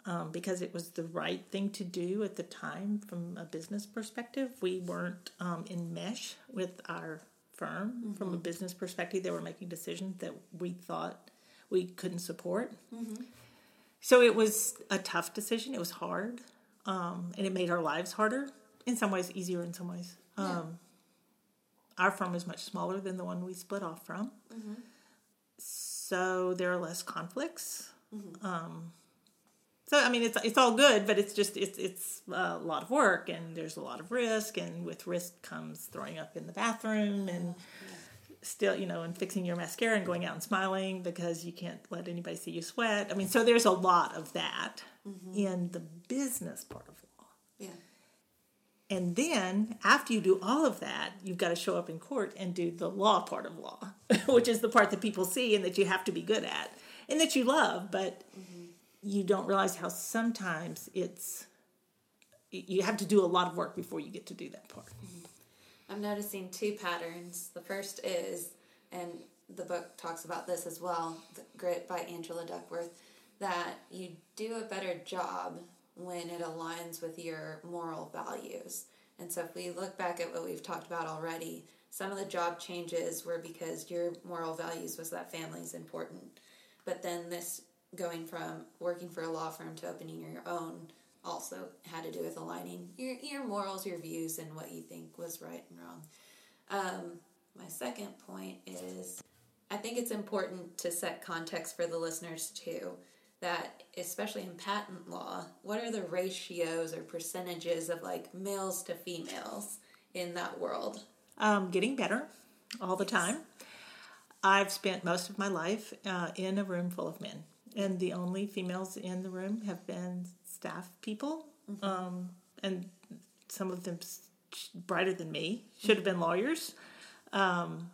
um, 0.05 0.31
because 0.31 0.61
it 0.61 0.73
was 0.73 0.89
the 0.91 1.03
right 1.03 1.43
thing 1.51 1.69
to 1.71 1.83
do 1.83 2.23
at 2.23 2.35
the 2.37 2.43
time 2.43 2.99
from 2.99 3.37
a 3.37 3.43
business 3.43 3.85
perspective. 3.85 4.51
We 4.61 4.79
weren't 4.79 5.31
um, 5.39 5.65
in 5.69 5.93
mesh 5.93 6.35
with 6.51 6.79
our 6.87 7.21
firm 7.57 8.13
from 8.17 8.33
a 8.33 8.37
business 8.37 8.73
perspective. 8.73 9.23
They 9.23 9.31
were 9.31 9.41
making 9.41 9.67
decisions 9.67 10.19
that 10.19 10.31
we 10.57 10.71
thought 10.71 11.29
we 11.69 11.85
couldn't 11.85 12.19
support. 12.19 12.71
So 13.99 14.21
it 14.21 14.35
was 14.35 14.75
a 14.89 14.97
tough 14.99 15.33
decision. 15.33 15.73
It 15.73 15.79
was 15.79 15.91
hard, 15.91 16.39
um, 16.85 17.31
and 17.37 17.45
it 17.45 17.53
made 17.53 17.69
our 17.69 17.81
lives 17.81 18.13
harder. 18.13 18.49
In 18.85 18.95
some 18.95 19.11
ways, 19.11 19.31
easier 19.33 19.61
in 19.63 19.73
some 19.73 19.89
ways. 19.89 20.15
Um, 20.37 20.79
Our 21.97 22.11
firm 22.11 22.35
is 22.35 22.45
much 22.47 22.63
smaller 22.63 23.01
than 23.01 23.17
the 23.17 23.25
one 23.25 23.43
we 23.43 23.53
split 23.53 23.81
off 23.83 24.05
from, 24.05 24.31
so 25.57 26.53
there 26.53 26.71
are 26.71 26.77
less 26.77 27.01
conflicts. 27.03 27.89
Um, 28.43 28.93
so 29.87 29.97
I 29.97 30.09
mean, 30.09 30.21
it's 30.21 30.37
it's 30.43 30.57
all 30.57 30.73
good, 30.73 31.07
but 31.07 31.17
it's 31.17 31.33
just 31.33 31.55
it's 31.55 31.77
it's 31.77 32.21
a 32.31 32.57
lot 32.57 32.83
of 32.83 32.89
work, 32.89 33.29
and 33.29 33.55
there's 33.55 33.77
a 33.77 33.81
lot 33.81 34.01
of 34.01 34.11
risk, 34.11 34.57
and 34.57 34.85
with 34.85 35.07
risk 35.07 35.41
comes 35.41 35.85
throwing 35.85 36.19
up 36.19 36.35
in 36.35 36.45
the 36.45 36.53
bathroom 36.53 37.29
and 37.29 37.55
still, 38.41 38.75
you 38.75 38.85
know, 38.85 39.03
and 39.03 39.17
fixing 39.17 39.45
your 39.45 39.55
mascara 39.55 39.95
and 39.95 40.05
going 40.05 40.25
out 40.25 40.33
and 40.33 40.43
smiling 40.43 41.03
because 41.03 41.45
you 41.45 41.51
can't 41.51 41.79
let 41.89 42.07
anybody 42.07 42.35
see 42.35 42.51
you 42.51 42.61
sweat. 42.61 43.09
I 43.11 43.15
mean, 43.15 43.27
so 43.27 43.43
there's 43.43 43.65
a 43.65 43.71
lot 43.71 44.15
of 44.15 44.33
that 44.33 44.83
mm-hmm. 45.07 45.37
in 45.37 45.71
the 45.71 45.79
business 45.79 46.63
part 46.63 46.87
of 46.87 46.95
law. 47.17 47.27
Yeah. 47.57 47.69
And 48.89 49.15
then 49.15 49.77
after 49.83 50.13
you 50.13 50.21
do 50.21 50.39
all 50.41 50.65
of 50.65 50.79
that, 50.79 51.11
you've 51.23 51.37
got 51.37 51.49
to 51.49 51.55
show 51.55 51.77
up 51.77 51.89
in 51.89 51.99
court 51.99 52.33
and 52.37 52.53
do 52.53 52.71
the 52.71 52.89
law 52.89 53.21
part 53.21 53.45
of 53.45 53.57
law, 53.57 53.93
which 54.27 54.47
is 54.47 54.61
the 54.61 54.69
part 54.69 54.91
that 54.91 55.01
people 55.01 55.25
see 55.25 55.55
and 55.55 55.63
that 55.65 55.77
you 55.77 55.85
have 55.85 56.03
to 56.05 56.11
be 56.11 56.21
good 56.21 56.43
at 56.43 56.71
and 57.09 57.19
that 57.19 57.35
you 57.35 57.43
love, 57.43 57.91
but 57.91 58.23
mm-hmm. 58.37 58.56
You 59.01 59.23
don't 59.23 59.45
realize 59.45 59.75
how 59.75 59.89
sometimes 59.89 60.89
it's 60.93 61.45
you 62.49 62.81
have 62.81 62.97
to 62.97 63.05
do 63.05 63.23
a 63.23 63.27
lot 63.27 63.47
of 63.47 63.57
work 63.57 63.75
before 63.75 63.99
you 63.99 64.09
get 64.09 64.25
to 64.27 64.33
do 64.33 64.49
that 64.49 64.67
part. 64.69 64.87
Mm-hmm. 64.87 65.25
I'm 65.89 66.01
noticing 66.01 66.49
two 66.49 66.73
patterns. 66.73 67.49
The 67.53 67.61
first 67.61 67.99
is, 68.03 68.51
and 68.91 69.11
the 69.55 69.63
book 69.63 69.97
talks 69.97 70.25
about 70.25 70.47
this 70.47 70.65
as 70.65 70.81
well, 70.81 71.17
the 71.35 71.41
Grit 71.57 71.87
by 71.87 71.99
Angela 71.99 72.45
Duckworth, 72.45 72.89
that 73.39 73.75
you 73.91 74.11
do 74.35 74.55
a 74.55 74.65
better 74.65 74.99
job 75.05 75.59
when 75.95 76.29
it 76.29 76.41
aligns 76.41 77.01
with 77.01 77.19
your 77.19 77.61
moral 77.63 78.11
values. 78.13 78.85
And 79.19 79.31
so 79.31 79.41
if 79.41 79.55
we 79.55 79.71
look 79.71 79.97
back 79.97 80.19
at 80.19 80.31
what 80.31 80.43
we've 80.43 80.63
talked 80.63 80.87
about 80.87 81.07
already, 81.07 81.65
some 81.89 82.11
of 82.11 82.17
the 82.17 82.25
job 82.25 82.59
changes 82.59 83.25
were 83.25 83.39
because 83.39 83.89
your 83.89 84.13
moral 84.23 84.53
values 84.53 84.97
was 84.97 85.09
that 85.09 85.31
family 85.31 85.61
is 85.61 85.73
important. 85.73 86.39
But 86.85 87.01
then 87.01 87.29
this 87.29 87.61
going 87.95 88.25
from 88.25 88.65
working 88.79 89.09
for 89.09 89.23
a 89.23 89.29
law 89.29 89.49
firm 89.49 89.75
to 89.75 89.89
opening 89.89 90.19
your 90.19 90.43
own 90.45 90.87
also 91.23 91.67
had 91.83 92.03
to 92.03 92.11
do 92.11 92.21
with 92.21 92.37
aligning 92.37 92.89
your, 92.97 93.15
your 93.21 93.45
morals, 93.45 93.85
your 93.85 93.99
views, 93.99 94.39
and 94.39 94.55
what 94.55 94.71
you 94.71 94.81
think 94.81 95.17
was 95.17 95.41
right 95.41 95.63
and 95.69 95.79
wrong. 95.79 96.01
Um, 96.69 97.11
my 97.57 97.67
second 97.67 98.17
point 98.25 98.57
is 98.65 99.21
I 99.69 99.77
think 99.77 99.97
it's 99.97 100.11
important 100.11 100.77
to 100.79 100.91
set 100.91 101.21
context 101.21 101.75
for 101.75 101.87
the 101.87 101.97
listeners 101.97 102.49
too. 102.51 102.91
That 103.39 103.83
especially 103.97 104.43
in 104.43 104.55
patent 104.55 105.09
law, 105.09 105.45
what 105.61 105.83
are 105.83 105.91
the 105.91 106.01
ratios 106.03 106.93
or 106.93 107.01
percentages 107.01 107.89
of 107.89 108.01
like 108.01 108.33
males 108.33 108.81
to 108.83 108.95
females 108.95 109.77
in 110.15 110.33
that 110.33 110.59
world? 110.59 111.03
Um, 111.37 111.69
getting 111.69 111.95
better 111.95 112.27
all 112.81 112.95
the 112.95 113.05
time. 113.05 113.41
I've 114.43 114.71
spent 114.71 115.03
most 115.03 115.29
of 115.29 115.37
my 115.37 115.49
life 115.49 115.93
uh, 116.05 116.31
in 116.35 116.57
a 116.57 116.63
room 116.63 116.89
full 116.89 117.07
of 117.07 117.21
men, 117.21 117.43
and 117.77 117.99
the 117.99 118.11
only 118.11 118.47
females 118.47 118.97
in 118.97 119.23
the 119.23 119.29
room 119.29 119.61
have 119.61 119.85
been 119.87 120.25
staff 120.43 120.89
people, 121.01 121.45
um, 121.81 122.29
and 122.63 122.89
some 123.47 123.71
of 123.71 123.83
them 123.83 123.99
brighter 124.73 125.13
than 125.13 125.31
me 125.31 125.63
should 125.79 125.95
have 125.95 126.03
been 126.03 126.19
lawyers, 126.19 126.73
um, 127.31 127.89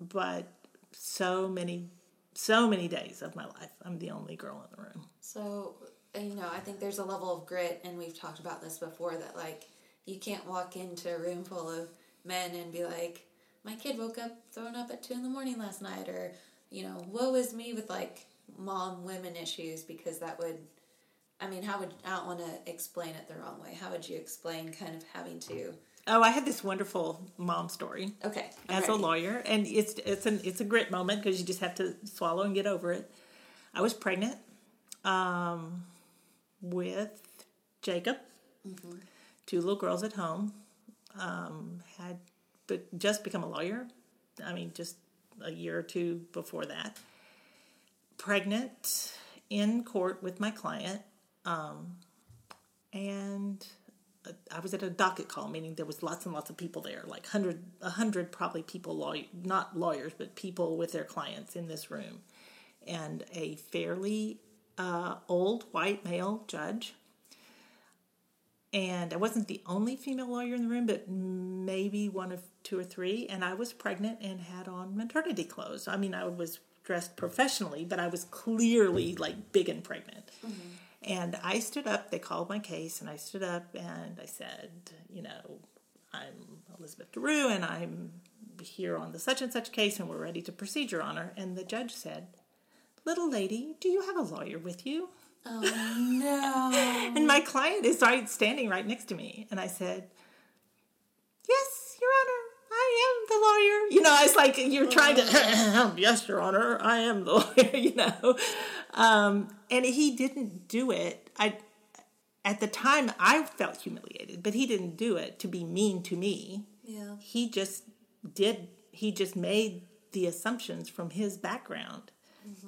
but 0.00 0.48
so 0.92 1.48
many, 1.48 1.88
so 2.34 2.68
many 2.68 2.88
days 2.88 3.22
of 3.22 3.36
my 3.36 3.44
life, 3.44 3.70
I'm 3.84 3.98
the 3.98 4.10
only 4.10 4.36
girl 4.36 4.64
in 4.68 4.76
the 4.76 4.82
room. 4.82 5.04
So, 5.20 5.76
uh, 6.16 6.20
you 6.20 6.34
know, 6.34 6.48
I 6.52 6.58
think 6.58 6.80
there's 6.80 6.98
a 6.98 7.04
level 7.04 7.34
of 7.36 7.46
grit, 7.46 7.80
and 7.84 7.96
we've 7.96 8.18
talked 8.18 8.40
about 8.40 8.60
this 8.60 8.78
before 8.78 9.16
that, 9.16 9.36
like, 9.36 9.68
you 10.04 10.18
can't 10.18 10.46
walk 10.46 10.76
into 10.76 11.14
a 11.14 11.18
room 11.18 11.44
full 11.44 11.70
of 11.70 11.88
men 12.24 12.54
and 12.54 12.72
be 12.72 12.84
like, 12.84 13.26
my 13.62 13.74
kid 13.74 13.98
woke 13.98 14.18
up 14.18 14.32
thrown 14.50 14.74
up 14.74 14.90
at 14.90 15.02
two 15.02 15.14
in 15.14 15.22
the 15.22 15.28
morning 15.28 15.58
last 15.58 15.82
night, 15.82 16.08
or, 16.08 16.32
you 16.70 16.82
know, 16.82 17.04
woe 17.08 17.34
is 17.34 17.52
me 17.52 17.72
with 17.72 17.90
like 17.90 18.26
mom 18.56 19.04
women 19.04 19.36
issues, 19.36 19.82
because 19.82 20.18
that 20.18 20.38
would, 20.38 20.58
I 21.40 21.48
mean, 21.48 21.62
how 21.62 21.78
would, 21.80 21.94
I 22.04 22.10
don't 22.10 22.26
want 22.26 22.40
to 22.40 22.70
explain 22.70 23.10
it 23.10 23.28
the 23.28 23.34
wrong 23.34 23.60
way. 23.62 23.76
How 23.80 23.90
would 23.90 24.08
you 24.08 24.16
explain 24.16 24.72
kind 24.72 24.94
of 24.94 25.04
having 25.12 25.38
to, 25.40 25.74
Oh, 26.10 26.22
I 26.22 26.30
had 26.30 26.46
this 26.46 26.64
wonderful 26.64 27.20
mom 27.36 27.68
story. 27.68 28.14
okay, 28.24 28.48
as 28.70 28.88
a 28.88 28.94
lawyer, 28.94 29.42
and 29.44 29.66
it's 29.66 29.92
it's 30.06 30.24
an 30.24 30.40
it's 30.42 30.58
a 30.58 30.64
grit 30.64 30.90
moment 30.90 31.22
because 31.22 31.38
you 31.38 31.44
just 31.44 31.60
have 31.60 31.74
to 31.74 31.94
swallow 32.06 32.44
and 32.44 32.54
get 32.54 32.66
over 32.66 32.92
it. 32.92 33.10
I 33.74 33.82
was 33.82 33.92
pregnant 33.92 34.36
um, 35.04 35.84
with 36.62 37.10
Jacob, 37.82 38.16
two 39.44 39.60
little 39.60 39.76
girls 39.76 40.02
at 40.02 40.14
home. 40.14 40.54
Um, 41.20 41.80
had 41.98 42.16
but 42.68 42.98
just 42.98 43.22
become 43.22 43.42
a 43.42 43.48
lawyer. 43.48 43.86
I 44.42 44.54
mean, 44.54 44.72
just 44.74 44.96
a 45.44 45.50
year 45.50 45.78
or 45.78 45.82
two 45.82 46.22
before 46.32 46.64
that. 46.64 46.96
Pregnant 48.18 49.12
in 49.48 49.84
court 49.84 50.22
with 50.22 50.40
my 50.40 50.50
client, 50.50 51.00
um, 51.44 51.96
and 52.92 53.66
I 54.52 54.60
was 54.60 54.74
at 54.74 54.82
a 54.82 54.90
docket 54.90 55.28
call, 55.28 55.48
meaning 55.48 55.74
there 55.74 55.86
was 55.86 56.02
lots 56.02 56.26
and 56.26 56.34
lots 56.34 56.50
of 56.50 56.56
people 56.56 56.82
there, 56.82 57.04
like 57.06 57.26
hundred, 57.26 57.62
a 57.80 57.90
hundred 57.90 58.30
probably 58.32 58.62
people, 58.62 58.96
lawyer, 58.96 59.24
not 59.44 59.78
lawyers, 59.78 60.12
but 60.18 60.34
people 60.34 60.76
with 60.76 60.92
their 60.92 61.04
clients 61.04 61.56
in 61.56 61.68
this 61.68 61.90
room, 61.90 62.20
and 62.86 63.24
a 63.32 63.56
fairly 63.56 64.40
uh, 64.76 65.16
old 65.28 65.64
white 65.70 66.04
male 66.04 66.44
judge. 66.46 66.94
And 68.70 69.14
I 69.14 69.16
wasn't 69.16 69.48
the 69.48 69.62
only 69.64 69.96
female 69.96 70.28
lawyer 70.28 70.54
in 70.54 70.64
the 70.64 70.68
room, 70.68 70.86
but 70.86 71.08
maybe 71.08 72.10
one 72.10 72.32
of 72.32 72.42
two 72.62 72.78
or 72.78 72.84
three. 72.84 73.26
And 73.26 73.42
I 73.42 73.54
was 73.54 73.72
pregnant 73.72 74.18
and 74.20 74.40
had 74.40 74.68
on 74.68 74.94
maternity 74.94 75.44
clothes. 75.44 75.88
I 75.88 75.96
mean, 75.96 76.14
I 76.14 76.26
was 76.26 76.58
dressed 76.88 77.16
professionally, 77.16 77.84
but 77.84 78.00
I 78.00 78.08
was 78.08 78.24
clearly 78.24 79.14
like 79.14 79.52
big 79.52 79.68
and 79.68 79.84
pregnant. 79.84 80.30
Mm-hmm. 80.44 80.68
And 81.02 81.38
I 81.44 81.58
stood 81.58 81.86
up, 81.86 82.10
they 82.10 82.18
called 82.18 82.48
my 82.48 82.58
case, 82.58 83.02
and 83.02 83.10
I 83.10 83.16
stood 83.16 83.42
up 83.42 83.74
and 83.74 84.18
I 84.18 84.24
said, 84.24 84.70
you 85.10 85.20
know, 85.20 85.60
I'm 86.14 86.62
Elizabeth 86.78 87.12
DeRieux 87.12 87.54
and 87.54 87.62
I'm 87.62 88.12
here 88.62 88.96
on 88.96 89.12
the 89.12 89.18
such 89.18 89.42
and 89.42 89.52
such 89.52 89.70
case 89.70 90.00
and 90.00 90.08
we're 90.08 90.16
ready 90.16 90.40
to 90.40 90.50
proceed, 90.50 90.90
Your 90.90 91.02
Honor. 91.02 91.34
And 91.36 91.58
the 91.58 91.62
judge 91.62 91.92
said, 91.92 92.28
Little 93.04 93.30
lady, 93.30 93.76
do 93.80 93.90
you 93.90 94.00
have 94.06 94.16
a 94.16 94.34
lawyer 94.34 94.58
with 94.58 94.86
you? 94.86 95.10
Oh, 95.44 95.60
no. 95.60 97.12
And 97.16 97.26
my 97.26 97.40
client 97.40 97.84
is 97.84 98.00
right 98.00 98.26
standing 98.30 98.70
right 98.70 98.86
next 98.86 99.06
to 99.06 99.14
me. 99.14 99.46
And 99.50 99.60
I 99.60 99.66
said, 99.66 100.08
Yes, 101.46 101.98
Your 102.00 102.10
Honor, 102.22 102.37
I 102.98 103.06
am 103.06 103.26
the 103.28 103.34
lawyer. 103.46 103.94
You 103.96 104.02
know, 104.02 104.16
it's 104.22 104.36
like 104.36 104.56
you're 104.58 104.90
trying 104.90 105.16
to, 105.16 105.92
yes, 105.96 106.26
Your 106.28 106.40
Honor, 106.40 106.78
I 106.80 106.98
am 106.98 107.24
the 107.24 107.32
lawyer, 107.56 107.76
you 107.76 107.94
know. 107.94 108.36
Um, 108.94 109.48
and 109.70 109.84
he 109.84 110.16
didn't 110.16 110.68
do 110.68 110.90
it. 110.90 111.30
I 111.38 111.56
at 112.44 112.60
the 112.60 112.66
time 112.66 113.12
I 113.18 113.42
felt 113.42 113.82
humiliated, 113.82 114.42
but 114.42 114.54
he 114.54 114.66
didn't 114.66 114.96
do 114.96 115.16
it 115.16 115.38
to 115.40 115.48
be 115.48 115.64
mean 115.64 116.02
to 116.04 116.16
me. 116.16 116.64
yeah. 116.84 117.16
He 117.20 117.48
just 117.50 117.84
did 118.34 118.68
he 118.92 119.12
just 119.12 119.36
made 119.36 119.82
the 120.12 120.26
assumptions 120.26 120.88
from 120.88 121.10
his 121.10 121.36
background. 121.36 122.10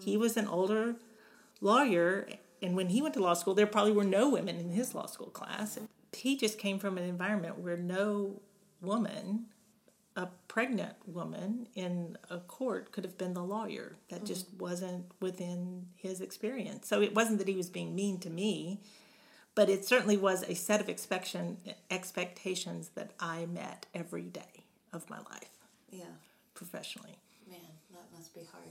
He 0.05 0.16
was 0.16 0.37
an 0.37 0.47
older 0.47 0.97
lawyer 1.62 2.28
and 2.62 2.76
when 2.76 2.91
he 2.91 3.01
went 3.01 3.14
to 3.14 3.20
law 3.20 3.33
school 3.35 3.55
there 3.55 3.66
probably 3.66 3.93
were 3.93 4.05
no 4.05 4.28
women 4.28 4.57
in 4.57 4.70
his 4.70 4.95
law 4.95 5.07
school 5.07 5.28
class. 5.31 5.78
He 6.12 6.37
just 6.37 6.59
came 6.59 6.78
from 6.78 6.99
an 6.99 7.05
environment 7.05 7.59
where 7.59 7.76
no 7.78 8.41
woman 8.83 9.47
a 10.16 10.28
pregnant 10.48 10.96
woman 11.06 11.68
in 11.74 12.18
a 12.28 12.38
court 12.38 12.92
could 12.92 13.04
have 13.04 13.16
been 13.16 13.34
the 13.34 13.42
lawyer. 13.42 13.96
That 14.08 14.24
just 14.24 14.48
mm-hmm. 14.48 14.64
wasn't 14.64 15.04
within 15.20 15.86
his 15.96 16.20
experience. 16.20 16.88
So 16.88 17.00
it 17.00 17.14
wasn't 17.14 17.38
that 17.38 17.48
he 17.48 17.56
was 17.56 17.68
being 17.68 17.94
mean 17.94 18.18
to 18.20 18.30
me, 18.30 18.80
but 19.54 19.68
it 19.70 19.84
certainly 19.84 20.16
was 20.16 20.42
a 20.48 20.54
set 20.54 20.80
of 20.80 20.88
expectation, 20.88 21.58
expectations 21.90 22.90
that 22.94 23.12
I 23.20 23.46
met 23.46 23.86
every 23.94 24.22
day 24.24 24.64
of 24.92 25.08
my 25.08 25.18
life 25.18 25.58
Yeah. 25.90 26.04
professionally. 26.54 27.16
Man, 27.48 27.61
that 27.92 28.04
must 28.16 28.34
be 28.34 28.44
hard. 28.44 28.70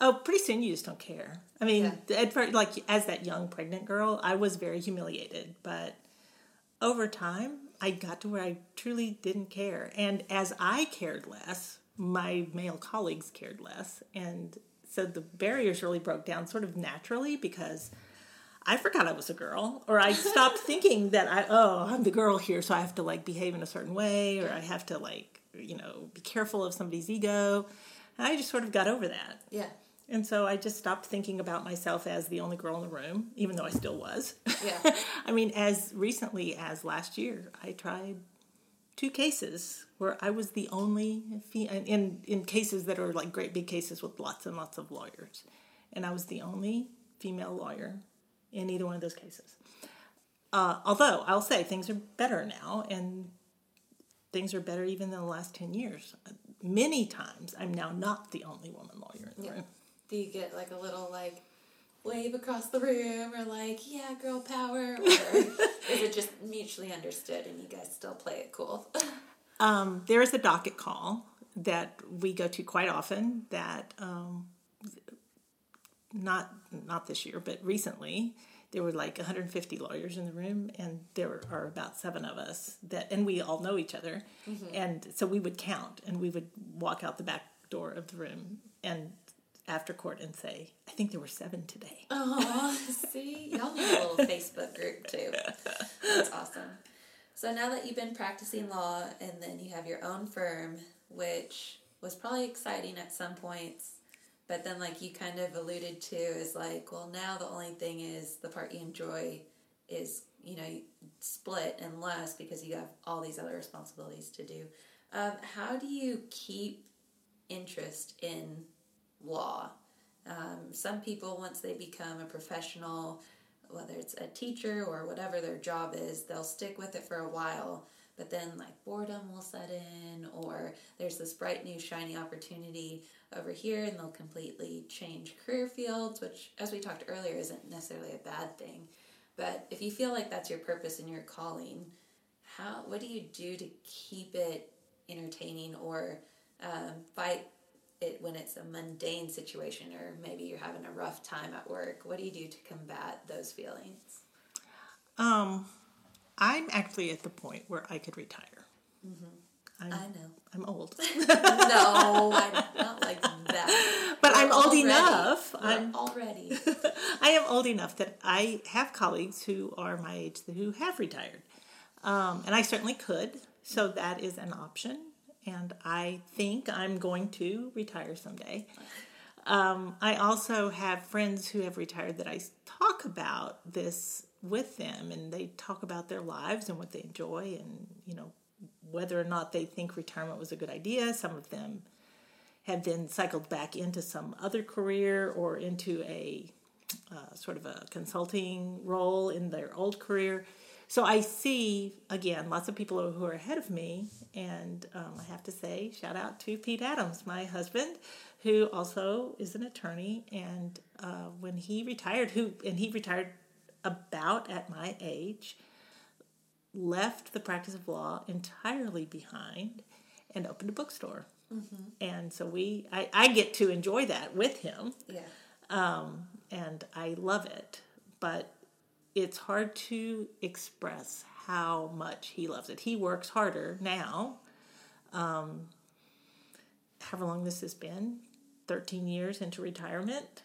Oh, 0.00 0.14
pretty 0.24 0.40
soon 0.40 0.62
you 0.62 0.72
just 0.72 0.86
don't 0.86 0.98
care. 0.98 1.42
I 1.60 1.66
mean, 1.66 1.98
Yeah. 2.08 2.16
at 2.16 2.32
first, 2.32 2.54
like 2.54 2.82
as 2.88 3.04
that 3.06 3.26
young 3.26 3.48
pregnant 3.48 3.84
girl, 3.84 4.18
I 4.22 4.34
was 4.34 4.56
very 4.56 4.80
humiliated, 4.80 5.54
but 5.62 5.96
over 6.80 7.06
time, 7.06 7.68
I 7.80 7.90
got 7.90 8.20
to 8.22 8.28
where 8.28 8.42
I 8.42 8.58
truly 8.76 9.18
didn't 9.22 9.50
care. 9.50 9.90
And 9.96 10.24
as 10.28 10.52
I 10.58 10.86
cared 10.86 11.26
less, 11.26 11.78
my 11.96 12.46
male 12.52 12.76
colleagues 12.76 13.30
cared 13.30 13.60
less, 13.60 14.02
and 14.14 14.56
so 14.90 15.04
the 15.04 15.20
barriers 15.20 15.82
really 15.82 15.98
broke 15.98 16.24
down 16.24 16.46
sort 16.46 16.64
of 16.64 16.76
naturally 16.76 17.36
because 17.36 17.90
I 18.66 18.76
forgot 18.76 19.06
I 19.06 19.12
was 19.12 19.30
a 19.30 19.34
girl, 19.34 19.84
or 19.86 20.00
I 20.00 20.12
stopped 20.12 20.58
thinking 20.66 21.10
that 21.10 21.28
I 21.28 21.46
oh 21.48 21.86
I'm 21.88 22.02
the 22.02 22.10
girl 22.10 22.38
here, 22.38 22.62
so 22.62 22.74
I 22.74 22.80
have 22.80 22.94
to 22.96 23.02
like 23.02 23.24
behave 23.24 23.54
in 23.54 23.62
a 23.62 23.66
certain 23.66 23.94
way, 23.94 24.40
or 24.40 24.50
I 24.50 24.60
have 24.60 24.86
to 24.86 24.98
like 24.98 25.40
you 25.54 25.76
know 25.76 26.08
be 26.14 26.20
careful 26.20 26.64
of 26.64 26.74
somebody's 26.74 27.10
ego. 27.10 27.66
And 28.18 28.26
I 28.26 28.36
just 28.36 28.50
sort 28.50 28.64
of 28.64 28.72
got 28.72 28.88
over 28.88 29.08
that. 29.08 29.42
Yeah. 29.50 29.66
And 30.12 30.26
so 30.26 30.44
I 30.46 30.56
just 30.56 30.76
stopped 30.76 31.06
thinking 31.06 31.38
about 31.38 31.62
myself 31.64 32.06
as 32.06 32.26
the 32.28 32.40
only 32.40 32.56
girl 32.56 32.76
in 32.76 32.82
the 32.82 32.88
room, 32.94 33.28
even 33.36 33.54
though 33.56 33.64
I 33.64 33.70
still 33.70 33.96
was. 33.96 34.34
Yeah. 34.64 34.96
I 35.26 35.30
mean, 35.32 35.52
as 35.54 35.92
recently 35.94 36.56
as 36.56 36.84
last 36.84 37.16
year, 37.16 37.52
I 37.62 37.72
tried 37.72 38.16
two 38.96 39.10
cases 39.10 39.86
where 39.98 40.18
I 40.20 40.30
was 40.30 40.50
the 40.50 40.68
only 40.72 41.22
fe- 41.52 41.82
in 41.86 42.22
in 42.26 42.44
cases 42.44 42.84
that 42.86 42.98
are 42.98 43.12
like 43.12 43.30
great 43.32 43.54
big 43.54 43.68
cases 43.68 44.02
with 44.02 44.18
lots 44.18 44.46
and 44.46 44.56
lots 44.56 44.78
of 44.78 44.90
lawyers, 44.90 45.44
and 45.92 46.04
I 46.04 46.10
was 46.10 46.26
the 46.26 46.42
only 46.42 46.88
female 47.20 47.54
lawyer 47.54 48.00
in 48.52 48.68
either 48.68 48.86
one 48.86 48.96
of 48.96 49.00
those 49.00 49.14
cases. 49.14 49.54
Uh, 50.52 50.80
although 50.84 51.22
I'll 51.28 51.40
say 51.40 51.62
things 51.62 51.88
are 51.88 51.94
better 51.94 52.44
now, 52.44 52.84
and 52.90 53.30
things 54.32 54.54
are 54.54 54.60
better 54.60 54.84
even 54.84 55.10
than 55.10 55.20
the 55.20 55.26
last 55.26 55.54
ten 55.54 55.72
years. 55.72 56.16
Many 56.62 57.06
times, 57.06 57.54
I'm 57.58 57.72
now 57.72 57.90
not 57.92 58.32
the 58.32 58.42
only 58.44 58.70
woman 58.70 58.98
lawyer 58.98 59.32
in 59.36 59.42
the 59.42 59.48
Yeah. 59.48 59.54
room. 59.54 59.64
Do 60.10 60.16
you 60.16 60.26
get 60.26 60.54
like 60.54 60.72
a 60.72 60.76
little 60.76 61.08
like 61.10 61.40
wave 62.02 62.34
across 62.34 62.68
the 62.68 62.80
room 62.80 63.32
or 63.34 63.44
like, 63.44 63.80
yeah, 63.86 64.12
girl 64.20 64.40
power? 64.40 64.96
Or 65.00 65.06
is 65.06 66.02
it 66.02 66.12
just 66.12 66.30
mutually 66.42 66.92
understood 66.92 67.46
and 67.46 67.60
you 67.60 67.68
guys 67.68 67.90
still 67.94 68.14
play 68.14 68.34
it 68.40 68.52
cool? 68.52 68.88
Um, 69.60 70.04
there 70.06 70.22
is 70.22 70.32
a 70.32 70.38
docket 70.38 70.78
call 70.78 71.26
that 71.54 72.00
we 72.10 72.32
go 72.32 72.48
to 72.48 72.62
quite 72.62 72.88
often. 72.88 73.42
That 73.50 73.92
um, 73.98 74.46
not 76.14 76.50
not 76.86 77.06
this 77.06 77.26
year, 77.26 77.40
but 77.40 77.62
recently 77.62 78.32
there 78.70 78.82
were 78.82 78.90
like 78.92 79.18
150 79.18 79.76
lawyers 79.76 80.16
in 80.16 80.24
the 80.24 80.32
room, 80.32 80.70
and 80.78 81.00
there 81.12 81.42
are 81.50 81.66
about 81.66 81.98
seven 81.98 82.24
of 82.24 82.38
us 82.38 82.78
that, 82.88 83.12
and 83.12 83.26
we 83.26 83.42
all 83.42 83.60
know 83.60 83.76
each 83.76 83.94
other, 83.94 84.22
and 84.72 85.06
so 85.14 85.26
we 85.26 85.38
would 85.38 85.58
count, 85.58 86.00
and 86.06 86.20
we 86.20 86.30
would 86.30 86.48
walk 86.78 87.04
out 87.04 87.18
the 87.18 87.24
back 87.24 87.42
door 87.68 87.90
of 87.90 88.06
the 88.06 88.16
room 88.16 88.60
and 88.82 89.12
after 89.70 89.94
court 89.94 90.20
and 90.20 90.34
say, 90.34 90.72
"I 90.88 90.90
think 90.90 91.12
there 91.12 91.20
were 91.20 91.28
seven 91.28 91.64
today." 91.66 92.06
Oh, 92.10 92.76
see, 93.12 93.50
y'all 93.52 93.72
need 93.72 93.88
a 93.88 94.08
little 94.08 94.16
Facebook 94.26 94.74
group 94.74 95.06
too. 95.06 95.30
That's 96.04 96.30
awesome. 96.32 96.70
So 97.34 97.54
now 97.54 97.70
that 97.70 97.86
you've 97.86 97.96
been 97.96 98.14
practicing 98.14 98.68
law 98.68 99.04
and 99.20 99.32
then 99.40 99.60
you 99.60 99.70
have 99.70 99.86
your 99.86 100.04
own 100.04 100.26
firm, 100.26 100.76
which 101.08 101.78
was 102.02 102.14
probably 102.14 102.44
exciting 102.44 102.98
at 102.98 103.12
some 103.12 103.34
points, 103.34 103.92
but 104.46 104.64
then 104.64 104.78
like 104.78 105.00
you 105.00 105.10
kind 105.10 105.38
of 105.38 105.54
alluded 105.54 106.00
to 106.02 106.16
is 106.16 106.54
like, 106.54 106.90
well, 106.92 107.08
now 107.10 107.38
the 107.38 107.48
only 107.48 107.70
thing 107.70 108.00
is 108.00 108.36
the 108.36 108.48
part 108.48 108.74
you 108.74 108.80
enjoy 108.80 109.40
is 109.88 110.22
you 110.42 110.56
know 110.56 110.80
split 111.18 111.78
and 111.82 112.00
less 112.00 112.34
because 112.34 112.64
you 112.64 112.74
have 112.74 112.88
all 113.04 113.20
these 113.20 113.38
other 113.38 113.54
responsibilities 113.54 114.28
to 114.30 114.44
do. 114.44 114.66
Um, 115.12 115.32
how 115.54 115.76
do 115.76 115.86
you 115.86 116.22
keep 116.30 116.84
interest 117.48 118.14
in 118.22 118.64
law? 119.24 119.70
Um, 120.26 120.72
some 120.72 121.00
people, 121.00 121.38
once 121.38 121.60
they 121.60 121.74
become 121.74 122.20
a 122.20 122.26
professional, 122.26 123.22
whether 123.68 123.94
it's 123.94 124.14
a 124.14 124.26
teacher 124.28 124.84
or 124.86 125.06
whatever 125.06 125.40
their 125.40 125.56
job 125.56 125.94
is, 125.96 126.24
they'll 126.24 126.44
stick 126.44 126.78
with 126.78 126.94
it 126.94 127.06
for 127.06 127.18
a 127.18 127.28
while. 127.28 127.86
But 128.16 128.28
then, 128.28 128.58
like, 128.58 128.84
boredom 128.84 129.32
will 129.32 129.40
set 129.40 129.70
in, 129.70 130.26
or 130.34 130.74
there's 130.98 131.16
this 131.16 131.32
bright 131.32 131.64
new 131.64 131.80
shiny 131.80 132.18
opportunity 132.18 133.04
over 133.34 133.50
here, 133.50 133.84
and 133.84 133.98
they'll 133.98 134.08
completely 134.08 134.84
change 134.88 135.36
career 135.44 135.68
fields, 135.68 136.20
which, 136.20 136.52
as 136.58 136.70
we 136.70 136.80
talked 136.80 137.04
earlier, 137.08 137.36
isn't 137.36 137.70
necessarily 137.70 138.12
a 138.12 138.28
bad 138.28 138.58
thing. 138.58 138.86
But 139.36 139.66
if 139.70 139.80
you 139.80 139.90
feel 139.90 140.12
like 140.12 140.30
that's 140.30 140.50
your 140.50 140.58
purpose 140.58 140.98
and 140.98 141.08
your 141.08 141.22
calling, 141.22 141.86
how 142.56 142.82
what 142.86 143.00
do 143.00 143.06
you 143.06 143.22
do 143.32 143.56
to 143.56 143.68
keep 143.84 144.34
it 144.34 144.70
entertaining 145.08 145.74
or 145.76 146.18
um, 146.62 146.92
fight 147.16 147.46
it 148.00 148.16
when 148.22 148.34
it's 148.34 148.56
a 148.56 148.64
mundane 148.64 149.28
situation 149.28 149.92
or 149.92 150.14
maybe 150.26 150.44
you're 150.44 150.58
having 150.58 150.86
a 150.86 150.90
rough 150.90 151.22
time 151.22 151.52
at 151.52 151.68
work 151.68 152.00
what 152.04 152.16
do 152.16 152.24
you 152.24 152.30
do 152.30 152.48
to 152.48 152.56
combat 152.66 153.20
those 153.28 153.52
feelings? 153.52 154.20
Um, 155.18 155.66
I'm 156.38 156.68
actually 156.72 157.10
at 157.10 157.22
the 157.22 157.28
point 157.28 157.64
where 157.68 157.84
I 157.90 157.98
could 157.98 158.16
retire. 158.16 158.66
I'm, 159.82 159.92
i 159.92 159.98
know. 159.98 160.30
I'm 160.54 160.64
old, 160.66 160.94
no 161.16 162.32
i'm 162.34 162.64
not 162.76 163.02
like 163.02 163.20
that. 163.22 164.16
But 164.22 164.32
I'm 164.34 164.52
old 164.52 164.66
already- 164.66 164.80
enough. 164.82 165.54
I'm 165.60 165.94
already. 165.94 166.52
I 167.22 167.30
am 167.30 167.44
old 167.48 167.66
enough 167.66 167.96
that 167.96 168.18
I 168.22 168.60
have 168.68 168.92
colleagues 168.92 169.42
who 169.44 169.72
are 169.78 169.96
my 169.96 170.14
age 170.14 170.40
who 170.46 170.72
have 170.72 170.98
retired, 170.98 171.40
um, 172.04 172.42
and 172.46 172.54
I 172.54 172.62
certainly 172.62 172.94
could. 172.94 173.40
So 173.62 173.88
that 173.88 174.20
is 174.20 174.36
an 174.38 174.52
option, 174.52 175.09
and 175.46 175.74
I 175.84 176.20
think 176.34 176.68
I'm 176.68 176.98
going 176.98 177.28
to 177.30 177.72
retire 177.74 178.16
someday. 178.16 178.66
Um, 179.46 179.96
I 180.00 180.16
also 180.16 180.68
have 180.68 181.02
friends 181.02 181.48
who 181.48 181.62
have 181.62 181.76
retired 181.76 182.18
that 182.18 182.28
I 182.28 182.40
talk 182.66 183.04
about 183.04 183.72
this 183.72 184.26
with 184.42 184.76
them, 184.76 185.10
and 185.10 185.32
they 185.32 185.46
talk 185.56 185.82
about 185.82 186.08
their 186.08 186.20
lives 186.20 186.68
and 186.68 186.78
what 186.78 186.92
they 186.92 187.02
enjoy, 187.02 187.58
and 187.58 187.86
you 188.06 188.14
know 188.14 188.32
whether 188.90 189.20
or 189.20 189.24
not 189.24 189.52
they 189.52 189.64
think 189.64 189.96
retirement 189.96 190.38
was 190.38 190.52
a 190.52 190.56
good 190.56 190.70
idea. 190.70 191.14
Some 191.14 191.36
of 191.36 191.48
them 191.50 191.82
have 192.64 192.84
then 192.84 193.08
cycled 193.08 193.48
back 193.48 193.76
into 193.76 194.02
some 194.02 194.34
other 194.40 194.62
career 194.62 195.30
or 195.30 195.56
into 195.56 196.02
a 196.02 196.52
uh, 197.12 197.34
sort 197.34 197.56
of 197.56 197.66
a 197.66 197.84
consulting 197.90 198.84
role 198.84 199.30
in 199.30 199.50
their 199.50 199.74
old 199.74 199.98
career. 199.98 200.44
So 200.90 201.04
I 201.04 201.20
see 201.20 201.94
again 202.10 202.50
lots 202.50 202.68
of 202.68 202.74
people 202.74 203.12
who 203.12 203.24
are 203.24 203.30
ahead 203.30 203.58
of 203.58 203.70
me, 203.70 204.08
and 204.34 204.84
um, 204.92 205.14
I 205.20 205.22
have 205.30 205.40
to 205.44 205.52
say, 205.52 205.92
shout 205.92 206.16
out 206.16 206.40
to 206.40 206.58
Pete 206.58 206.82
Adams, 206.82 207.24
my 207.24 207.44
husband, 207.44 207.96
who 208.42 208.68
also 208.72 209.36
is 209.38 209.54
an 209.54 209.62
attorney. 209.62 210.24
And 210.32 210.80
uh, 210.98 211.28
when 211.38 211.58
he 211.58 211.84
retired, 211.84 212.32
who 212.32 212.54
and 212.66 212.76
he 212.76 212.90
retired 212.90 213.28
about 213.84 214.50
at 214.50 214.68
my 214.68 214.96
age, 215.00 215.56
left 216.74 217.34
the 217.34 217.40
practice 217.40 217.76
of 217.76 217.86
law 217.86 218.24
entirely 218.26 219.04
behind 219.04 219.84
and 220.34 220.44
opened 220.44 220.70
a 220.70 220.72
bookstore. 220.72 221.26
And 222.00 222.32
so 222.32 222.46
we, 222.46 222.86
I, 222.92 223.08
I 223.12 223.28
get 223.28 223.54
to 223.54 223.70
enjoy 223.70 224.06
that 224.06 224.34
with 224.34 224.58
him 224.58 224.94
yeah 225.08 225.20
um, 225.70 226.26
and 226.50 226.84
I 226.94 227.14
love 227.16 227.46
it. 227.46 227.80
But 228.18 228.52
it's 229.14 229.38
hard 229.38 229.74
to 229.74 230.28
express 230.40 231.24
how 231.46 231.90
much 231.96 232.28
he 232.28 232.46
loves 232.46 232.68
it. 232.70 232.80
He 232.80 232.96
works 232.96 233.30
harder 233.30 233.78
now. 233.80 234.36
Um, 235.12 235.68
however 237.00 237.26
long 237.26 237.44
this 237.44 237.60
has 237.62 237.74
been, 237.74 238.18
13 238.68 239.08
years 239.08 239.40
into 239.40 239.62
retirement, 239.62 240.42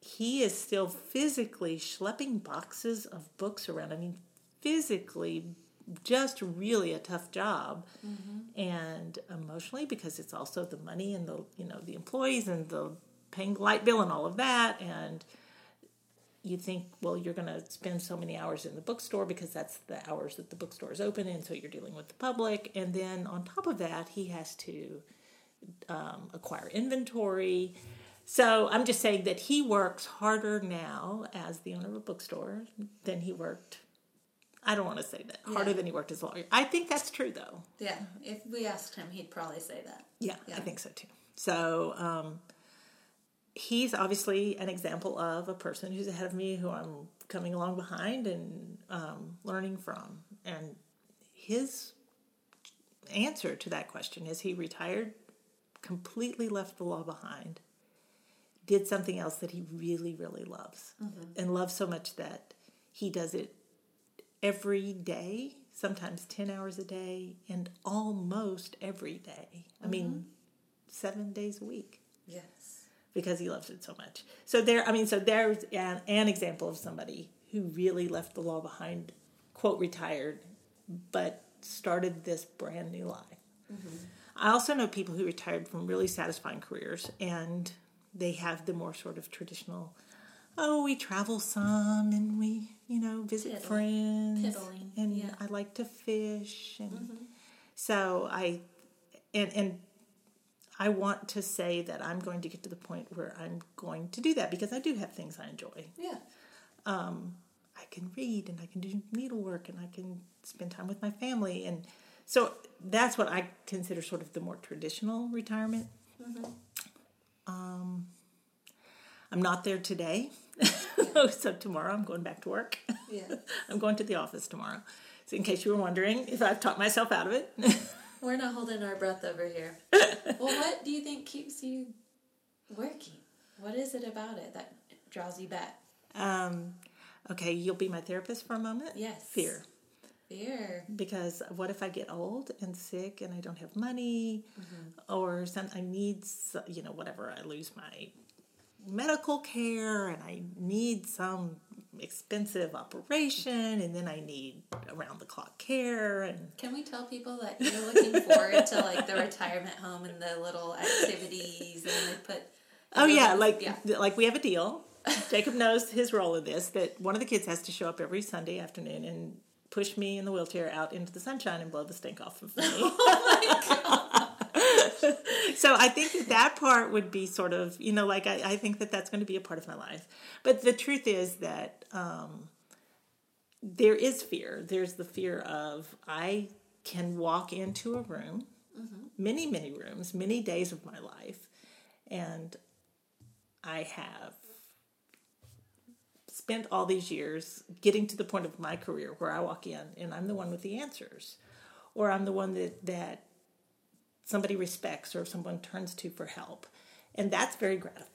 he 0.00 0.42
is 0.42 0.56
still 0.56 0.86
physically 0.86 1.78
schlepping 1.78 2.42
boxes 2.42 3.06
of 3.06 3.36
books 3.38 3.68
around. 3.68 3.92
I 3.92 3.96
mean, 3.96 4.18
physically, 4.60 5.46
just 6.04 6.40
really 6.42 6.92
a 6.92 6.98
tough 6.98 7.30
job, 7.32 7.84
and 8.56 9.18
emotionally 9.30 9.84
because 9.86 10.18
it's 10.18 10.34
also 10.34 10.64
the 10.64 10.76
money 10.78 11.14
and 11.14 11.26
the 11.26 11.44
you 11.56 11.64
know 11.64 11.80
the 11.84 11.94
employees 11.94 12.46
and 12.48 12.68
the 12.68 12.92
paying 13.30 13.54
the 13.54 13.62
light 13.62 13.84
bill 13.84 14.00
and 14.00 14.12
all 14.12 14.26
of 14.26 14.36
that, 14.36 14.80
and 14.80 15.24
you 16.46 16.56
think, 16.56 16.84
well, 17.02 17.16
you're 17.16 17.34
going 17.34 17.48
to 17.48 17.60
spend 17.70 18.00
so 18.00 18.16
many 18.16 18.36
hours 18.38 18.64
in 18.66 18.74
the 18.74 18.80
bookstore 18.80 19.26
because 19.26 19.50
that's 19.50 19.78
the 19.88 19.98
hours 20.10 20.36
that 20.36 20.50
the 20.50 20.56
bookstore 20.56 20.92
is 20.92 21.00
open, 21.00 21.26
and 21.26 21.42
so 21.44 21.54
you're 21.54 21.70
dealing 21.70 21.94
with 21.94 22.08
the 22.08 22.14
public, 22.14 22.70
and 22.74 22.94
then 22.94 23.26
on 23.26 23.44
top 23.44 23.66
of 23.66 23.78
that, 23.78 24.08
he 24.10 24.26
has 24.28 24.54
to 24.56 25.02
um, 25.88 26.30
acquire 26.32 26.68
inventory. 26.72 27.74
So 28.24 28.68
I'm 28.70 28.84
just 28.84 29.00
saying 29.00 29.24
that 29.24 29.40
he 29.40 29.62
works 29.62 30.06
harder 30.06 30.60
now 30.60 31.24
as 31.34 31.58
the 31.60 31.74
owner 31.74 31.88
of 31.88 31.94
a 31.94 32.00
bookstore 32.00 32.62
than 33.04 33.20
he 33.20 33.32
worked. 33.32 33.78
I 34.64 34.74
don't 34.74 34.84
want 34.86 34.98
to 34.98 35.04
say 35.04 35.22
that 35.26 35.38
harder 35.44 35.70
Yeah. 35.70 35.76
than 35.76 35.86
he 35.86 35.92
worked 35.92 36.10
as 36.10 36.22
a 36.22 36.26
lawyer. 36.26 36.44
I 36.50 36.64
think 36.64 36.88
that's 36.88 37.10
true 37.10 37.30
though. 37.30 37.62
yeah 37.78 37.98
if 38.24 38.38
we 38.50 38.66
asked 38.66 38.96
him 38.96 39.06
he'd 39.12 39.30
probably 39.30 39.60
say 39.60 39.80
that 39.86 40.04
Yeah, 40.18 40.34
Yeah. 40.48 40.56
I 40.56 40.60
think 40.60 40.80
so 40.80 40.90
too. 40.94 41.06
So 41.36 41.94
um, 41.96 42.40
he's 43.56 43.94
obviously 43.94 44.56
an 44.58 44.68
example 44.68 45.18
of 45.18 45.48
a 45.48 45.54
person 45.54 45.90
who's 45.90 46.06
ahead 46.06 46.26
of 46.26 46.34
me, 46.34 46.56
who 46.56 46.68
I'm 46.68 47.08
coming 47.28 47.54
along 47.54 47.76
behind 47.76 48.26
and 48.26 48.76
um, 48.90 49.38
learning 49.44 49.78
from. 49.78 50.18
And 50.44 50.76
his 51.32 51.92
answer 53.14 53.56
to 53.56 53.70
that 53.70 53.88
question 53.88 54.26
is 54.26 54.40
he 54.40 54.52
retired, 54.52 55.14
completely 55.80 56.50
left 56.50 56.76
the 56.76 56.84
law 56.84 57.02
behind, 57.02 57.60
did 58.66 58.86
something 58.86 59.18
else 59.18 59.36
that 59.36 59.52
he 59.52 59.64
really, 59.72 60.14
really 60.14 60.44
loves, 60.44 60.92
and 61.36 61.54
loves 61.54 61.72
so 61.72 61.86
much 61.86 62.16
that 62.16 62.52
he 62.92 63.08
does 63.08 63.32
it 63.32 63.54
every 64.42 64.92
day, 64.92 65.54
sometimes 65.72 66.26
10 66.26 66.50
hours 66.50 66.78
a 66.78 66.84
day, 66.84 67.36
and 67.48 67.70
almost 67.86 68.76
every 68.82 69.14
day. 69.18 69.64
I 69.82 69.86
mean, 69.86 70.26
seven 70.88 71.32
days 71.32 71.62
a 71.62 71.64
week 71.64 72.00
yes 72.26 72.42
because 73.16 73.40
he 73.40 73.48
loves 73.48 73.70
it 73.70 73.82
so 73.82 73.94
much. 73.96 74.24
So 74.44 74.60
there, 74.60 74.86
I 74.86 74.92
mean, 74.92 75.06
so 75.06 75.18
there's 75.18 75.64
an, 75.72 76.02
an 76.06 76.28
example 76.28 76.68
of 76.68 76.76
somebody 76.76 77.30
who 77.50 77.62
really 77.62 78.08
left 78.08 78.34
the 78.34 78.42
law 78.42 78.60
behind, 78.60 79.10
quote, 79.54 79.80
retired, 79.80 80.40
but 81.12 81.42
started 81.62 82.24
this 82.24 82.44
brand 82.44 82.92
new 82.92 83.06
life. 83.06 83.40
Mm-hmm. 83.72 83.96
I 84.36 84.50
also 84.50 84.74
know 84.74 84.86
people 84.86 85.14
who 85.14 85.24
retired 85.24 85.66
from 85.66 85.86
really 85.86 86.06
satisfying 86.06 86.60
careers 86.60 87.10
and 87.18 87.72
they 88.14 88.32
have 88.32 88.66
the 88.66 88.74
more 88.74 88.92
sort 88.92 89.16
of 89.16 89.30
traditional, 89.30 89.96
oh, 90.58 90.84
we 90.84 90.94
travel 90.94 91.40
some 91.40 92.10
and 92.12 92.38
we, 92.38 92.68
you 92.86 93.00
know, 93.00 93.22
visit 93.22 93.54
Piddle. 93.54 93.62
friends. 93.62 94.42
Piddling, 94.42 94.92
And 94.98 95.16
yeah. 95.16 95.30
I 95.40 95.46
like 95.46 95.72
to 95.74 95.86
fish. 95.86 96.76
And 96.80 96.92
mm-hmm. 96.92 97.24
so 97.74 98.28
I, 98.30 98.60
and, 99.32 99.50
and 99.54 99.78
I 100.78 100.88
want 100.90 101.28
to 101.28 101.42
say 101.42 101.82
that 101.82 102.04
I'm 102.04 102.18
going 102.18 102.40
to 102.42 102.48
get 102.48 102.62
to 102.64 102.68
the 102.68 102.76
point 102.76 103.08
where 103.14 103.34
I'm 103.40 103.60
going 103.76 104.10
to 104.10 104.20
do 104.20 104.34
that 104.34 104.50
because 104.50 104.72
I 104.72 104.78
do 104.78 104.94
have 104.96 105.12
things 105.12 105.38
I 105.42 105.48
enjoy. 105.48 105.86
Yeah. 105.96 106.18
I 107.78 107.84
can 107.90 108.10
read 108.16 108.48
and 108.48 108.58
I 108.60 108.66
can 108.66 108.80
do 108.80 109.02
needlework 109.12 109.68
and 109.68 109.78
I 109.78 109.86
can 109.94 110.20
spend 110.42 110.70
time 110.70 110.86
with 110.86 111.02
my 111.02 111.10
family. 111.10 111.66
And 111.66 111.86
so 112.24 112.52
that's 112.84 113.18
what 113.18 113.28
I 113.28 113.48
consider 113.66 114.02
sort 114.02 114.22
of 114.22 114.32
the 114.32 114.40
more 114.40 114.56
traditional 114.56 115.28
retirement. 115.28 115.86
Um, 117.46 118.06
I'm 119.30 119.42
not 119.42 119.64
there 119.64 119.78
today. 119.78 120.30
so 121.30 121.52
tomorrow 121.52 121.92
I'm 121.92 122.04
going 122.04 122.22
back 122.22 122.42
to 122.42 122.48
work. 122.48 122.78
Yeah. 123.10 123.22
I'm 123.68 123.78
going 123.78 123.96
to 123.96 124.04
the 124.04 124.14
office 124.14 124.48
tomorrow. 124.48 124.80
So 125.26 125.36
in 125.36 125.42
case 125.42 125.64
you 125.64 125.72
were 125.72 125.80
wondering 125.80 126.28
if 126.28 126.40
I've 126.40 126.60
talked 126.60 126.78
myself 126.78 127.12
out 127.12 127.26
of 127.26 127.32
it. 127.32 127.52
We're 128.20 128.36
not 128.36 128.54
holding 128.54 128.82
our 128.82 128.96
breath 128.96 129.24
over 129.24 129.46
here. 129.48 129.78
well, 129.92 130.36
what 130.38 130.84
do 130.84 130.90
you 130.90 131.00
think 131.02 131.26
keeps 131.26 131.62
you 131.62 131.86
working? 132.68 133.14
What 133.60 133.74
is 133.74 133.94
it 133.94 134.04
about 134.04 134.38
it 134.38 134.54
that 134.54 134.72
draws 135.10 135.40
you 135.40 135.48
back? 135.48 135.78
um, 136.14 136.74
okay, 137.30 137.52
you'll 137.52 137.74
be 137.74 137.88
my 137.88 138.00
therapist 138.00 138.46
for 138.46 138.54
a 138.54 138.58
moment? 138.58 138.92
Yes. 138.96 139.22
Fear. 139.28 139.64
Fear. 140.28 140.84
because 140.96 141.40
what 141.54 141.70
if 141.70 141.84
I 141.84 141.88
get 141.88 142.10
old 142.10 142.50
and 142.60 142.76
sick 142.76 143.20
and 143.20 143.32
I 143.32 143.38
don't 143.38 143.58
have 143.58 143.76
money, 143.76 144.42
or 145.08 145.46
some 145.46 145.68
I 145.72 145.80
need 145.80 146.24
you 146.66 146.82
know 146.82 146.90
whatever 146.90 147.32
I 147.38 147.42
lose 147.42 147.70
my 147.76 148.08
medical 148.88 149.38
care 149.38 150.08
and 150.08 150.20
I 150.24 150.42
need 150.58 151.06
some 151.06 151.56
expensive 152.00 152.74
operation 152.74 153.80
and 153.80 153.94
then 153.94 154.08
I 154.08 154.20
need 154.20 154.62
around 154.88 155.20
the 155.20 155.24
clock 155.24 155.58
care 155.58 156.22
and 156.22 156.56
Can 156.56 156.72
we 156.72 156.82
tell 156.82 157.04
people 157.04 157.38
that 157.42 157.60
you're 157.60 157.86
looking 157.86 158.20
forward 158.22 158.66
to 158.66 158.80
like 158.80 159.06
the 159.06 159.14
retirement 159.14 159.76
home 159.76 160.04
and 160.04 160.20
the 160.20 160.40
little 160.40 160.76
activities 160.76 161.84
and 161.84 162.14
they 162.14 162.18
put 162.24 162.42
oh 162.94 163.06
yeah 163.06 163.34
like 163.34 163.62
yeah. 163.62 163.98
like 163.98 164.16
we 164.16 164.24
have 164.24 164.34
a 164.34 164.40
deal. 164.40 164.82
Jacob 165.30 165.54
knows 165.54 165.90
his 165.90 166.12
role 166.12 166.34
in 166.34 166.44
this 166.44 166.68
that 166.70 167.00
one 167.00 167.14
of 167.14 167.20
the 167.20 167.26
kids 167.26 167.46
has 167.46 167.62
to 167.62 167.72
show 167.72 167.88
up 167.88 168.00
every 168.00 168.22
Sunday 168.22 168.58
afternoon 168.58 169.04
and 169.04 169.36
push 169.70 169.96
me 169.96 170.18
in 170.18 170.24
the 170.24 170.32
wheelchair 170.32 170.70
out 170.72 170.92
into 170.92 171.12
the 171.12 171.20
sunshine 171.20 171.60
and 171.60 171.70
blow 171.70 171.84
the 171.84 171.92
stink 171.92 172.20
off 172.20 172.42
of 172.42 172.56
me. 172.56 172.64
Oh 172.68 173.92
so 175.56 175.74
I 175.76 175.88
think 175.88 176.12
that 176.12 176.28
that 176.28 176.56
part 176.56 176.92
would 176.92 177.10
be 177.10 177.26
sort 177.26 177.52
of, 177.52 177.80
you 177.80 177.92
know, 177.92 178.06
like 178.06 178.26
I, 178.26 178.40
I 178.44 178.56
think 178.56 178.78
that 178.78 178.90
that's 178.90 179.10
going 179.10 179.20
to 179.20 179.26
be 179.26 179.36
a 179.36 179.40
part 179.40 179.58
of 179.58 179.68
my 179.68 179.74
life. 179.74 180.06
But 180.42 180.62
the 180.62 180.72
truth 180.72 181.06
is 181.06 181.36
that 181.36 181.84
um, 181.92 182.48
there 183.62 183.94
is 183.94 184.22
fear. 184.22 184.64
There's 184.66 184.94
the 184.94 185.04
fear 185.04 185.40
of 185.40 185.94
I 186.06 186.48
can 186.84 187.18
walk 187.18 187.52
into 187.52 187.96
a 187.96 188.02
room, 188.02 188.46
many, 189.18 189.46
many 189.46 189.72
rooms, 189.72 190.14
many 190.14 190.40
days 190.40 190.72
of 190.72 190.84
my 190.84 190.98
life, 190.98 191.48
and 192.08 192.54
I 193.64 193.82
have 193.82 194.34
spent 196.28 196.66
all 196.70 196.86
these 196.86 197.10
years 197.10 197.64
getting 197.80 198.06
to 198.06 198.16
the 198.16 198.22
point 198.22 198.46
of 198.46 198.58
my 198.60 198.76
career 198.76 199.16
where 199.18 199.32
I 199.32 199.40
walk 199.40 199.66
in 199.66 199.80
and 199.96 200.14
I'm 200.14 200.28
the 200.28 200.34
one 200.34 200.50
with 200.50 200.62
the 200.62 200.78
answers, 200.78 201.36
or 201.94 202.10
I'm 202.10 202.24
the 202.24 202.32
one 202.32 202.54
that 202.54 202.86
that 202.86 203.24
somebody 204.26 204.54
respects 204.56 205.16
or 205.16 205.24
someone 205.24 205.58
turns 205.60 205.94
to 205.94 206.10
for 206.10 206.26
help, 206.26 206.66
and 207.14 207.30
that's 207.30 207.56
very 207.56 207.78
gratifying. 207.78 208.12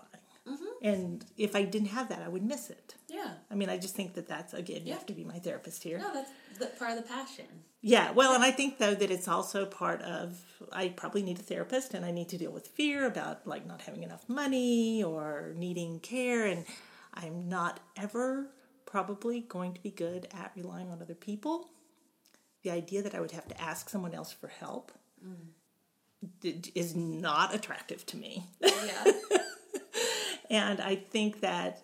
Mm-hmm. 0.47 0.65
And 0.85 1.25
if 1.37 1.55
I 1.55 1.63
didn't 1.63 1.89
have 1.89 2.09
that, 2.09 2.21
I 2.23 2.27
would 2.27 2.43
miss 2.43 2.69
it. 2.69 2.95
Yeah. 3.07 3.33
I 3.51 3.55
mean, 3.55 3.69
I 3.69 3.77
just 3.77 3.95
think 3.95 4.13
that 4.15 4.27
that's 4.27 4.53
again, 4.53 4.81
you 4.83 4.89
Yeah. 4.89 4.93
have 4.95 5.05
to 5.07 5.13
be 5.13 5.23
my 5.23 5.39
therapist 5.39 5.83
here. 5.83 5.97
No, 5.99 6.11
that's 6.13 6.31
the, 6.57 6.65
part 6.79 6.91
of 6.91 6.97
the 6.97 7.03
passion. 7.03 7.45
Yeah, 7.81 8.11
well, 8.11 8.33
and 8.33 8.43
I 8.43 8.51
think 8.51 8.77
though 8.79 8.93
that 8.95 9.11
it's 9.11 9.27
also 9.27 9.65
part 9.65 10.01
of 10.01 10.39
I 10.71 10.89
probably 10.89 11.21
need 11.23 11.39
a 11.39 11.43
therapist 11.43 11.93
and 11.93 12.03
I 12.05 12.11
need 12.11 12.29
to 12.29 12.37
deal 12.37 12.51
with 12.51 12.67
fear 12.67 13.05
about 13.05 13.45
like 13.47 13.65
not 13.67 13.81
having 13.81 14.03
enough 14.03 14.27
money 14.29 15.03
or 15.03 15.53
needing 15.55 15.99
care 15.99 16.45
and 16.47 16.65
I'm 17.13 17.47
not 17.49 17.79
ever 17.97 18.47
probably 18.85 19.41
going 19.41 19.73
to 19.75 19.81
be 19.81 19.91
good 19.91 20.27
at 20.33 20.51
relying 20.55 20.89
on 20.89 21.01
other 21.01 21.15
people. 21.15 21.69
The 22.63 22.71
idea 22.71 23.01
that 23.03 23.13
I 23.15 23.19
would 23.19 23.31
have 23.31 23.47
to 23.47 23.61
ask 23.61 23.89
someone 23.89 24.13
else 24.15 24.31
for 24.31 24.47
help 24.47 24.91
d- 25.21 25.27
is 26.43 26.95
not 26.95 27.53
attractive 27.55 28.05
to 28.07 28.17
me. 28.17 28.45
Yeah. 28.61 29.11
And 30.51 30.81
I 30.81 30.95
think 30.95 31.39
that 31.39 31.81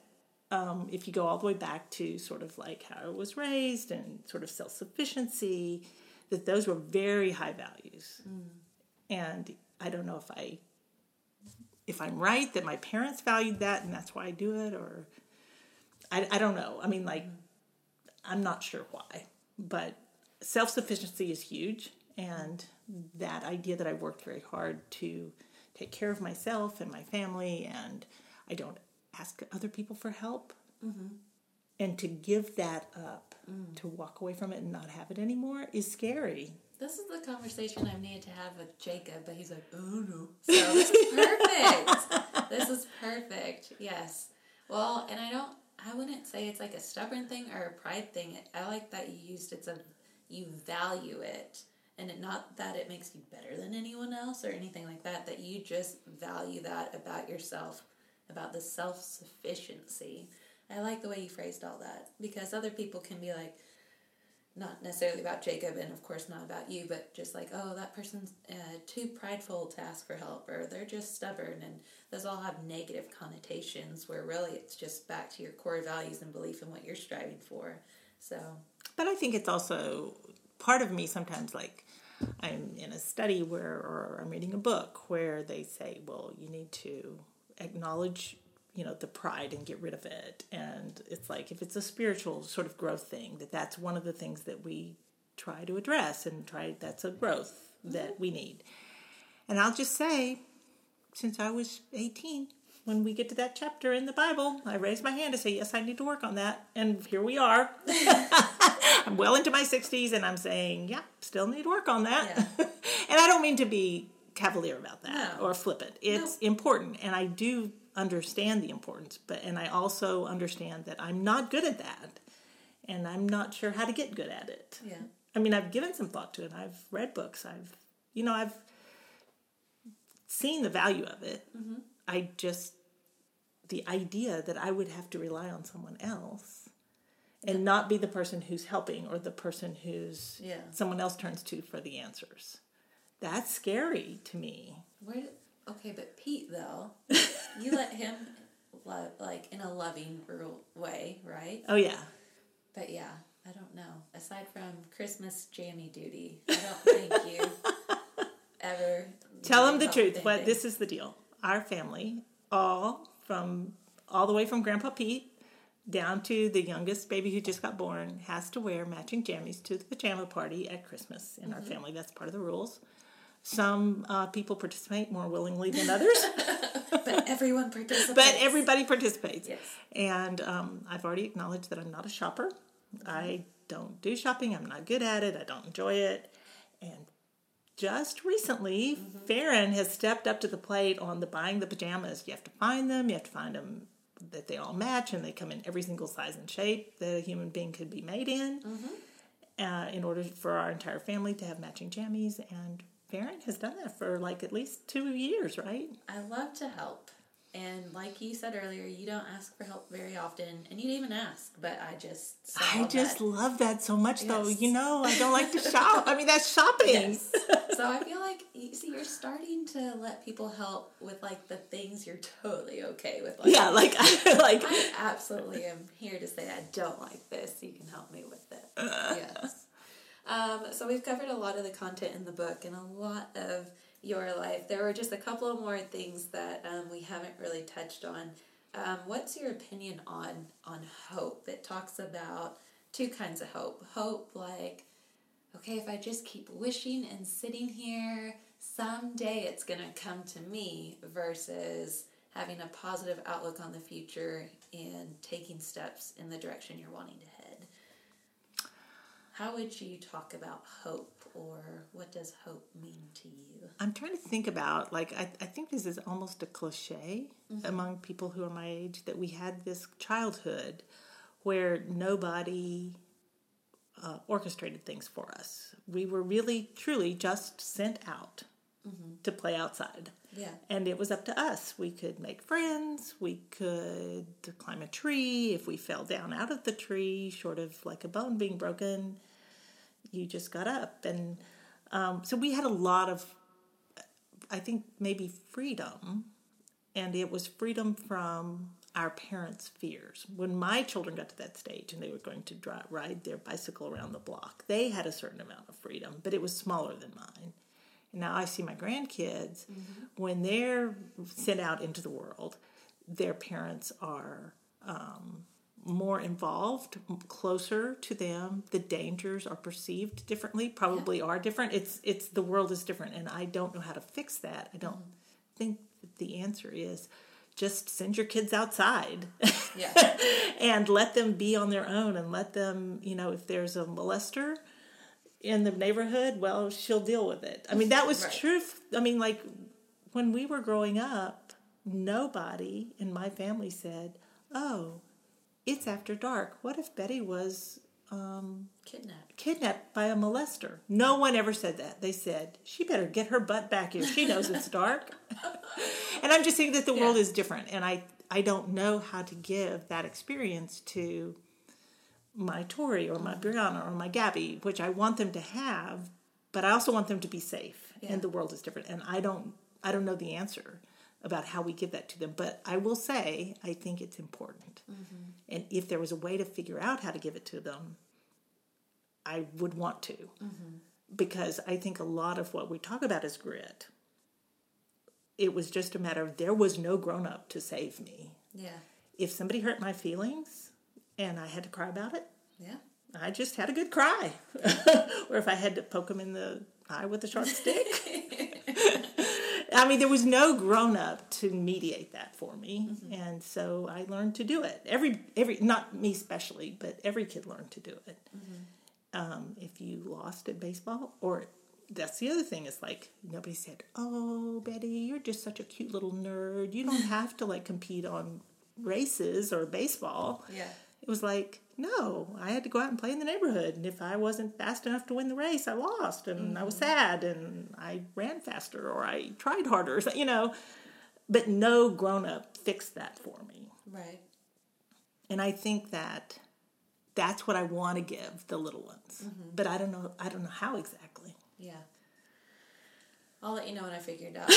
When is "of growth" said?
92.68-93.04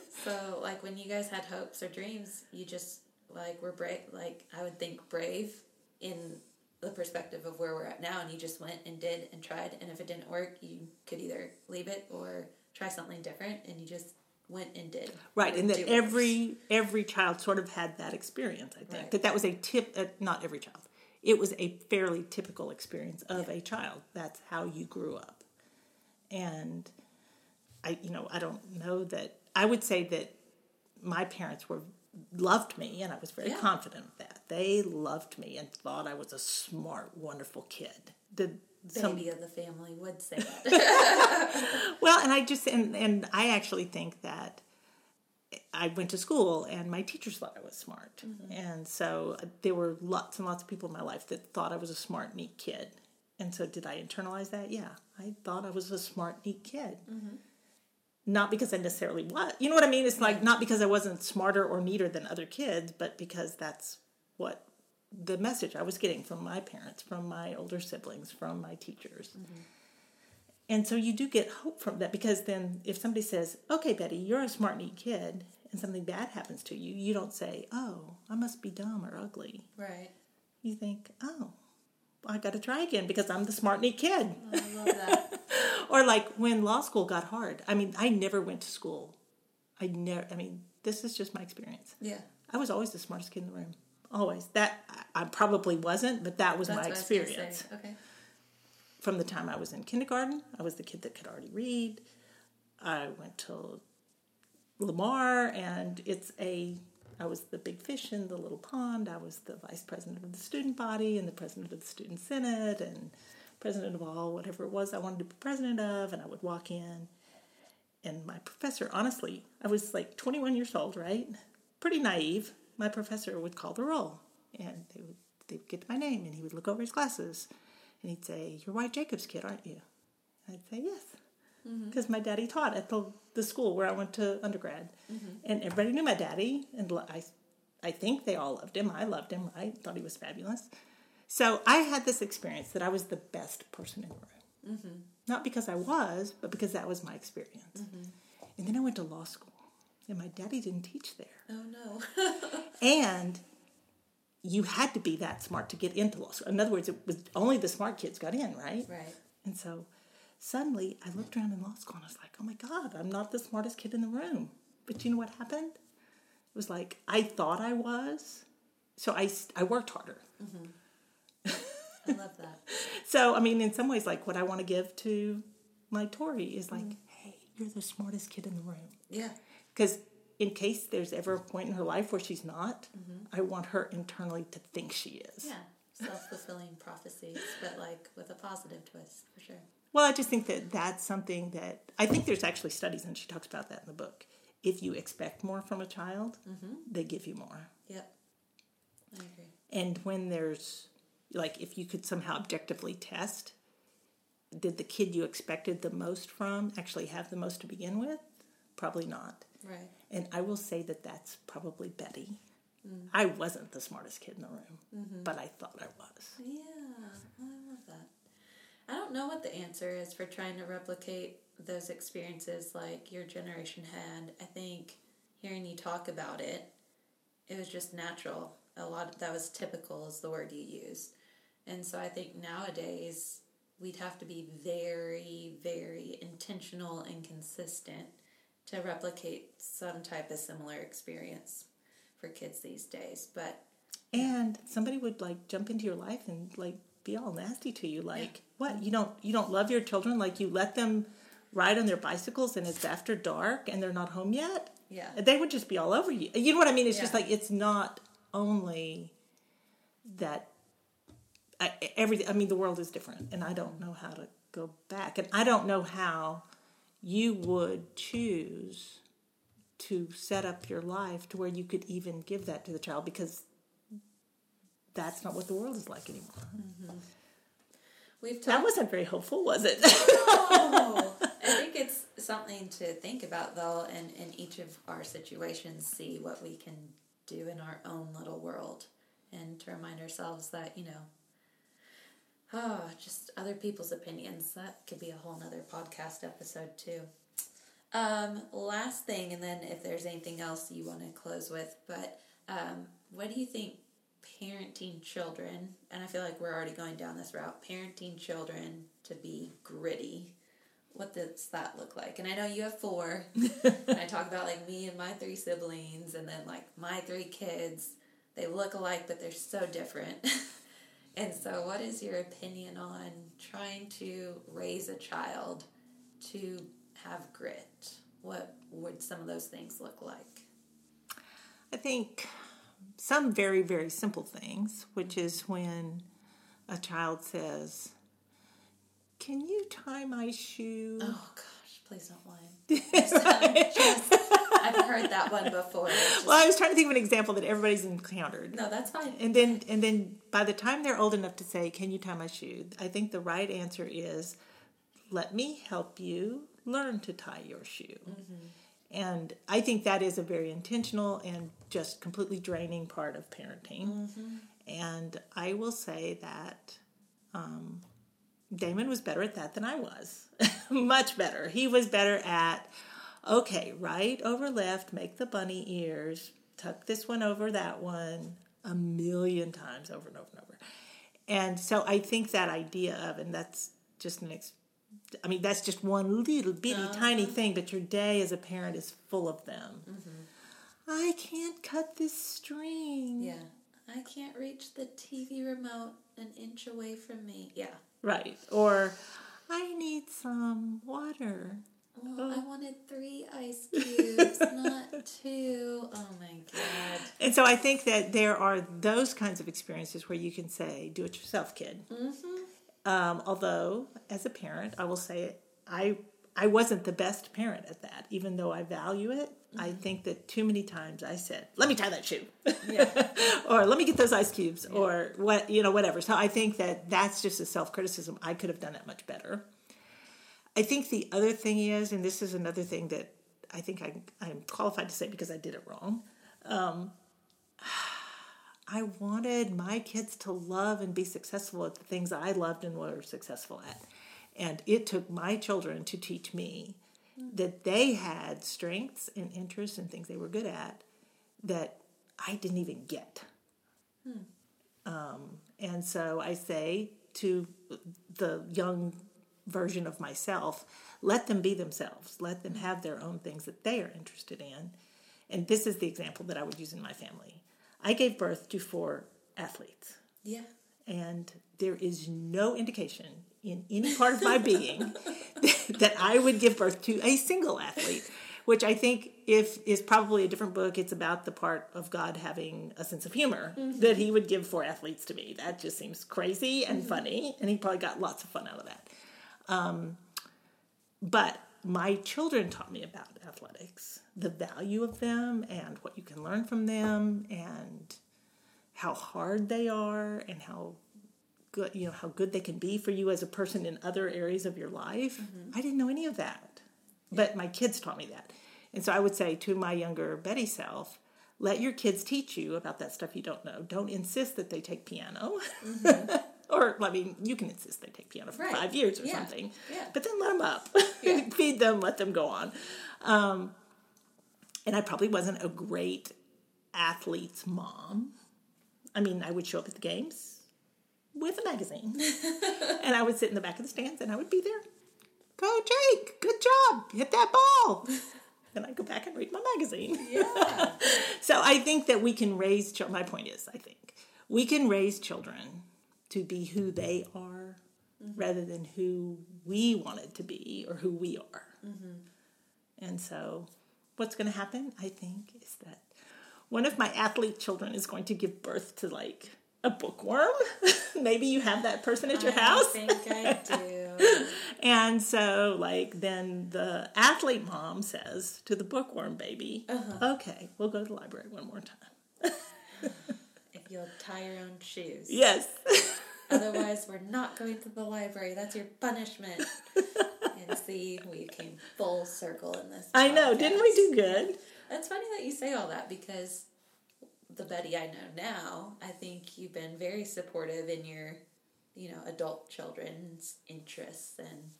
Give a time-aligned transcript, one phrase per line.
[0.24, 2.98] so, like, when you guys had hopes or dreams, you just,
[3.32, 4.00] like, were brave.
[4.12, 5.54] Like, I would think brave
[6.00, 6.40] in
[6.80, 9.76] the perspective of where we're at now, and you just went and did and tried.
[9.80, 13.80] And if it didn't work, you could either leave it or try something different, and
[13.80, 14.14] you just
[14.48, 15.10] went and did.
[15.34, 18.74] Right, and that every every child sort of had that experience.
[18.76, 19.10] I think Right.
[19.10, 19.94] that that was a tip.
[19.96, 20.82] Uh, not every child.
[21.22, 24.02] It was a fairly typical experience of a child.
[24.12, 25.42] That's how you grew up,
[26.30, 26.88] and
[27.82, 29.38] I, you know, I don't know that.
[29.54, 30.34] I would say that
[31.02, 31.82] my parents were
[32.36, 33.58] loved me, and I was very Yeah.
[33.58, 34.25] confident of that.
[34.48, 38.12] They loved me and thought I was a smart, wonderful kid.
[38.34, 38.52] The
[38.88, 41.96] some baby of the family would say that.
[42.00, 44.60] well, and I just and and I actually think that
[45.74, 49.74] I went to school and my teachers thought I was smart, and so uh, there
[49.74, 52.34] were lots and lots of people in my life that thought I was a smart,
[52.34, 52.88] neat kid.
[53.38, 54.70] And so, did I internalize that?
[54.70, 56.96] Yeah, I thought I was a smart, neat kid.
[58.24, 59.52] Not because I necessarily was.
[59.58, 60.06] You know what I mean?
[60.06, 63.98] It's like not because I wasn't smarter or neater than other kids, but because that's
[64.36, 64.66] what
[65.12, 69.30] the message I was getting from my parents, from my older siblings, from my teachers.
[69.38, 69.60] Mm-hmm.
[70.68, 74.16] And so you do get hope from that because then if somebody says, okay, Betty,
[74.16, 78.16] you're a smart, neat kid, and something bad happens to you, you don't say, oh,
[78.28, 79.62] I must be dumb or ugly.
[79.76, 80.10] right.
[80.62, 81.52] You think, oh,
[82.26, 84.34] I got to try again because I'm the smart, neat kid.
[84.52, 85.40] Oh, I love that.
[85.88, 87.62] or like when law school got hard.
[87.68, 89.16] I mean, I never went to school.
[89.80, 91.94] I never, I mean, this is just my experience.
[92.00, 92.20] Yeah.
[92.52, 93.74] I was always the smartest kid in the room.
[94.16, 94.46] Always.
[94.54, 94.82] That,
[95.14, 97.64] I probably wasn't, but that was That's my I was experience.
[97.72, 97.94] Okay.
[98.98, 100.42] from the time I was in kindergarten.
[100.58, 102.00] I was the kid that could already read.
[102.82, 103.78] I went to
[104.78, 106.76] Lamar, and it's a.
[107.20, 109.08] I was the big fish in the little pond.
[109.08, 112.18] I was the vice president of the student body and the president of the student
[112.18, 113.10] senate and
[113.60, 116.14] president of all whatever it was I wanted to be president of.
[116.14, 117.08] And I would walk in,
[118.02, 121.28] and my professor, honestly, I was like 21 years old, right?
[121.80, 122.52] Pretty naive.
[122.78, 124.20] My professor would call the roll,
[124.58, 125.16] and they would
[125.48, 127.48] they would get my name, and he would look over his glasses,
[128.02, 129.80] and he'd say, "You're White Jacobs' kid, aren't you?"
[130.46, 131.02] And I'd say, "Yes,"
[131.66, 131.86] mm-hmm.
[131.86, 135.36] because my daddy taught at the the school where I went to undergrad, mm-hmm.
[135.44, 137.24] and everybody knew my daddy, and I
[137.82, 138.90] I think they all loved him.
[138.94, 139.50] I loved him.
[139.56, 140.62] I thought he was fabulous.
[141.28, 144.78] So I had this experience that I was the best person in the room.
[144.78, 144.98] Mm-hmm.
[145.28, 147.80] Not because I was, but because that was my experience.
[148.58, 149.52] And then I went to law school,
[150.08, 151.26] and my daddy didn't teach there.
[151.50, 152.02] Oh no.
[152.82, 153.40] And
[154.42, 156.48] you had to be that smart to get into law school.
[156.52, 158.86] In other words, it was only the smart kids got in, right?
[158.88, 159.14] right.
[159.44, 159.86] And so
[160.38, 163.10] suddenly I looked around in law school and I was like, oh my God, I'm
[163.10, 164.50] not the smartest kid in the room.
[164.86, 165.72] But you know what happened?
[165.74, 168.44] It was like I thought I was.
[168.96, 170.18] So I, I worked harder.
[170.42, 170.66] Mm-hmm.
[172.08, 172.60] I love that.
[173.08, 175.40] So, I mean, in some ways, like what I want to give to
[175.90, 176.96] my Tori is like, hey,
[177.56, 178.88] you're the smartest kid in the room.
[179.10, 179.30] Yeah.
[179.74, 179.98] Because
[180.38, 183.24] in case there's ever a point in her life where she's not, mm-hmm.
[183.32, 185.46] I want her internally to think she is.
[185.46, 185.54] Yeah.
[185.94, 189.62] Self fulfilling prophecies, but like with a positive twist for sure.
[189.92, 193.26] Well, I just think that that's something that I think there's actually studies, and she
[193.26, 194.26] talks about that in the book.
[194.62, 196.74] If you expect more from a child, mm-hmm.
[196.90, 197.68] they give you more.
[197.88, 198.12] Yep.
[199.14, 199.52] I agree.
[199.72, 200.88] And when there's,
[201.32, 203.52] like, if you could somehow objectively test,
[204.60, 208.20] did the kid you expected the most from actually have the most to begin with?
[208.76, 209.44] Probably not.
[209.64, 209.88] Right.
[210.10, 212.38] And I will say that that's probably Betty.
[212.86, 213.08] Mm.
[213.12, 215.22] I wasn't the smartest kid in the room, mm-hmm.
[215.24, 216.30] but I thought I was.
[216.38, 216.60] Yeah,
[217.40, 218.06] I love that.
[218.88, 223.24] I don't know what the answer is for trying to replicate those experiences like your
[223.24, 224.32] generation had.
[224.40, 224.94] I think
[225.40, 226.70] hearing you talk about it,
[227.48, 228.56] it was just natural.
[228.76, 231.12] A lot of, that was typical is the word you used.
[231.66, 233.40] And so I think nowadays
[233.80, 238.06] we'd have to be very, very intentional and consistent
[238.66, 241.64] to replicate some type of similar experience
[242.20, 243.28] for kids these days.
[243.34, 243.62] But
[244.12, 248.02] and somebody would like jump into your life and like be all nasty to you
[248.02, 250.18] like what you don't you don't love your children?
[250.18, 251.06] Like you let them
[251.52, 254.70] ride on their bicycles and it's after dark and they're not home yet?
[254.88, 255.10] Yeah.
[255.16, 256.30] they would just be all over you.
[256.34, 256.86] You know what i mean?
[256.86, 258.00] It's just like it's not
[258.32, 259.12] only
[260.18, 260.48] that
[261.60, 264.70] I, every i mean the world is different and i don't know how to go
[264.88, 266.42] back and i don't know how
[267.02, 269.00] you would choose
[269.78, 273.04] to set up your life to where you could even give that to the child
[273.04, 273.42] because
[274.94, 276.30] that's not what the world is like anymore.
[276.56, 276.96] Mm-hmm.
[278.22, 279.78] we've talked That wasn't very hopeful, was it?
[280.48, 285.86] Oh, I think it's something to think about though, and in each of our situations,
[285.86, 286.74] see what we can
[287.26, 288.86] do in our own little world,
[289.32, 291.02] and to remind ourselves that you know
[292.58, 294.52] Oh, just other people's opinions.
[294.52, 297.02] That could be a whole nother podcast episode too.
[297.92, 302.18] Um, last thing, and then if there's anything else you want to close with, but
[302.48, 303.74] um, what do you think
[304.40, 309.14] parenting children, and I feel like we're already going down this route, parenting children to
[309.14, 310.32] be gritty?
[310.94, 312.18] What does that look like?
[312.18, 313.26] And I know you have four.
[313.34, 317.24] and I talk about like me and my three siblings, and then like my three
[317.24, 317.90] kids.
[318.34, 320.26] They look alike, but they're so different.
[321.16, 325.64] and so, what is your opinion on trying to raise a child
[326.32, 326.58] to
[327.04, 327.90] have grit?
[328.20, 330.42] What would some of those things look like?
[331.72, 332.28] I think
[332.98, 335.26] some very, very simple things, which mm-hmm.
[335.26, 336.02] is when
[336.68, 337.90] a child says,
[339.18, 340.98] Can you tie my shoe?
[341.00, 342.56] Oh gosh, please don't whine.
[344.62, 345.88] I've heard that one before.
[345.88, 348.54] Just- Well, I was trying to think of an example that everybody's encountered.
[348.54, 349.14] no, that's fine.
[349.20, 352.14] And then, and then, by the time they're old enough to say, "Can you tie
[352.14, 354.36] my shoe?" I think the right answer is,
[355.10, 357.98] "Let me help you learn to tie your shoe."
[358.90, 364.08] And I think that is a very intentional and just completely draining part of parenting.
[364.68, 366.76] And I will say that
[367.34, 367.80] um,
[368.54, 370.28] Damon was better at that than I was.
[370.70, 371.48] Much better.
[371.48, 372.66] He was better at,
[373.28, 378.74] okay, right over left, make the bunny ears, tuck this one over that one a
[378.74, 380.58] million times over and over and over.
[381.28, 384.52] And so I think that idea of, and that's just an ex-
[385.22, 386.92] I mean, that's just one little bitty uh-huh.
[386.92, 389.82] tiny thing, but your day as a parent is full of them.
[389.88, 390.10] Mm-hmm.
[390.88, 393.20] I can't cut this string.
[393.22, 393.34] Yeah.
[393.88, 397.52] I can't reach the TV remote an inch away from me.
[397.54, 397.66] Yeah.
[398.02, 398.38] Right.
[398.50, 398.94] Or
[399.50, 401.58] I need some water.
[402.02, 405.88] Well, I wanted three ice cubes, not two.
[405.94, 407.00] Oh my god.
[407.20, 410.90] And so I think that there are those kinds of experiences where you can say,
[410.94, 411.84] do it yourself, kid.
[412.84, 415.36] Um, although, as a parent, I will say
[415.66, 415.96] I
[416.36, 419.30] I wasn't the best parent at that, even though I value it.
[419.58, 422.26] I think that too many times I said, "Let me tie that shoe,"
[422.68, 423.08] Yeah.
[423.48, 426.02] or "Let me get those ice cubes," or what you know, whatever.
[426.02, 428.18] So I think that that's just a self criticism.
[428.22, 429.44] I could have done it much better.
[430.56, 433.12] I think the other thing is, and this is another thing that
[433.52, 433.92] I think I,
[434.24, 436.02] I'm qualified to say because I did it wrong.
[436.44, 436.92] Um,
[438.68, 442.76] I wanted my kids to love and be successful at the things I loved and
[442.76, 443.82] were successful at.
[444.36, 446.74] And it took my children to teach me
[447.34, 450.82] that they had strengths and interests and things they were good at
[451.44, 451.78] that
[452.26, 453.22] I didn't even get.
[454.84, 457.46] Um, and so I say to
[458.18, 458.92] the young
[459.46, 460.64] version of myself,
[461.02, 462.20] let them be themselves.
[462.20, 464.70] Let them have their own things that they are interested in.
[465.28, 467.42] And this is the example that I would use in my family.
[467.82, 469.04] I gave birth to four
[469.36, 470.42] athletes, Yeah.
[470.86, 473.06] and there is no indication
[473.44, 474.78] in any part of my being
[475.68, 478.10] that I would give birth to a single athlete.
[478.44, 482.16] Which I think, if is probably a different book, it's about the part of God
[482.16, 483.80] having a sense of humor mm-hmm.
[483.80, 485.34] that He would give four athletes to me.
[485.36, 486.88] That just seems crazy and mm-hmm.
[486.88, 488.85] funny, and He probably got lots of fun out of that.
[489.48, 489.96] Um,
[491.02, 496.22] but my children taught me about athletics, the value of them, and what you can
[496.22, 497.94] learn from them, and
[498.74, 500.74] how hard they are, and how
[501.52, 504.08] good you know how good they can be for you as a person in other
[504.08, 505.20] areas of your life.
[505.54, 506.60] I didn't know any of that,
[507.10, 508.32] but my kids taught me that,
[508.72, 510.98] and so I would say to my younger Betty self.
[511.38, 513.60] Let your kids teach you about that stuff you don't know.
[513.60, 515.34] Don't insist that they take piano.
[516.48, 518.54] or, I mean, you can insist they take piano for Right.
[518.56, 519.14] five years or Yeah.
[519.14, 519.50] something.
[519.72, 519.86] Yeah.
[519.92, 520.68] But then let them up.
[521.02, 521.28] Yeah.
[521.30, 522.52] Feed them, let them go on.
[523.02, 523.54] Um,
[524.66, 526.12] and I probably wasn't a great
[526.74, 528.12] athlete's mom.
[528.94, 530.40] I mean, I would show up at the games
[531.14, 531.94] with a magazine.
[532.82, 534.60] and I would sit in the back of the stands and I would be there.
[535.36, 536.20] Go, Jake.
[536.20, 536.90] Good job.
[536.92, 537.88] Hit that ball.
[538.54, 539.98] and I'd go back and read my magazine.
[540.10, 540.72] Yeah.
[541.20, 542.92] So I think that we can raise children.
[542.92, 543.94] My point is, I think
[544.28, 545.62] we can raise children
[546.16, 547.56] to be who they are
[548.14, 551.42] rather than who we wanted to be or who we are.
[552.78, 553.46] And so,
[553.96, 555.82] what's going to happen, I think, is that
[556.48, 559.30] one of my athlete children is going to give birth to like
[559.64, 560.28] a bookworm.
[561.00, 562.74] Maybe you have that person at your house.
[562.76, 564.26] I think I do.
[564.62, 570.14] And so, like, then the athlete mom says to the bookworm baby, Uh-huh.
[570.14, 572.32] okay, we'll go to the library one more time.
[573.54, 575.08] If you'll tie your own shoes.
[575.10, 575.48] Yes.
[576.30, 578.34] Otherwise, we're not going to the library.
[578.34, 579.42] That's your punishment.
[579.76, 582.88] and see, we came full circle in this.
[582.94, 583.34] I know.
[583.36, 584.38] Didn't we do good?
[584.68, 586.46] That's funny that you say all that because
[587.34, 591.16] the Betty I know now, I think you've been very supportive in your
[591.76, 594.50] you know, adult children's interests and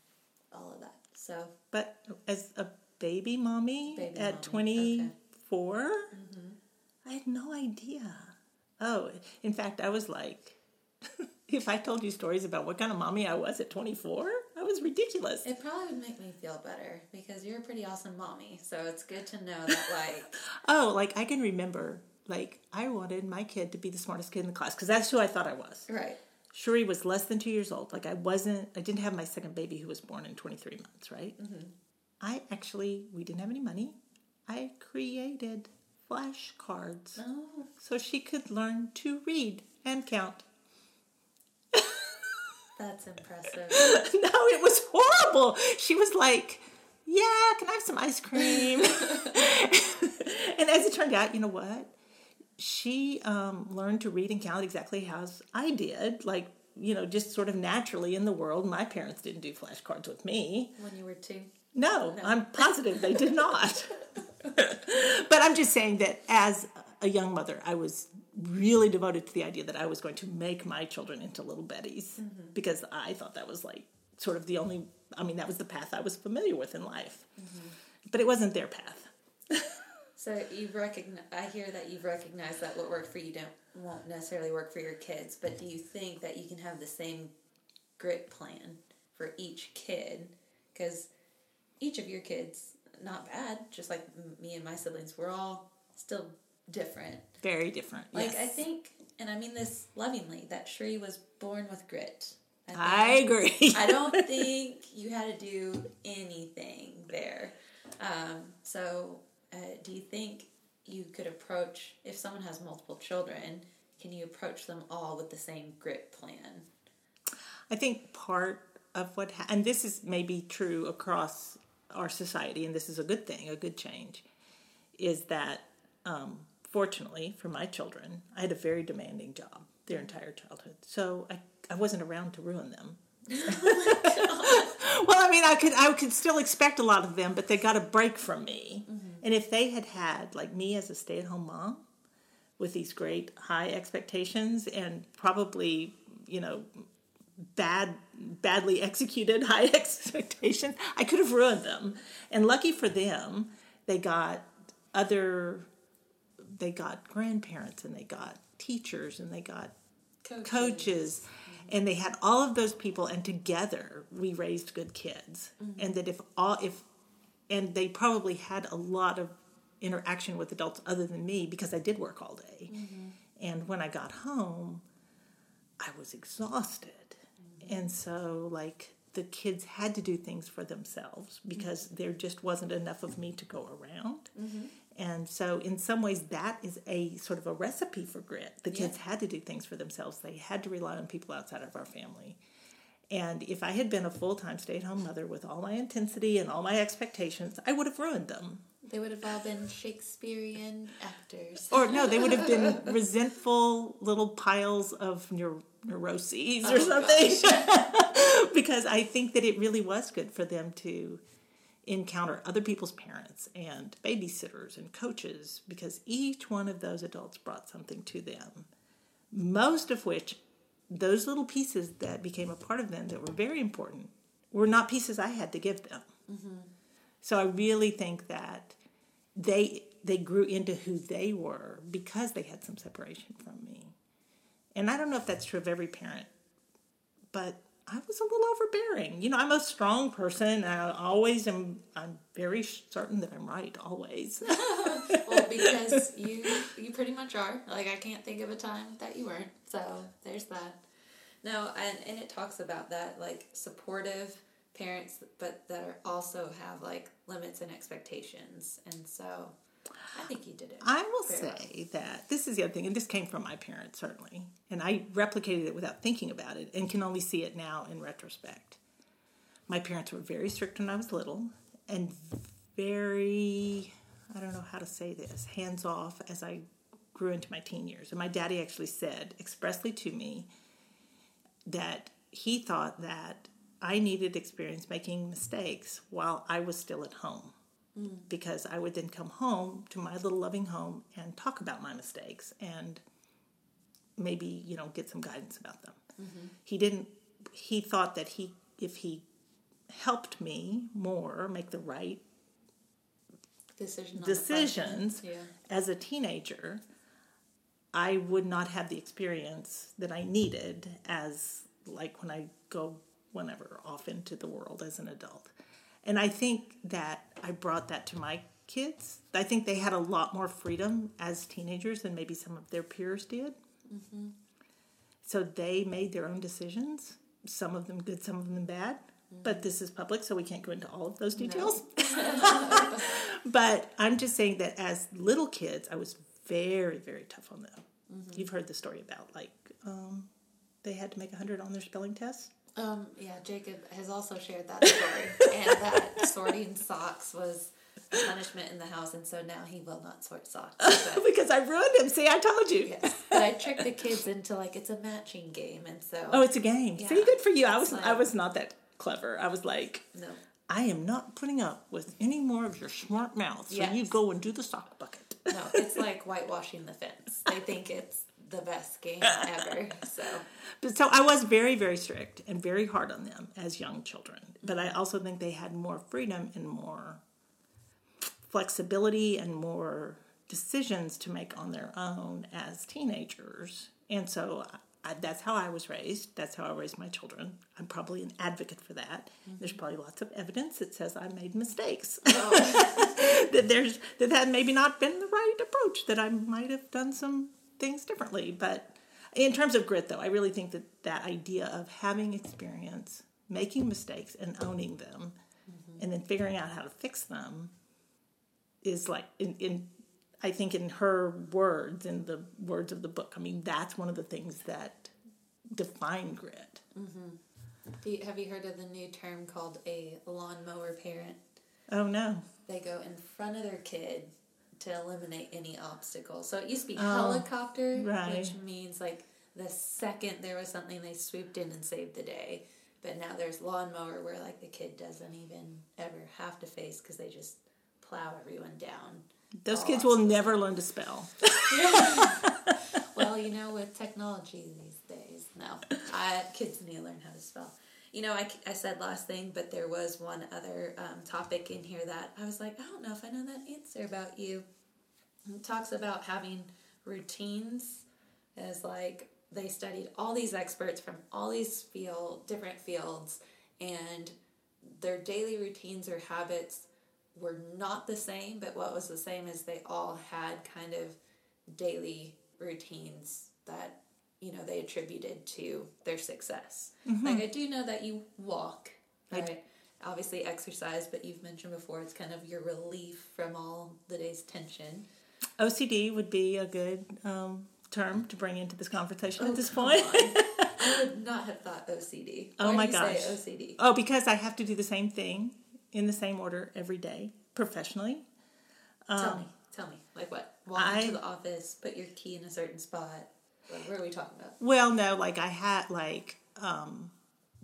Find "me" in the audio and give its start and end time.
16.20-16.32, 60.24-60.73, 94.43-94.57, 138.44-138.85, 140.55-140.77, 171.24-171.47, 183.19-183.33, 233.67-233.83, 280.13-280.47, 300.40-300.82, 499.39-499.47, 499.89-499.97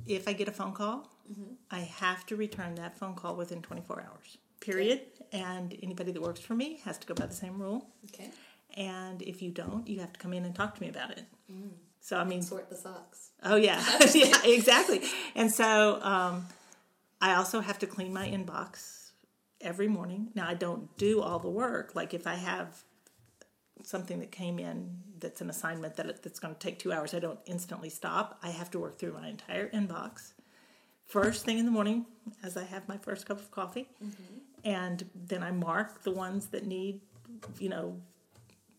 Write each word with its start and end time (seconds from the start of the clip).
if 0.07 0.27
I 0.27 0.33
get 0.33 0.49
a 0.49 0.53
phone 0.53 0.73
call, 0.73 1.09
Mm-hmm. 1.33 1.55
I 1.71 1.79
have 1.79 2.27
to 2.27 2.37
return 2.37 2.75
that 2.75 2.99
phone 2.99 3.15
call 3.15 3.37
within 3.37 3.63
24 3.63 4.01
hours. 4.01 4.39
Period. 4.63 5.01
And 5.33 5.77
anybody 5.83 6.13
that 6.13 6.23
works 6.23 6.41
for 6.41 6.55
me 6.55 6.81
has 6.85 6.99
to 6.99 7.07
go 7.07 7.15
by 7.15 7.27
the 7.27 7.35
same 7.35 7.61
rule. 7.61 7.87
Okay, 8.09 8.31
And 8.77 9.21
if 9.23 9.43
you 9.43 9.51
don't, 9.51 9.87
you 9.89 10.01
have 10.01 10.13
to 10.13 10.19
come 10.19 10.33
in 10.33 10.45
and 10.45 10.55
talk 10.55 10.75
to 10.77 10.83
me 10.83 10.89
about 10.89 11.11
it. 11.11 11.25
So 12.01 12.19
I 12.19 12.25
mean, 12.25 12.43
sort 12.43 12.69
the 12.69 12.77
socks. 12.77 13.31
Oh 13.43 13.57
yeah, 13.57 13.83
yeah, 14.15 14.37
exactly. 14.45 15.03
And 15.35 15.51
so 15.51 16.01
um, 16.03 16.47
I 17.21 17.35
also 17.35 17.61
have 17.61 17.79
to 17.81 17.87
clean 17.87 18.13
my 18.13 18.29
inbox 18.29 19.11
every 19.61 19.89
morning. 19.89 20.31
Now 20.35 20.49
I 20.49 20.55
don't 20.55 20.97
do 20.97 21.23
all 21.23 21.39
the 21.39 21.51
work. 21.51 21.95
Like 21.95 22.13
if 22.15 22.27
I 22.27 22.35
have 22.35 22.83
something 23.85 24.21
that 24.21 24.31
came 24.31 24.59
in 24.59 24.99
that's 25.19 25.41
an 25.41 25.51
assignment 25.51 25.97
that 25.97 26.23
that's 26.23 26.39
going 26.39 26.55
to 26.55 26.61
take 26.61 26.79
two 26.79 26.93
hours, 26.93 27.15
I 27.15 27.21
don't 27.21 27.41
instantly 27.47 27.89
stop. 27.89 28.39
I 28.43 28.51
have 28.51 28.71
to 28.73 28.79
work 28.79 28.99
through 28.99 29.15
my 29.15 29.29
entire 29.29 29.69
inbox 29.71 30.33
first 31.13 31.45
thing 31.45 31.59
in 31.59 31.67
the 31.67 31.71
morning 31.71 32.07
as 32.43 32.57
I 32.57 32.65
have 32.65 32.89
my 32.89 32.97
first 32.97 33.27
cup 33.27 33.39
of 33.39 33.51
coffee, 33.51 33.87
and 34.65 35.09
then 35.15 35.43
I 35.43 35.51
mark 35.51 36.03
the 36.03 36.11
ones 36.11 36.47
that 36.49 36.67
need, 36.67 37.01
you 37.59 37.69
know, 37.69 38.01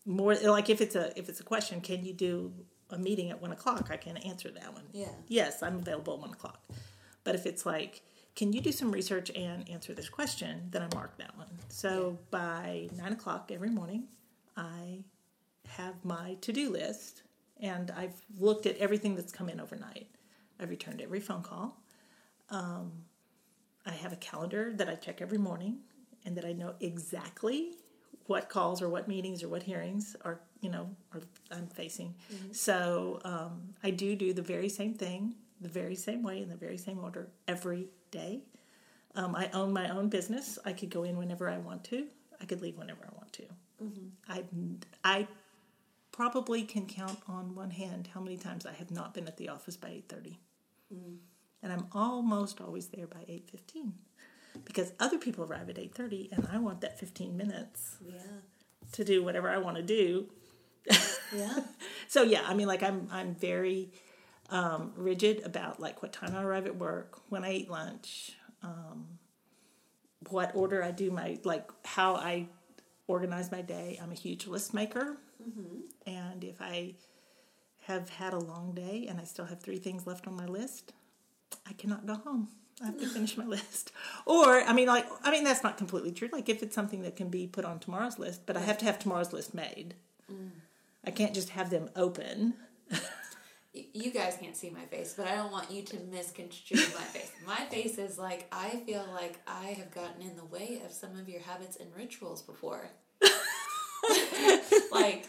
more 0.06 0.34
like 0.34 0.70
if 0.70 0.80
it's 0.80 0.96
a 0.96 1.18
if 1.18 1.28
it's 1.28 1.40
a 1.40 1.44
question, 1.44 1.80
can 1.80 2.04
you 2.04 2.12
do 2.12 2.52
a 2.90 2.98
meeting 2.98 3.30
at 3.30 3.40
one 3.40 3.52
o'clock? 3.52 3.88
I 3.90 3.96
can 3.96 4.16
answer 4.18 4.50
that 4.50 4.72
one. 4.72 4.84
Yeah. 4.92 5.08
Yes, 5.28 5.62
I'm 5.62 5.76
available 5.76 6.14
at 6.14 6.20
one 6.20 6.32
o'clock. 6.32 6.60
But 7.24 7.34
if 7.34 7.46
it's 7.46 7.64
like, 7.64 8.02
can 8.36 8.52
you 8.52 8.60
do 8.60 8.72
some 8.72 8.90
research 8.90 9.30
and 9.30 9.68
answer 9.68 9.94
this 9.94 10.08
question? 10.08 10.68
Then 10.70 10.82
I 10.82 10.94
mark 10.94 11.16
that 11.18 11.36
one. 11.36 11.48
So 11.68 12.18
by 12.30 12.88
nine 12.96 13.12
o'clock 13.12 13.50
every 13.52 13.70
morning, 13.70 14.08
I 14.56 15.04
have 15.68 16.04
my 16.04 16.36
to 16.42 16.52
do 16.52 16.70
list 16.70 17.22
and 17.60 17.90
I've 17.90 18.14
looked 18.38 18.66
at 18.66 18.76
everything 18.78 19.14
that's 19.14 19.32
come 19.32 19.48
in 19.48 19.60
overnight. 19.60 20.08
I've 20.60 20.70
returned 20.70 21.00
every 21.00 21.20
phone 21.20 21.42
call. 21.42 21.80
Um, 22.50 22.92
I 23.86 23.92
have 23.92 24.12
a 24.12 24.16
calendar 24.16 24.72
that 24.74 24.88
I 24.88 24.94
check 24.94 25.20
every 25.20 25.38
morning 25.38 25.78
and 26.24 26.36
that 26.36 26.44
I 26.44 26.52
know 26.52 26.74
exactly 26.80 27.72
what 28.26 28.48
calls 28.48 28.80
or 28.80 28.88
what 28.88 29.06
meetings 29.06 29.42
or 29.42 29.48
what 29.48 29.62
hearings 29.62 30.16
are, 30.24 30.40
you 30.60 30.70
know, 30.70 30.88
are 31.12 31.20
I'm 31.50 31.66
facing. 31.66 32.14
So 32.52 33.20
um, 33.24 33.74
I 33.82 33.90
do 33.90 34.16
do 34.16 34.32
the 34.32 34.42
very 34.42 34.68
same 34.70 34.94
thing, 34.94 35.34
the 35.60 35.68
very 35.68 35.94
same 35.94 36.22
way, 36.22 36.40
in 36.42 36.48
the 36.48 36.56
very 36.56 36.78
same 36.78 36.98
order 36.98 37.28
every 37.46 37.88
day. 38.10 38.40
Um, 39.14 39.36
I 39.36 39.48
own 39.52 39.72
my 39.72 39.90
own 39.90 40.08
business. 40.08 40.58
I 40.64 40.72
could 40.72 40.90
go 40.90 41.04
in 41.04 41.16
whenever 41.18 41.48
I 41.50 41.58
want 41.58 41.84
to. 41.84 42.06
I 42.40 42.46
could 42.46 42.62
leave 42.62 42.76
whenever 42.78 43.04
I 43.04 43.14
want 43.16 43.32
to. 43.34 43.44
I 44.28 44.44
I 45.04 45.28
probably 46.12 46.62
can 46.62 46.86
count 46.86 47.18
on 47.28 47.54
one 47.54 47.70
hand 47.70 48.08
how 48.14 48.20
many 48.20 48.36
times 48.36 48.64
I 48.66 48.72
have 48.72 48.90
not 48.90 49.12
been 49.14 49.26
at 49.28 49.36
the 49.36 49.48
office 49.50 49.76
by 49.76 49.88
8:30. 49.90 50.36
And 51.64 51.72
I'm 51.72 51.86
almost 51.92 52.60
always 52.60 52.86
there 52.88 53.06
by 53.08 53.24
8:15 53.26 53.92
because 54.64 54.92
other 55.00 55.18
people 55.18 55.44
arrive 55.44 55.68
at 55.70 55.76
8:30 55.78 56.28
and 56.30 56.46
I 56.52 56.58
want 56.58 56.80
that 56.82 56.98
15 57.00 57.36
minutes 57.36 57.96
Yeah. 58.06 58.20
to 58.92 59.02
do 59.04 59.24
whatever 59.24 59.48
I 59.48 59.58
want 59.58 59.76
to 59.78 59.82
do. 59.82 60.28
Yeah. 61.34 61.60
So 62.08 62.22
yeah, 62.22 62.42
I 62.46 62.54
mean 62.54 62.68
like 62.68 62.82
I'm 62.84 63.08
I'm 63.10 63.34
very 63.34 63.90
um, 64.50 64.92
rigid 64.96 65.42
about 65.44 65.80
like 65.80 66.00
what 66.02 66.12
time 66.12 66.36
I 66.36 66.42
arrive 66.44 66.66
at 66.66 66.76
work, 66.76 67.18
when 67.30 67.42
I 67.44 67.52
eat 67.54 67.70
lunch, 67.70 68.36
um, 68.62 69.18
what 70.28 70.54
order 70.54 70.82
I 70.84 70.90
do 70.92 71.10
my 71.10 71.38
like 71.44 71.68
how 71.84 72.14
I 72.14 72.46
organize 73.08 73.50
my 73.50 73.62
day. 73.62 73.98
I'm 74.00 74.12
a 74.12 74.14
huge 74.14 74.46
list 74.46 74.74
maker, 74.74 75.16
and 76.06 76.44
if 76.44 76.60
I 76.60 76.94
have 77.86 78.10
had 78.10 78.32
a 78.32 78.38
long 78.38 78.72
day 78.74 79.06
and 79.08 79.18
I 79.18 79.24
still 79.24 79.46
have 79.46 79.60
three 79.60 79.78
things 79.78 80.06
left 80.06 80.26
on 80.28 80.34
my 80.36 80.46
list, 80.46 80.92
I 81.68 81.72
cannot 81.72 82.06
go 82.06 82.14
home. 82.14 82.48
I 82.82 82.86
have 82.86 82.98
to 82.98 83.06
finish 83.06 83.36
my 83.36 83.44
list. 83.56 83.92
Or 84.26 84.62
I 84.62 84.72
mean 84.72 84.88
like 84.88 85.06
I 85.22 85.30
mean 85.30 85.44
that's 85.44 85.62
not 85.62 85.76
completely 85.76 86.12
true. 86.12 86.28
Like 86.32 86.48
if 86.48 86.62
it's 86.62 86.74
something 86.74 87.02
that 87.02 87.16
can 87.16 87.28
be 87.28 87.46
put 87.46 87.64
on 87.64 87.78
tomorrow's 87.78 88.18
list, 88.18 88.42
but 88.46 88.56
I 88.56 88.60
have 88.60 88.78
to 88.78 88.84
have 88.84 88.98
tomorrow's 88.98 89.32
list 89.32 89.54
made. 89.54 89.94
Mm. 90.30 90.50
I 91.06 91.10
can't 91.10 91.34
just 91.34 91.50
have 91.50 91.70
them 91.70 91.90
open. 91.94 92.54
You 93.92 94.12
guys 94.12 94.38
can't 94.40 94.56
see 94.56 94.70
my 94.70 94.84
face, 94.84 95.14
but 95.16 95.26
I 95.26 95.34
don't 95.34 95.50
want 95.50 95.68
you 95.70 95.82
to 95.82 95.98
misconstrue 96.10 96.78
my 96.78 97.04
face. 97.06 97.32
My 97.46 97.56
face 97.66 97.98
is 97.98 98.18
like 98.18 98.46
I 98.52 98.82
feel 98.86 99.04
like 99.12 99.40
I 99.48 99.66
have 99.66 99.92
gotten 99.92 100.22
in 100.22 100.36
the 100.36 100.44
way 100.44 100.80
of 100.86 100.92
some 100.92 101.18
of 101.18 101.28
your 101.28 101.40
habits 101.40 101.76
and 101.76 101.90
rituals 101.96 102.40
before. 102.40 102.90
like 104.92 105.26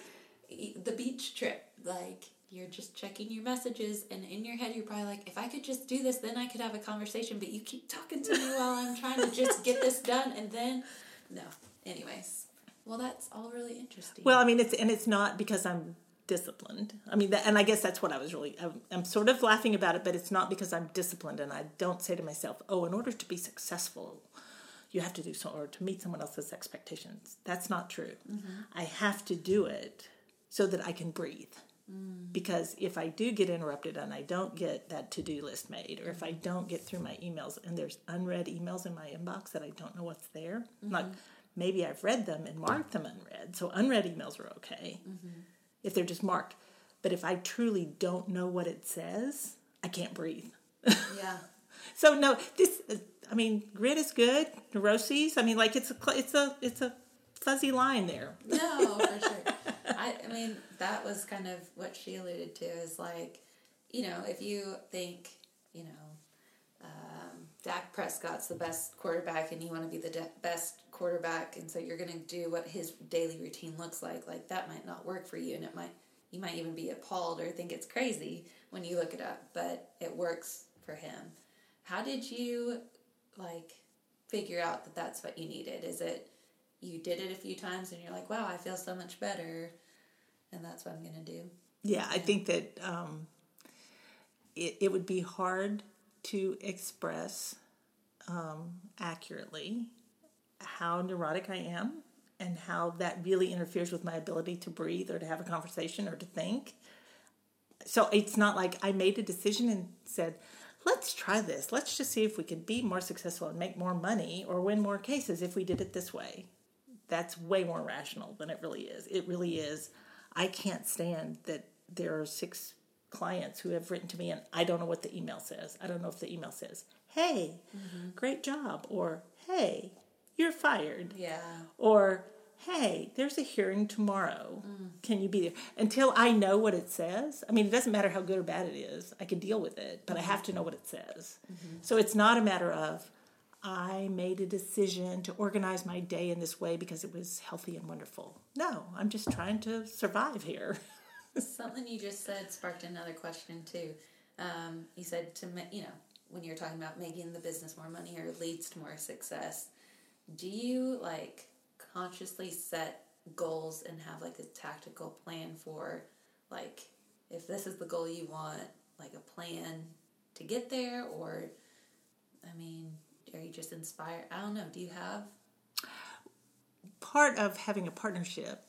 the 0.50 0.94
beach 0.96 1.36
trip, 1.36 1.66
like 1.84 2.26
you're 2.50 2.68
just 2.68 2.96
checking 2.96 3.32
your 3.32 3.44
messages, 3.44 4.06
and 4.12 4.24
in 4.24 4.46
your 4.46 4.58
head 4.58 4.76
you're 4.76 4.86
probably 4.86 5.06
like, 5.06 5.28
if 5.28 5.38
I 5.38 5.48
could 5.48 5.64
just 5.64 5.88
do 5.88 6.02
this, 6.04 6.18
then 6.18 6.38
I 6.38 6.48
could 6.48 6.62
have 6.62 6.76
a 6.76 6.80
conversation. 6.80 7.40
But 7.40 7.50
you 7.50 7.60
keep 7.60 7.90
talking 7.90 8.24
to 8.24 8.34
me 8.34 8.50
while 8.56 8.76
I'm 8.76 8.96
trying 8.98 9.22
to 9.22 9.36
just 9.36 9.64
get 9.64 9.82
this 9.82 10.00
done, 10.00 10.34
and 10.38 10.52
then 10.52 10.84
no. 11.30 11.44
Anyways, 11.86 12.46
well, 12.86 12.98
that's 12.98 13.30
all 13.32 13.52
really 13.54 13.80
interesting. 13.80 14.24
Well, 14.24 14.40
I 14.40 14.46
mean, 14.46 14.60
it's 14.60 14.74
and 14.74 14.90
it's 14.90 15.08
not 15.08 15.38
because 15.38 15.66
I'm 15.66 15.96
disciplined. 16.28 16.94
I 17.12 17.16
mean, 17.16 17.30
that, 17.32 17.46
and 17.46 17.58
I 17.58 17.64
guess 17.64 17.82
that's 17.82 18.02
what 18.02 18.12
I 18.12 18.18
was 18.18 18.34
really. 18.34 18.56
I'm, 18.62 18.82
I'm 18.92 19.06
sort 19.06 19.30
of 19.30 19.42
laughing 19.44 19.76
about 19.76 19.96
it, 19.96 20.04
but 20.04 20.16
it's 20.16 20.32
not 20.32 20.50
because 20.50 20.74
I'm 20.74 20.90
disciplined, 20.94 21.40
and 21.40 21.52
I 21.52 21.66
don't 21.78 22.02
say 22.02 22.16
to 22.16 22.24
myself, 22.24 22.62
"Oh, 22.70 22.86
in 22.86 22.94
order 22.94 23.12
to 23.12 23.28
be 23.28 23.38
successful, 23.38 24.22
you 24.92 25.02
have 25.02 25.14
to 25.14 25.22
do 25.22 25.34
so, 25.34 25.50
or 25.50 25.68
to 25.68 25.84
meet 25.84 26.02
someone 26.02 26.22
else's 26.22 26.54
expectations." 26.54 27.38
That's 27.44 27.70
not 27.70 27.90
true. 27.90 28.14
Mm-hmm. 28.32 28.52
I 28.74 28.84
have 28.84 29.26
to 29.26 29.36
do 29.36 29.66
it 29.66 30.08
so 30.50 30.68
that 30.68 30.86
I 30.86 30.92
can 30.92 31.12
breathe. 31.12 31.54
Mm. 31.92 32.34
Because 32.34 32.76
if 32.80 32.98
I 32.98 33.08
do 33.08 33.32
get 33.32 33.50
interrupted 33.50 33.98
and 33.98 34.14
I 34.14 34.22
don't 34.22 34.56
get 34.56 34.90
that 34.90 35.12
to 35.12 35.22
do 35.22 35.44
list 35.44 35.70
made, 35.70 36.02
or 36.04 36.10
if 36.10 36.24
I 36.24 36.32
don't 36.32 36.68
get 36.68 36.84
through 36.84 37.00
my 37.00 37.18
emails 37.22 37.64
and 37.66 37.78
there's 37.78 38.00
unread 38.08 38.48
emails 38.48 38.86
in 38.86 38.96
my 38.96 39.08
inbox 39.08 39.52
that 39.52 39.62
I 39.62 39.70
don't 39.70 39.96
know 39.96 40.04
what's 40.04 40.28
there, 40.28 40.66
mm-hmm. 40.84 40.94
like 40.94 41.06
maybe 41.56 41.86
I've 41.86 42.04
read 42.04 42.26
them 42.26 42.46
and 42.48 42.58
marked 42.58 42.92
them 42.92 43.06
unread, 43.06 43.56
so 43.56 43.70
unread 43.70 44.06
emails 44.06 44.40
are 44.40 44.50
okay 44.58 45.00
mm-hmm. 45.08 45.42
if 45.84 45.94
they're 45.94 46.04
just 46.04 46.24
marked. 46.24 46.56
But 47.02 47.14
if 47.14 47.24
I 47.24 47.36
truly 47.36 47.94
don't 48.00 48.30
know 48.30 48.48
what 48.48 48.66
it 48.66 48.88
says, 48.88 49.58
I 49.84 49.88
can't 49.88 50.14
breathe. 50.14 50.52
yeah. 50.86 51.38
So 51.94 52.18
no, 52.18 52.36
this 52.58 52.82
I 53.32 53.36
mean, 53.36 53.64
grit 53.74 53.98
is 53.98 54.12
good. 54.12 54.48
Neuroses, 54.74 55.38
I 55.38 55.44
mean, 55.44 55.58
like 55.58 55.76
it's 55.76 55.92
a 55.92 55.96
it's 56.08 56.34
a 56.34 56.56
it's 56.62 56.82
a 56.82 56.94
fuzzy 57.34 57.72
line 57.72 58.08
there. 58.08 58.36
No, 58.46 58.98
for 58.98 59.20
sure. 59.20 59.36
I, 60.06 60.16
I 60.24 60.32
mean, 60.32 60.58
that 60.78 61.04
was 61.04 61.26
kind 61.26 61.48
of 61.48 61.58
what 61.74 61.96
she 61.96 62.18
alluded 62.18 62.54
to 62.56 62.66
is 62.66 63.00
like, 63.00 63.40
you 63.90 64.04
know, 64.04 64.22
if 64.28 64.42
you 64.42 64.76
think, 64.92 65.30
you 65.74 65.84
know, 65.84 65.90
um, 66.84 67.48
Dak 67.64 67.92
Prescott's 67.92 68.48
the 68.48 68.56
best 68.56 68.96
quarterback 68.98 69.52
and 69.52 69.64
you 69.64 69.70
want 69.70 69.82
to 69.82 69.90
be 69.90 69.98
the 69.98 70.12
de- 70.12 70.30
best 70.44 70.82
quarterback, 70.92 71.58
and 71.58 71.70
so 71.70 71.80
you're 71.80 71.98
going 71.98 72.12
to 72.12 72.20
do 72.20 72.52
what 72.52 72.68
his 72.68 72.92
daily 73.10 73.40
routine 73.42 73.74
looks 73.80 74.04
like, 74.04 74.28
like 74.28 74.48
that 74.48 74.70
might 74.70 74.86
not 74.86 75.06
work 75.06 75.26
for 75.26 75.38
you, 75.38 75.56
and 75.56 75.64
it 75.64 75.76
might, 75.76 75.94
you 76.30 76.40
might 76.40 76.56
even 76.56 76.76
be 76.76 76.92
appalled 76.92 77.42
or 77.42 77.48
think 77.48 77.72
it's 77.72 77.88
crazy 77.88 78.46
when 78.70 78.84
you 78.84 78.98
look 78.98 79.14
it 79.14 79.22
up, 79.22 79.42
but 79.54 79.90
it 80.00 80.16
works 80.16 80.66
for 80.86 80.94
him. 80.94 81.32
How 81.84 82.04
did 82.04 82.30
you, 82.30 82.82
like, 83.38 83.72
figure 84.28 84.62
out 84.62 84.84
that 84.84 84.96
that's 84.96 85.24
what 85.24 85.38
you 85.38 85.48
needed? 85.48 85.84
Is 85.84 86.02
it, 86.02 86.30
you 86.82 87.00
did 87.00 87.20
it 87.20 87.32
a 87.32 87.36
few 87.36 87.56
times 87.56 87.92
and 87.92 88.02
you're 88.04 88.12
like, 88.12 88.30
wow, 88.30 88.46
I 88.48 88.58
feel 88.58 88.78
so 88.78 88.94
much 88.94 89.20
better, 89.20 89.72
and 90.52 90.64
that's 90.64 90.86
what 90.86 90.96
I'm 90.96 91.04
gonna 91.04 91.24
do. 91.24 91.50
Yeah, 91.84 92.08
I 92.10 92.18
think 92.18 92.48
that 92.48 92.80
um, 92.82 93.28
it, 94.56 94.78
it 94.82 94.92
would 94.92 95.06
be 95.06 95.20
hard 95.20 95.84
to 96.24 96.58
express 96.62 97.56
um, 98.28 98.72
accurately 99.00 99.86
how 100.60 101.02
neurotic 101.02 101.50
I 101.50 101.58
am 101.58 102.04
and 102.40 102.58
how 102.58 102.92
that 102.98 103.20
really 103.24 103.54
interferes 103.54 103.92
with 103.92 104.04
my 104.04 104.16
ability 104.16 104.58
to 104.58 104.70
breathe 104.70 105.12
or 105.12 105.20
to 105.20 105.26
have 105.26 105.40
a 105.40 105.44
conversation 105.44 106.08
or 106.08 106.16
to 106.16 106.26
think. 106.26 106.74
So 107.86 108.10
it's 108.12 108.36
not 108.36 108.56
like 108.56 108.78
I 108.82 108.92
made 108.92 109.18
a 109.20 109.24
decision 109.24 109.70
and 109.70 109.90
said, 110.06 110.36
let's 110.86 111.14
try 111.14 111.42
this. 111.42 111.72
Let's 111.72 111.98
just 111.98 112.12
see 112.12 112.24
if 112.24 112.38
we 112.38 112.44
could 112.44 112.66
be 112.66 112.82
more 112.82 113.02
successful 113.02 113.48
and 113.48 113.60
make 113.60 113.78
more 113.78 113.94
money 113.94 114.46
or 114.48 114.60
win 114.62 114.82
more 114.82 114.98
cases 114.98 115.42
if 115.42 115.56
we 115.56 115.64
did 115.64 115.82
it 115.82 115.94
this 115.94 116.14
way. 116.14 116.46
That's 117.08 117.40
way 117.40 117.64
more 117.64 117.82
rational 117.82 118.36
than 118.40 118.50
it 118.50 118.60
really 118.62 118.82
is. 118.82 119.06
It 119.08 119.28
really 119.28 119.60
is. 119.60 119.92
I 120.36 120.48
can't 120.48 120.88
stand 120.88 121.38
that 121.46 121.66
there 121.94 122.20
are 122.20 122.26
six 122.26 122.74
clients 123.10 123.62
who 123.62 123.70
have 123.70 123.92
written 123.92 124.08
to 124.10 124.18
me 124.18 124.32
and 124.32 124.42
I 124.52 124.64
don't 124.64 124.80
know 124.80 124.86
what 124.86 125.04
the 125.04 125.16
email 125.16 125.40
says. 125.40 125.78
I 125.82 125.88
don't 125.88 126.02
know 126.02 126.10
if 126.10 126.20
the 126.20 126.32
email 126.32 126.52
says, 126.52 126.86
hey, 127.08 127.56
mm-hmm. 127.76 128.10
great 128.16 128.44
job, 128.44 128.86
or 128.90 129.24
hey, 129.48 129.92
you're 130.38 130.52
fired. 130.52 131.14
Yeah. 131.16 131.40
or 131.78 132.26
hey 132.58 133.12
there's 133.16 133.38
a 133.38 133.42
hearing 133.42 133.88
tomorrow. 133.88 134.64
Mm. 134.66 134.90
Can 135.02 135.22
you 135.22 135.30
be 135.30 135.42
there? 135.42 135.52
Until 135.78 136.14
i 136.16 136.32
know 136.32 136.58
what 136.58 136.74
it 136.74 136.90
says. 136.90 137.44
I 137.48 137.52
mean 137.52 137.68
it 137.68 137.72
doesn't 137.72 137.92
matter 137.92 138.10
how 138.10 138.22
good 138.22 138.38
or 138.38 138.44
bad 138.44 138.68
it 138.68 138.78
is. 138.78 139.14
I 139.20 139.26
can 139.26 139.40
deal 139.40 139.60
with 139.60 139.78
it 139.78 140.04
but 140.06 140.18
i 140.18 140.20
mm-hmm. 140.20 140.30
have 140.32 140.44
to 140.44 140.54
know 140.54 140.64
what 140.64 140.74
it 140.74 140.88
says. 140.88 141.40
Mm-hmm. 141.52 141.78
So 141.82 141.98
it's 141.98 142.16
not 142.16 142.38
a 142.38 142.42
matter 142.42 142.72
of 142.72 143.10
i 143.66 144.08
made 144.12 144.40
a 144.40 144.46
decision 144.46 145.22
to 145.24 145.34
organize 145.34 145.86
my 145.86 146.00
day 146.00 146.30
in 146.30 146.40
this 146.40 146.62
way 146.62 146.78
because 146.78 147.04
it 147.04 147.14
was 147.14 147.40
healthy 147.40 147.76
and 147.76 147.88
wonderful. 147.88 148.40
No 148.56 148.86
i'm 148.96 149.10
just 149.10 149.32
trying 149.32 149.60
to 149.62 149.86
survive 149.88 150.44
here. 150.44 150.78
Something 151.38 151.86
you 151.88 152.00
just 152.00 152.24
said 152.24 152.52
sparked 152.52 152.84
another 152.84 153.12
question 153.12 153.64
too. 153.66 153.90
Um, 154.40 154.86
you 154.96 155.04
said 155.04 155.36
to 155.36 155.48
you 155.72 155.82
know 155.82 155.96
when 156.30 156.44
you're 156.44 156.56
talking 156.56 156.78
about 156.78 157.00
making 157.00 157.34
the 157.34 157.40
business 157.40 157.76
more 157.78 157.90
money 157.90 158.18
or 158.18 158.32
leads 158.40 158.70
to 158.72 158.80
more 158.80 158.98
success, 158.98 159.68
do 160.38 160.48
you 160.48 161.00
like 161.02 161.46
consciously 161.94 162.52
set 162.52 163.06
goals 163.36 163.84
and 163.88 164.00
have 164.00 164.22
like 164.22 164.40
a 164.40 164.44
tactical 164.44 165.18
plan 165.24 165.56
for 165.56 166.04
like 166.52 166.82
if 167.30 167.48
this 167.48 167.68
is 167.68 167.76
the 167.78 167.86
goal 167.86 168.08
you 168.08 168.28
want, 168.28 168.62
like 169.00 169.14
a 169.14 169.20
plan 169.20 169.84
to 170.36 170.44
get 170.44 170.70
there, 170.70 171.06
or 171.18 171.46
I 172.44 172.58
mean, 172.58 172.92
are 173.36 173.42
you 173.42 173.52
just 173.52 173.72
inspired? 173.74 174.26
I 174.32 174.42
don't 174.42 174.54
know. 174.54 174.66
Do 174.72 174.80
you 174.80 174.90
have? 174.90 175.24
part 177.00 177.38
of 177.38 177.56
having 177.58 177.88
a 177.88 177.92
partnership 177.92 178.64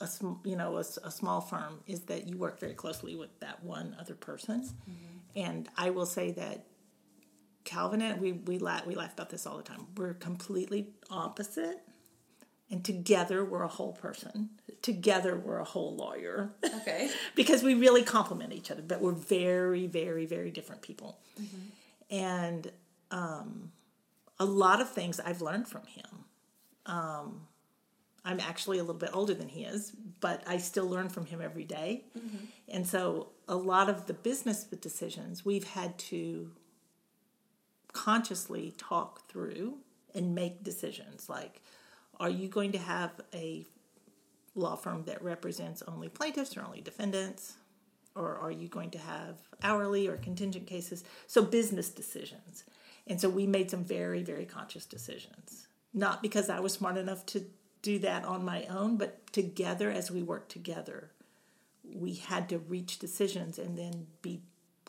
a 0.00 0.06
sm- 0.06 0.34
you 0.44 0.56
know 0.56 0.76
a, 0.76 0.80
a 1.02 1.10
small 1.10 1.40
firm 1.40 1.80
is 1.86 2.00
that 2.02 2.26
you 2.28 2.36
work 2.36 2.58
very 2.60 2.74
closely 2.74 3.14
with 3.16 3.38
that 3.40 3.62
one 3.64 3.96
other 3.98 4.14
person 4.14 4.68
and 5.34 5.68
i 5.76 5.90
will 5.90 6.06
say 6.06 6.30
that 6.32 6.66
calvin 7.64 8.00
and 8.02 8.20
we 8.20 8.32
we 8.32 8.58
laugh, 8.58 8.86
we 8.86 8.94
laugh 8.94 9.12
about 9.12 9.30
this 9.30 9.46
all 9.46 9.56
the 9.56 9.62
time 9.62 9.86
we're 9.96 10.14
completely 10.14 10.88
opposite 11.10 11.80
and 12.70 12.84
together 12.84 13.44
we're 13.44 13.62
a 13.62 13.68
whole 13.68 13.92
person 13.92 14.50
together 14.82 15.36
we're 15.36 15.58
a 15.58 15.64
whole 15.64 15.94
lawyer 15.96 16.52
Okay. 16.80 17.08
because 17.34 17.62
we 17.62 17.74
really 17.74 18.02
complement 18.02 18.52
each 18.52 18.70
other, 18.70 18.82
but 18.82 19.00
we're 19.00 19.12
very, 19.12 19.86
very, 19.86 20.26
very 20.26 20.50
different 20.50 20.82
people. 20.82 21.18
And 22.10 22.70
um, 23.10 23.70
a 24.38 24.44
lot 24.44 24.80
of 24.80 24.90
things 24.90 25.20
I've 25.20 25.40
learned 25.40 25.68
from 25.68 25.82
him. 25.86 26.24
Um, 26.86 27.46
I'm 28.24 28.40
actually 28.40 28.78
a 28.78 28.82
little 28.82 28.98
bit 28.98 29.10
older 29.12 29.34
than 29.34 29.48
he 29.48 29.64
is, 29.64 29.92
but 30.20 30.42
I 30.46 30.56
still 30.56 30.88
learn 30.88 31.08
from 31.08 31.26
him 31.26 31.40
every 31.42 31.64
day. 31.64 32.04
And 32.68 32.86
so 32.86 33.28
a 33.46 33.54
lot 33.54 33.90
of 33.90 34.06
the 34.06 34.14
business 34.14 34.64
decisions 34.64 35.44
we've 35.44 35.68
had 35.68 35.98
to 35.98 36.50
consciously 37.92 38.74
talk 38.78 39.28
through 39.28 39.78
and 40.14 40.34
make 40.34 40.64
decisions 40.64 41.28
like, 41.28 41.60
are 42.18 42.30
you 42.30 42.48
going 42.48 42.72
to 42.72 42.78
have 42.78 43.10
a 43.34 43.66
law 44.54 44.76
firm 44.76 45.04
that 45.04 45.22
represents 45.22 45.82
only 45.86 46.08
plaintiffs 46.08 46.56
or 46.56 46.62
only 46.64 46.80
defendants? 46.80 47.56
Or 48.16 48.38
are 48.38 48.52
you 48.52 48.68
going 48.68 48.90
to 48.90 48.98
have 48.98 49.38
hourly 49.62 50.06
or 50.06 50.16
contingent 50.16 50.68
cases? 50.68 51.02
So, 51.26 51.42
business 51.42 51.88
decisions. 51.88 52.62
And 53.06 53.20
so, 53.20 53.28
we 53.28 53.46
made 53.46 53.70
some 53.70 53.84
very, 53.84 54.22
very 54.22 54.46
conscious 54.46 54.86
decisions. 54.86 55.68
Not 55.92 56.22
because 56.22 56.50
I 56.50 56.60
was 56.60 56.72
smart 56.72 56.96
enough 56.96 57.24
to 57.26 57.44
do 57.82 57.98
that 58.00 58.24
on 58.24 58.44
my 58.44 58.64
own, 58.64 58.96
but 58.96 59.32
together 59.32 59.90
as 59.90 60.10
we 60.10 60.22
worked 60.22 60.50
together, 60.50 61.10
we 61.84 62.14
had 62.14 62.48
to 62.48 62.58
reach 62.58 62.98
decisions 62.98 63.58
and 63.58 63.76
then 63.76 64.06
be 64.22 64.40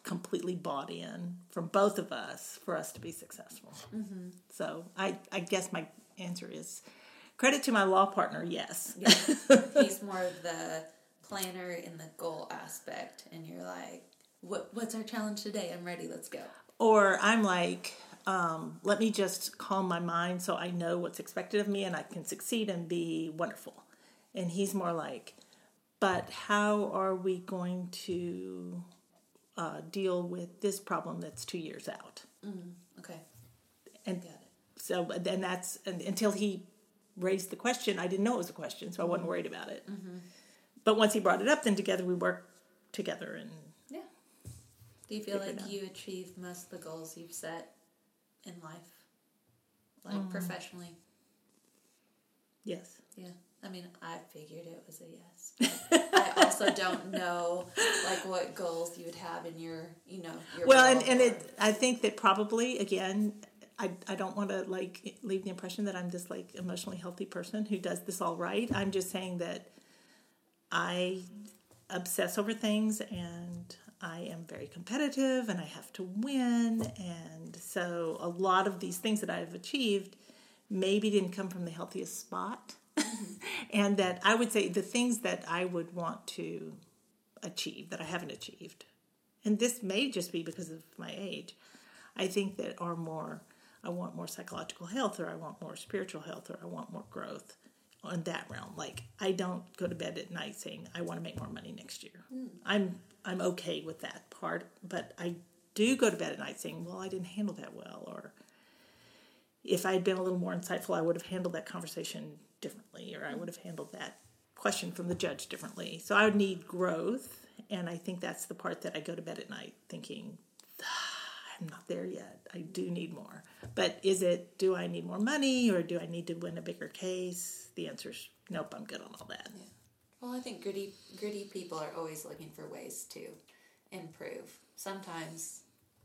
completely 0.03 0.55
bought 0.55 0.89
in 0.89 1.35
from 1.49 1.67
both 1.67 1.99
of 1.99 2.11
us 2.11 2.59
for 2.63 2.77
us 2.77 2.91
to 2.93 3.01
be 3.01 3.11
successful. 3.11 3.73
Mm-hmm. 3.93 4.29
So 4.49 4.85
I, 4.97 5.17
I 5.31 5.41
guess 5.41 5.73
my 5.73 5.85
answer 6.17 6.49
is 6.49 6.83
credit 7.37 7.63
to 7.63 7.71
my 7.71 7.83
law 7.83 8.05
partner, 8.05 8.45
yes. 8.47 8.95
Yeah. 8.97 9.13
He's 9.81 10.01
more 10.01 10.23
of 10.23 10.41
the 10.41 10.83
planner 11.27 11.71
in 11.71 11.97
the 11.97 12.09
goal 12.17 12.47
aspect, 12.51 13.25
and 13.31 13.45
you're 13.45 13.63
like, 13.63 14.03
what, 14.41 14.69
what's 14.73 14.95
our 14.95 15.03
challenge 15.03 15.43
today? 15.43 15.71
I'm 15.75 15.83
ready, 15.83 16.07
let's 16.07 16.29
go. 16.29 16.41
Or 16.77 17.17
I'm 17.21 17.43
like, 17.43 17.93
um, 18.27 18.79
let 18.83 18.99
me 18.99 19.11
just 19.11 19.57
calm 19.57 19.87
my 19.87 19.99
mind 19.99 20.41
so 20.41 20.55
I 20.55 20.71
know 20.71 20.97
what's 20.97 21.19
expected 21.19 21.61
of 21.61 21.67
me 21.67 21.83
and 21.83 21.95
I 21.95 22.01
can 22.03 22.25
succeed 22.25 22.69
and 22.69 22.87
be 22.87 23.31
wonderful. 23.35 23.83
And 24.33 24.51
he's 24.51 24.73
more 24.73 24.91
like, 24.93 25.35
but 25.99 26.29
how 26.29 26.91
are 26.91 27.15
we 27.15 27.37
going 27.39 27.89
to 27.91 28.83
uh, 29.57 29.81
deal 29.91 30.23
with 30.23 30.61
this 30.61 30.79
problem 30.79 31.21
that's 31.21 31.45
two 31.45 31.57
years 31.59 31.87
out? 31.87 32.23
Okay. 32.99 33.19
And 34.05 34.21
Got 34.21 34.31
it. 34.31 34.37
so 34.77 35.09
then 35.19 35.41
that's 35.41 35.79
and 35.85 36.01
until 36.01 36.31
he 36.31 36.63
raised 37.17 37.49
the 37.49 37.55
question, 37.55 37.97
I 37.97 38.07
didn't 38.07 38.23
know 38.23 38.33
it 38.35 38.39
was 38.39 38.49
a 38.49 38.53
question, 38.53 38.91
so 38.91 39.03
I 39.03 39.05
wasn't 39.05 39.27
worried 39.29 39.45
about 39.45 39.69
it. 39.69 39.87
But 40.83 40.97
once 40.97 41.13
he 41.13 41.19
brought 41.19 41.41
it 41.41 41.47
up, 41.47 41.63
then 41.63 41.75
together 41.75 42.03
we 42.03 42.13
worked 42.13 42.49
together 42.91 43.35
and 43.39 43.49
Yeah. 43.89 44.01
Do 45.07 45.15
you 45.15 45.23
feel 45.23 45.39
like 45.39 45.59
you 45.69 45.85
achieved 45.85 46.37
most 46.37 46.65
of 46.65 46.69
the 46.71 46.77
goals 46.85 47.17
you've 47.17 47.33
set 47.33 47.74
in 48.45 48.53
life? 48.63 48.91
Like 50.03 50.15
Mm. 50.15 50.29
professionally? 50.31 50.95
yes. 52.63 52.97
Yeah. 53.15 53.29
I 53.63 53.69
mean, 53.69 53.87
I 54.01 54.17
figured 54.31 54.65
it 54.67 54.83
was 54.85 55.01
a 55.01 55.05
yes. 55.09 55.79
But 55.89 56.13
I 56.37 56.43
also 56.43 56.71
don't 56.71 57.11
know 57.11 57.65
like 58.05 58.25
what 58.25 58.53
goals 58.55 58.97
you 58.97 59.05
would 59.05 59.15
have 59.15 59.45
in 59.45 59.57
your, 59.59 59.87
you 60.05 60.21
know, 60.21 60.33
your 60.57 60.67
well 60.67 60.85
and, 60.85 61.01
and 61.07 61.21
it 61.21 61.53
i 61.59 61.71
think 61.71 62.01
that 62.01 62.17
probably 62.17 62.77
again 62.79 63.33
I, 63.79 63.91
I 64.07 64.15
don't 64.15 64.35
want 64.37 64.49
to 64.49 64.63
like 64.63 65.15
leave 65.23 65.43
the 65.43 65.49
impression 65.49 65.85
that 65.85 65.95
i'm 65.95 66.09
this 66.09 66.29
like 66.29 66.55
emotionally 66.55 66.97
healthy 66.97 67.25
person 67.25 67.65
who 67.65 67.77
does 67.77 68.01
this 68.03 68.21
all 68.21 68.35
right 68.35 68.69
i'm 68.73 68.91
just 68.91 69.09
saying 69.11 69.39
that 69.39 69.71
i 70.71 71.21
obsess 71.89 72.37
over 72.37 72.53
things 72.53 73.01
and 73.01 73.75
i 74.05 74.19
am 74.19 74.45
very 74.47 74.67
competitive 74.67 75.49
and 75.49 75.59
i 75.59 75.65
have 75.65 75.91
to 75.93 76.03
win. 76.03 76.91
And 76.97 77.55
so 77.55 78.17
a 78.19 78.29
lot 78.29 78.67
of 78.67 78.79
these 78.79 78.97
things 78.97 79.19
that 79.21 79.29
i've 79.29 79.53
achieved 79.53 80.15
maybe 80.69 81.09
didn't 81.09 81.31
come 81.31 81.49
from 81.49 81.65
the 81.65 81.71
healthiest 81.71 82.19
spot. 82.19 82.75
And 83.71 83.97
that 83.97 84.21
i 84.23 84.35
would 84.35 84.51
say 84.51 84.69
the 84.69 84.81
things 84.81 85.19
that 85.19 85.43
i 85.47 85.65
would 85.65 85.93
want 85.93 86.25
to 86.39 86.73
achieve 87.43 87.89
that 87.89 88.01
i 88.01 88.05
haven't 88.05 88.31
achieved 88.31 88.85
and 89.45 89.59
this 89.59 89.83
may 89.83 90.09
just 90.09 90.31
be 90.31 90.41
because 90.41 90.71
of 90.71 90.83
my 90.97 91.13
age, 91.15 91.55
I 92.17 92.27
think 92.27 92.57
that 92.57 92.73
are 92.79 92.95
more, 92.95 93.43
I 93.83 93.89
want 93.89 94.15
more 94.15 94.27
psychological 94.27 94.87
health 94.87 95.19
or 95.19 95.29
I 95.29 95.35
want 95.35 95.61
more 95.61 95.75
spiritual 95.75 96.21
health 96.21 96.49
or 96.49 96.57
I 96.61 96.65
want 96.65 96.91
more 96.91 97.05
growth 97.11 97.55
on 98.07 98.23
that 98.23 98.45
realm. 98.49 98.73
Like 98.75 99.03
I 99.19 99.31
don't 99.31 99.63
go 99.77 99.87
to 99.87 99.95
bed 99.95 100.17
at 100.17 100.31
night 100.31 100.55
saying 100.55 100.87
I 100.95 101.01
want 101.01 101.19
to 101.19 101.23
make 101.23 101.37
more 101.39 101.49
money 101.49 101.73
next 101.75 102.03
year. 102.03 102.25
I'm 102.65 102.99
I'm 103.23 103.41
okay 103.41 103.81
with 103.81 104.01
that 104.01 104.29
part, 104.29 104.65
but 104.87 105.13
I 105.17 105.35
do 105.73 105.95
go 105.97 106.09
to 106.09 106.15
bed 106.15 106.31
at 106.33 106.39
night 106.39 106.59
saying, 106.59 106.85
well, 106.85 106.99
I 106.99 107.07
didn't 107.07 107.25
handle 107.27 107.55
that 107.55 107.73
well 107.73 108.03
or 108.07 108.31
if 109.63 109.85
I 109.85 109.93
had 109.93 110.03
been 110.03 110.17
a 110.17 110.21
little 110.21 110.37
more 110.37 110.53
insightful, 110.53 110.95
I 110.95 111.01
would 111.01 111.15
have 111.15 111.25
handled 111.25 111.53
that 111.55 111.65
conversation 111.65 112.37
differently, 112.61 113.15
or 113.15 113.25
I 113.25 113.33
would 113.33 113.47
have 113.47 113.57
handled 113.57 113.91
that 113.93 114.19
question 114.55 114.91
from 114.91 115.07
the 115.07 115.15
judge 115.15 115.47
differently. 115.47 115.99
So 116.03 116.15
I 116.15 116.25
would 116.25 116.35
need 116.35 116.67
growth, 116.67 117.45
and 117.69 117.89
I 117.89 117.97
think 117.97 118.19
that's 118.19 118.45
the 118.45 118.53
part 118.53 118.81
that 118.81 118.95
I 118.95 118.99
go 118.99 119.15
to 119.15 119.21
bed 119.21 119.39
at 119.39 119.49
night 119.49 119.73
thinking, 119.89 120.37
"Ah, 120.37 120.44
I'm 121.59 121.67
not 121.69 121.87
there 121.87 122.05
yet. 122.05 122.47
I 122.53 122.59
do 122.59 122.89
need 122.89 123.13
more. 123.13 123.43
But 123.75 123.99
is 124.03 124.21
it, 124.21 124.57
do 124.57 124.75
I 124.75 124.87
need 124.87 125.05
more 125.05 125.19
money, 125.19 125.71
or 125.71 125.81
do 125.81 125.99
I 125.99 126.05
need 126.05 126.27
to 126.27 126.33
win 126.33 126.57
a 126.57 126.61
bigger 126.61 126.87
case? 126.87 127.69
The 127.75 127.87
answer 127.87 128.11
is 128.11 128.29
nope, 128.49 128.73
I'm 128.75 128.85
good 128.85 129.01
on 129.01 129.09
all 129.19 129.27
that. 129.27 129.49
Well, 130.21 130.33
I 130.33 130.39
think 130.39 130.63
gritty 130.63 130.93
gritty 131.17 131.49
people 131.51 131.77
are 131.77 131.91
always 131.95 132.25
looking 132.25 132.49
for 132.49 132.67
ways 132.67 133.05
to 133.11 133.21
improve. 133.91 134.57
Sometimes 134.75 135.61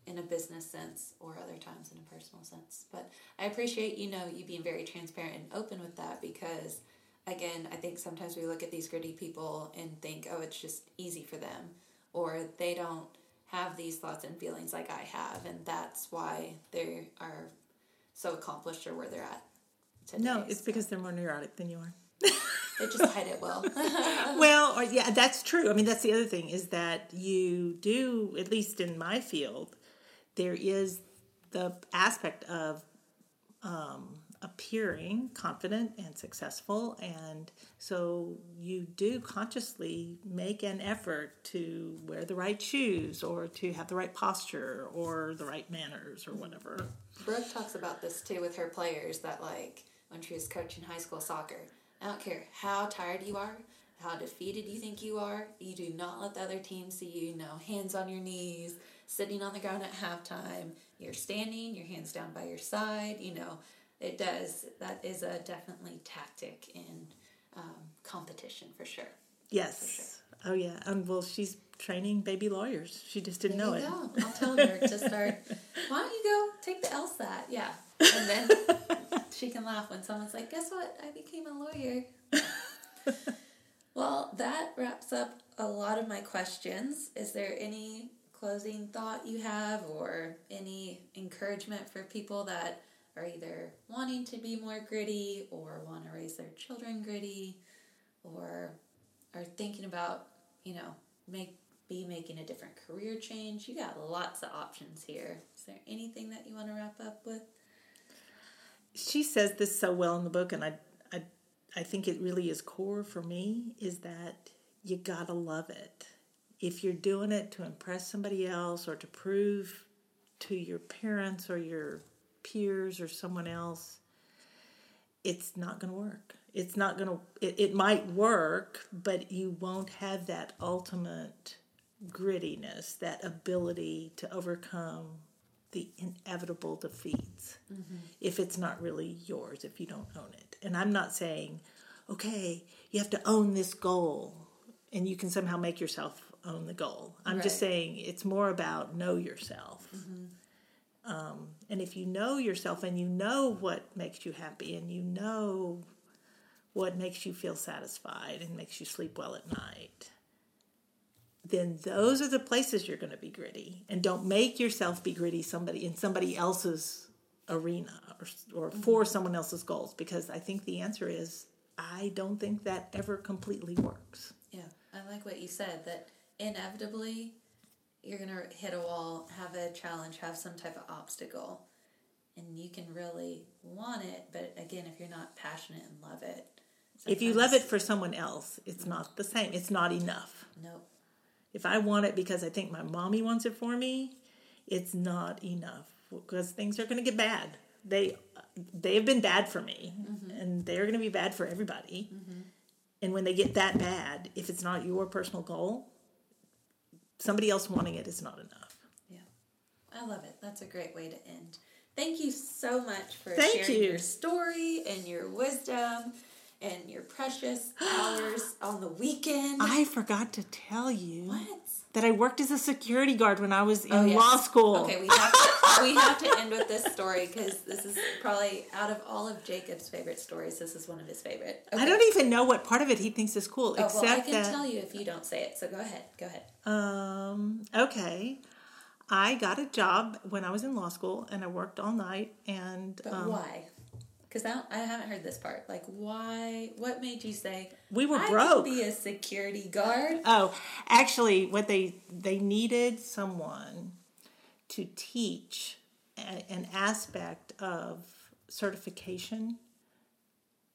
in 0.06 0.18
a 0.18 0.22
business 0.22 0.68
sense 0.68 1.14
or 1.20 1.36
other 1.42 1.58
times 1.58 1.92
in 1.92 1.98
a 1.98 2.14
personal 2.14 2.42
sense. 2.42 2.86
But 2.90 3.10
I 3.38 3.44
appreciate, 3.44 3.98
you 3.98 4.10
know, 4.10 4.24
you 4.32 4.44
being 4.44 4.62
very 4.62 4.84
transparent 4.84 5.36
and 5.36 5.46
open 5.54 5.80
with 5.80 5.96
that 5.96 6.20
because 6.20 6.80
again, 7.26 7.68
I 7.70 7.76
think 7.76 7.98
sometimes 7.98 8.36
we 8.36 8.46
look 8.46 8.62
at 8.62 8.70
these 8.70 8.88
gritty 8.88 9.12
people 9.12 9.72
and 9.78 10.00
think, 10.00 10.26
"Oh, 10.30 10.40
it's 10.40 10.60
just 10.60 10.82
easy 10.98 11.22
for 11.22 11.36
them." 11.36 11.70
Or 12.12 12.40
they 12.58 12.74
don't 12.74 13.06
have 13.50 13.76
these 13.76 13.98
thoughts 13.98 14.24
and 14.24 14.36
feelings 14.36 14.72
like 14.72 14.90
I 14.90 15.02
have, 15.12 15.44
and 15.44 15.64
that's 15.64 16.10
why 16.10 16.54
they 16.70 17.08
are 17.20 17.50
so 18.14 18.34
accomplished 18.34 18.86
or 18.86 18.94
where 18.94 19.08
they're 19.08 19.22
at 19.22 19.42
today. 20.06 20.22
No, 20.22 20.44
it's 20.48 20.60
because 20.60 20.86
they're 20.86 20.98
more 20.98 21.12
neurotic 21.12 21.56
than 21.56 21.68
you 21.68 21.78
are. 21.78 21.94
they 22.20 22.86
just 22.86 23.04
hide 23.12 23.26
it 23.26 23.40
well. 23.40 23.64
well, 24.38 24.78
or, 24.78 24.84
yeah, 24.84 25.10
that's 25.10 25.42
true. 25.42 25.70
I 25.70 25.72
mean, 25.72 25.84
that's 25.84 26.02
the 26.02 26.12
other 26.12 26.24
thing 26.24 26.48
is 26.48 26.68
that 26.68 27.10
you 27.12 27.74
do, 27.74 28.36
at 28.38 28.50
least 28.50 28.80
in 28.80 28.96
my 28.98 29.20
field, 29.20 29.74
there 30.36 30.54
is 30.54 31.00
the 31.50 31.74
aspect 31.92 32.44
of 32.44 32.84
um, 33.62 34.20
appearing 34.42 35.30
confident 35.34 35.92
and 35.98 36.16
successful, 36.16 36.96
and 37.02 37.52
so 37.78 38.38
you 38.58 38.86
do 38.96 39.20
consciously 39.20 40.18
make 40.24 40.62
an 40.62 40.80
effort 40.80 41.42
to 41.44 41.98
wear 42.06 42.24
the 42.24 42.34
right 42.34 42.60
shoes, 42.60 43.22
or 43.22 43.46
to 43.46 43.72
have 43.72 43.88
the 43.88 43.94
right 43.94 44.14
posture, 44.14 44.88
or 44.94 45.34
the 45.36 45.44
right 45.44 45.70
manners, 45.70 46.26
or 46.26 46.34
whatever. 46.34 46.88
Brooke 47.24 47.52
talks 47.52 47.74
about 47.74 48.00
this 48.00 48.22
too 48.22 48.40
with 48.40 48.56
her 48.56 48.68
players 48.68 49.18
that 49.18 49.42
like 49.42 49.84
when 50.08 50.20
she 50.20 50.34
was 50.34 50.48
coaching 50.48 50.84
high 50.84 50.98
school 50.98 51.20
soccer. 51.20 51.60
I 52.00 52.06
don't 52.06 52.20
care 52.20 52.44
how 52.52 52.86
tired 52.86 53.22
you 53.22 53.36
are, 53.36 53.56
how 54.02 54.16
defeated 54.16 54.64
you 54.64 54.80
think 54.80 55.02
you 55.02 55.18
are, 55.18 55.48
you 55.58 55.74
do 55.74 55.92
not 55.94 56.20
let 56.20 56.34
the 56.34 56.40
other 56.40 56.58
team 56.58 56.90
see 56.90 57.06
you, 57.06 57.28
you 57.28 57.36
know, 57.36 57.58
hands 57.66 57.94
on 57.94 58.08
your 58.08 58.20
knees, 58.20 58.76
sitting 59.06 59.42
on 59.42 59.52
the 59.52 59.58
ground 59.58 59.82
at 59.82 59.92
halftime, 59.92 60.70
you're 60.98 61.12
standing, 61.12 61.74
your 61.74 61.84
hands 61.84 62.12
down 62.12 62.32
by 62.32 62.44
your 62.44 62.58
side, 62.58 63.16
you 63.20 63.34
know. 63.34 63.58
It 64.00 64.16
does 64.18 64.64
that 64.80 65.00
is 65.04 65.22
a 65.22 65.38
definitely 65.40 66.00
tactic 66.04 66.70
in 66.74 67.06
um, 67.56 67.74
competition 68.02 68.68
for 68.76 68.84
sure. 68.84 69.08
Yes. 69.50 70.22
Oh 70.44 70.54
yeah. 70.54 70.78
And 70.86 71.06
well, 71.06 71.22
she's 71.22 71.56
training 71.78 72.20
baby 72.22 72.48
lawyers. 72.48 73.02
She 73.08 73.20
just 73.20 73.40
didn't 73.42 73.58
There 73.58 73.66
know 73.66 73.72
it. 73.74 73.82
go. 73.82 74.10
I'll 74.26 74.32
tell 74.32 74.56
her 74.56 74.78
to 74.78 74.98
start. 74.98 75.38
Why 75.88 75.98
don't 75.98 76.12
you 76.12 76.22
go 76.24 76.48
take 76.62 76.82
the 76.82 76.88
LSAT? 76.88 77.42
Yeah, 77.50 77.70
and 78.00 78.28
then 78.28 78.48
she 79.30 79.50
can 79.50 79.64
laugh 79.64 79.90
when 79.90 80.02
someone's 80.02 80.32
like, 80.34 80.50
"Guess 80.50 80.70
what? 80.70 80.98
I 81.06 81.10
became 81.10 81.46
a 81.46 81.50
lawyer." 81.52 82.04
well, 83.94 84.32
that 84.38 84.70
wraps 84.76 85.12
up 85.12 85.40
a 85.58 85.66
lot 85.66 85.98
of 85.98 86.08
my 86.08 86.20
questions. 86.20 87.10
Is 87.16 87.32
there 87.32 87.54
any 87.58 88.10
closing 88.32 88.88
thought 88.88 89.26
you 89.26 89.40
have, 89.42 89.84
or 89.88 90.36
any 90.50 91.00
encouragement 91.16 91.88
for 91.90 92.02
people 92.04 92.44
that 92.44 92.82
are 93.20 93.26
either 93.26 93.72
wanting 93.88 94.24
to 94.26 94.38
be 94.38 94.56
more 94.56 94.80
gritty, 94.88 95.48
or 95.50 95.82
want 95.86 96.04
to 96.04 96.10
raise 96.10 96.36
their 96.36 96.50
children 96.56 97.02
gritty, 97.02 97.58
or 98.24 98.72
are 99.34 99.44
thinking 99.44 99.84
about, 99.84 100.28
you 100.64 100.74
know, 100.74 100.94
make 101.28 101.56
be 101.88 102.06
making 102.06 102.38
a 102.38 102.46
different 102.46 102.74
career 102.86 103.18
change. 103.18 103.66
You 103.66 103.74
got 103.74 103.98
lots 103.98 104.42
of 104.42 104.50
options 104.54 105.02
here. 105.02 105.42
Is 105.56 105.64
there 105.64 105.80
anything 105.88 106.30
that 106.30 106.46
you 106.46 106.54
want 106.54 106.68
to 106.68 106.74
wrap 106.74 106.94
up 107.04 107.22
with? 107.26 107.42
she 108.94 109.22
says 109.22 109.54
this 109.54 109.78
so 109.78 109.92
well 109.92 110.16
in 110.16 110.24
the 110.24 110.30
book 110.30 110.52
and 110.52 110.64
I, 110.64 110.74
I 111.12 111.22
i 111.76 111.82
think 111.82 112.08
it 112.08 112.20
really 112.20 112.50
is 112.50 112.60
core 112.60 113.04
for 113.04 113.22
me 113.22 113.72
is 113.78 113.98
that 113.98 114.50
you 114.82 114.96
gotta 114.96 115.32
love 115.32 115.70
it 115.70 116.06
if 116.60 116.82
you're 116.84 116.92
doing 116.92 117.32
it 117.32 117.50
to 117.52 117.64
impress 117.64 118.10
somebody 118.10 118.46
else 118.46 118.88
or 118.88 118.96
to 118.96 119.06
prove 119.06 119.84
to 120.40 120.54
your 120.54 120.78
parents 120.78 121.48
or 121.48 121.58
your 121.58 122.02
peers 122.42 123.00
or 123.00 123.08
someone 123.08 123.46
else 123.46 123.98
it's 125.24 125.56
not 125.56 125.78
gonna 125.78 125.92
work 125.92 126.36
it's 126.54 126.76
not 126.76 126.98
gonna 126.98 127.18
it, 127.40 127.54
it 127.58 127.74
might 127.74 128.06
work 128.08 128.86
but 128.92 129.30
you 129.30 129.56
won't 129.60 129.90
have 129.90 130.26
that 130.26 130.52
ultimate 130.60 131.56
grittiness 132.08 132.98
that 132.98 133.22
ability 133.24 134.12
to 134.16 134.32
overcome 134.32 135.06
the 135.72 135.88
inevitable 135.98 136.76
defeats 136.76 137.58
mm-hmm. 137.72 137.96
if 138.20 138.38
it's 138.40 138.58
not 138.58 138.80
really 138.82 139.18
yours, 139.26 139.64
if 139.64 139.80
you 139.80 139.86
don't 139.86 140.08
own 140.16 140.30
it. 140.36 140.56
And 140.62 140.76
I'm 140.76 140.92
not 140.92 141.14
saying, 141.14 141.60
okay, 142.08 142.64
you 142.90 142.98
have 142.98 143.10
to 143.10 143.20
own 143.28 143.54
this 143.54 143.74
goal 143.74 144.34
and 144.92 145.08
you 145.08 145.14
can 145.14 145.30
somehow 145.30 145.56
make 145.56 145.80
yourself 145.80 146.20
own 146.44 146.66
the 146.66 146.74
goal. 146.74 147.16
I'm 147.24 147.40
just 147.40 147.58
saying 147.58 147.98
it's 147.98 148.24
more 148.24 148.48
about 148.48 148.96
know 148.96 149.16
yourself. 149.16 149.86
Mm-hmm. 149.94 150.24
Um, 151.04 151.48
and 151.68 151.80
if 151.80 151.96
you 151.96 152.06
know 152.06 152.36
yourself 152.36 152.82
and 152.82 152.98
you 152.98 153.08
know 153.08 153.56
what 153.58 153.96
makes 153.96 154.26
you 154.26 154.32
happy 154.32 154.76
and 154.76 154.92
you 154.92 155.02
know 155.02 155.82
what 156.72 156.96
makes 156.96 157.24
you 157.26 157.32
feel 157.32 157.56
satisfied 157.56 158.40
and 158.42 158.56
makes 158.56 158.80
you 158.80 158.86
sleep 158.86 159.18
well 159.18 159.34
at 159.34 159.48
night, 159.48 160.10
then 161.44 161.78
those 161.82 162.20
are 162.20 162.28
the 162.28 162.38
places 162.38 162.86
you're 162.86 162.96
going 162.96 163.12
to 163.12 163.16
be 163.16 163.30
gritty. 163.30 163.84
And 163.88 164.02
don't 164.02 164.26
make 164.26 164.60
yourself 164.60 165.02
be 165.02 165.12
gritty 165.12 165.42
somebody 165.42 165.84
in 165.84 165.96
somebody 165.96 166.36
else's 166.36 167.08
arena 167.48 168.00
or, 168.54 168.66
or 168.66 168.70
for 168.70 169.04
someone 169.04 169.34
else's 169.34 169.62
goals 169.62 169.94
because 169.94 170.30
I 170.30 170.38
think 170.38 170.64
the 170.64 170.80
answer 170.80 171.08
is 171.08 171.46
I 171.76 172.12
don't 172.14 172.38
think 172.38 172.64
that 172.64 172.90
ever 172.92 173.16
completely 173.16 173.74
works. 173.74 174.32
Yeah, 174.52 174.62
I 174.94 175.10
like 175.10 175.24
what 175.24 175.40
you 175.40 175.48
said 175.48 175.84
that 175.86 176.08
inevitably 176.38 177.32
you're 178.02 178.18
going 178.18 178.30
to 178.30 178.56
hit 178.56 178.74
a 178.74 178.80
wall, 178.80 179.28
have 179.38 179.54
a 179.54 179.72
challenge, 179.72 180.18
have 180.18 180.36
some 180.36 180.54
type 180.54 180.76
of 180.76 180.82
obstacle, 180.88 181.66
and 182.36 182.46
you 182.56 182.68
can 182.70 182.84
really 182.94 183.44
want 183.62 184.04
it. 184.04 184.24
But 184.32 184.54
again, 184.56 184.84
if 184.92 184.98
you're 184.98 185.08
not 185.08 185.36
passionate 185.36 185.82
and 185.82 186.00
love 186.02 186.22
it, 186.22 186.46
If 187.06 187.22
you 187.22 187.32
love 187.32 187.52
it 187.52 187.62
for 187.62 187.78
someone 187.78 188.14
else, 188.14 188.60
it's 188.66 188.86
not 188.86 189.16
the 189.16 189.24
same. 189.24 189.52
It's 189.52 189.70
not 189.70 189.92
enough. 189.92 190.44
nope. 190.62 190.86
If 191.52 191.66
I 191.66 191.78
want 191.78 192.06
it 192.06 192.14
because 192.14 192.44
I 192.44 192.48
think 192.48 192.70
my 192.70 192.82
mommy 192.82 193.22
wants 193.22 193.44
it 193.44 193.56
for 193.56 193.76
me, 193.76 194.12
it's 194.68 194.94
not 194.94 195.42
enough 195.42 195.88
because 196.10 196.52
things 196.52 196.78
are 196.78 196.84
going 196.84 196.98
to 196.98 197.02
get 197.02 197.16
bad. 197.16 197.56
They 197.84 198.16
they 198.72 198.94
have 198.94 199.04
been 199.04 199.20
bad 199.20 199.48
for 199.48 199.60
me, 199.60 199.94
mm-hmm. 199.98 200.30
and 200.30 200.64
they're 200.64 200.82
going 200.82 200.92
to 200.92 201.00
be 201.00 201.08
bad 201.08 201.34
for 201.34 201.46
everybody. 201.46 202.10
Mm-hmm. 202.14 202.40
And 203.02 203.12
when 203.12 203.24
they 203.24 203.34
get 203.34 203.54
that 203.54 203.78
bad, 203.78 204.28
if 204.34 204.48
it's 204.50 204.62
not 204.62 204.84
your 204.84 205.06
personal 205.06 205.42
goal, 205.42 205.90
somebody 207.20 207.50
else 207.50 207.70
wanting 207.70 207.94
it 207.94 208.06
is 208.06 208.22
not 208.22 208.38
enough. 208.38 208.76
Yeah, 209.08 209.18
I 209.94 210.06
love 210.06 210.24
it. 210.24 210.36
That's 210.40 210.62
a 210.62 210.66
great 210.66 210.94
way 210.94 211.08
to 211.08 211.28
end. 211.28 211.58
Thank 211.96 212.20
you 212.20 212.30
so 212.30 212.82
much 212.84 213.16
for 213.22 213.30
Thank 213.30 213.64
sharing 213.64 213.82
you. 213.82 213.88
your 213.90 213.98
story 213.98 214.82
and 214.88 215.06
your 215.06 215.28
wisdom 215.28 216.12
and 216.62 216.88
your 216.88 217.02
precious 217.02 217.72
hours 217.80 218.54
on 218.62 218.80
the 218.80 218.88
weekend. 218.88 219.60
I 219.62 219.84
forgot 219.84 220.32
to 220.34 220.44
tell 220.44 220.90
you 220.90 221.24
what? 221.24 221.58
That 221.92 222.04
I 222.04 222.12
worked 222.12 222.40
as 222.40 222.50
a 222.52 222.58
security 222.58 223.14
guard 223.14 223.40
when 223.40 223.52
I 223.52 223.62
was 223.62 223.84
in 223.84 223.92
Oh, 223.92 224.04
yes. 224.04 224.16
law 224.16 224.36
school. 224.36 224.76
Okay, 224.84 225.00
we 225.00 225.08
have 225.08 225.32
to, 225.32 225.82
we 225.82 225.94
have 225.94 226.18
to 226.18 226.38
end 226.38 226.50
with 226.50 226.68
this 226.68 226.84
story 226.92 227.26
because 227.26 227.62
this 227.62 227.84
is 227.84 227.98
probably 228.22 228.66
out 228.72 228.90
of 228.90 229.00
all 229.08 229.26
of 229.28 229.42
Jacob's 229.42 229.88
favorite 229.88 230.20
stories, 230.20 230.58
this 230.58 230.76
is 230.76 230.86
one 230.86 231.00
of 231.00 231.06
his 231.08 231.20
favorite. 231.20 231.66
Okay. 231.72 231.82
I 231.82 231.86
don't 231.86 232.02
even 232.14 232.30
know 232.30 232.44
what 232.44 232.62
part 232.64 232.80
of 232.82 232.90
it 232.90 232.98
he 233.00 233.10
thinks 233.10 233.34
is 233.34 233.48
cool, 233.48 233.74
Oh, 233.78 233.84
except 233.84 234.04
well, 234.04 234.16
I 234.18 234.20
can 234.20 234.32
that 234.32 234.50
tell 234.52 234.66
you 234.66 234.78
if 234.78 234.94
you 234.94 235.04
don't 235.04 235.26
say 235.26 235.42
it. 235.42 235.58
So 235.58 235.66
go 235.68 235.80
ahead. 235.80 236.02
Go 236.18 236.26
ahead. 236.26 236.42
Um, 236.64 237.64
okay. 237.74 238.38
I 239.12 239.34
got 239.34 239.58
a 239.58 239.66
job 239.66 240.18
when 240.28 240.44
I 240.44 240.50
was 240.52 240.62
in 240.62 240.76
law 240.76 240.88
school 240.88 241.28
and 241.32 241.42
I 241.42 241.48
worked 241.48 241.80
all 241.80 241.90
night 241.92 242.32
and 242.46 243.00
But 243.02 243.12
um, 243.12 243.28
why? 243.30 243.64
Because 244.30 244.46
I, 244.46 244.62
I 244.70 244.78
haven't 244.78 245.08
heard 245.08 245.24
this 245.24 245.38
part. 245.38 245.68
Like, 245.68 245.82
why? 245.86 246.70
What 246.76 247.00
made 247.00 247.24
you 247.24 247.32
say 247.32 247.72
we 247.90 248.06
were 248.06 248.18
I 248.18 248.28
broke. 248.28 248.64
Be 248.64 248.82
a 248.82 248.92
security 248.92 249.68
guard. 249.68 250.20
Oh, 250.24 250.54
actually 250.88 251.46
what 251.46 251.66
they 251.66 251.96
they 252.10 252.38
needed 252.38 253.00
someone 253.00 253.92
to 254.68 254.86
teach 254.94 255.78
a, 256.16 256.50
an 256.50 256.68
aspect 256.72 257.52
of 257.60 258.04
certification 258.48 259.58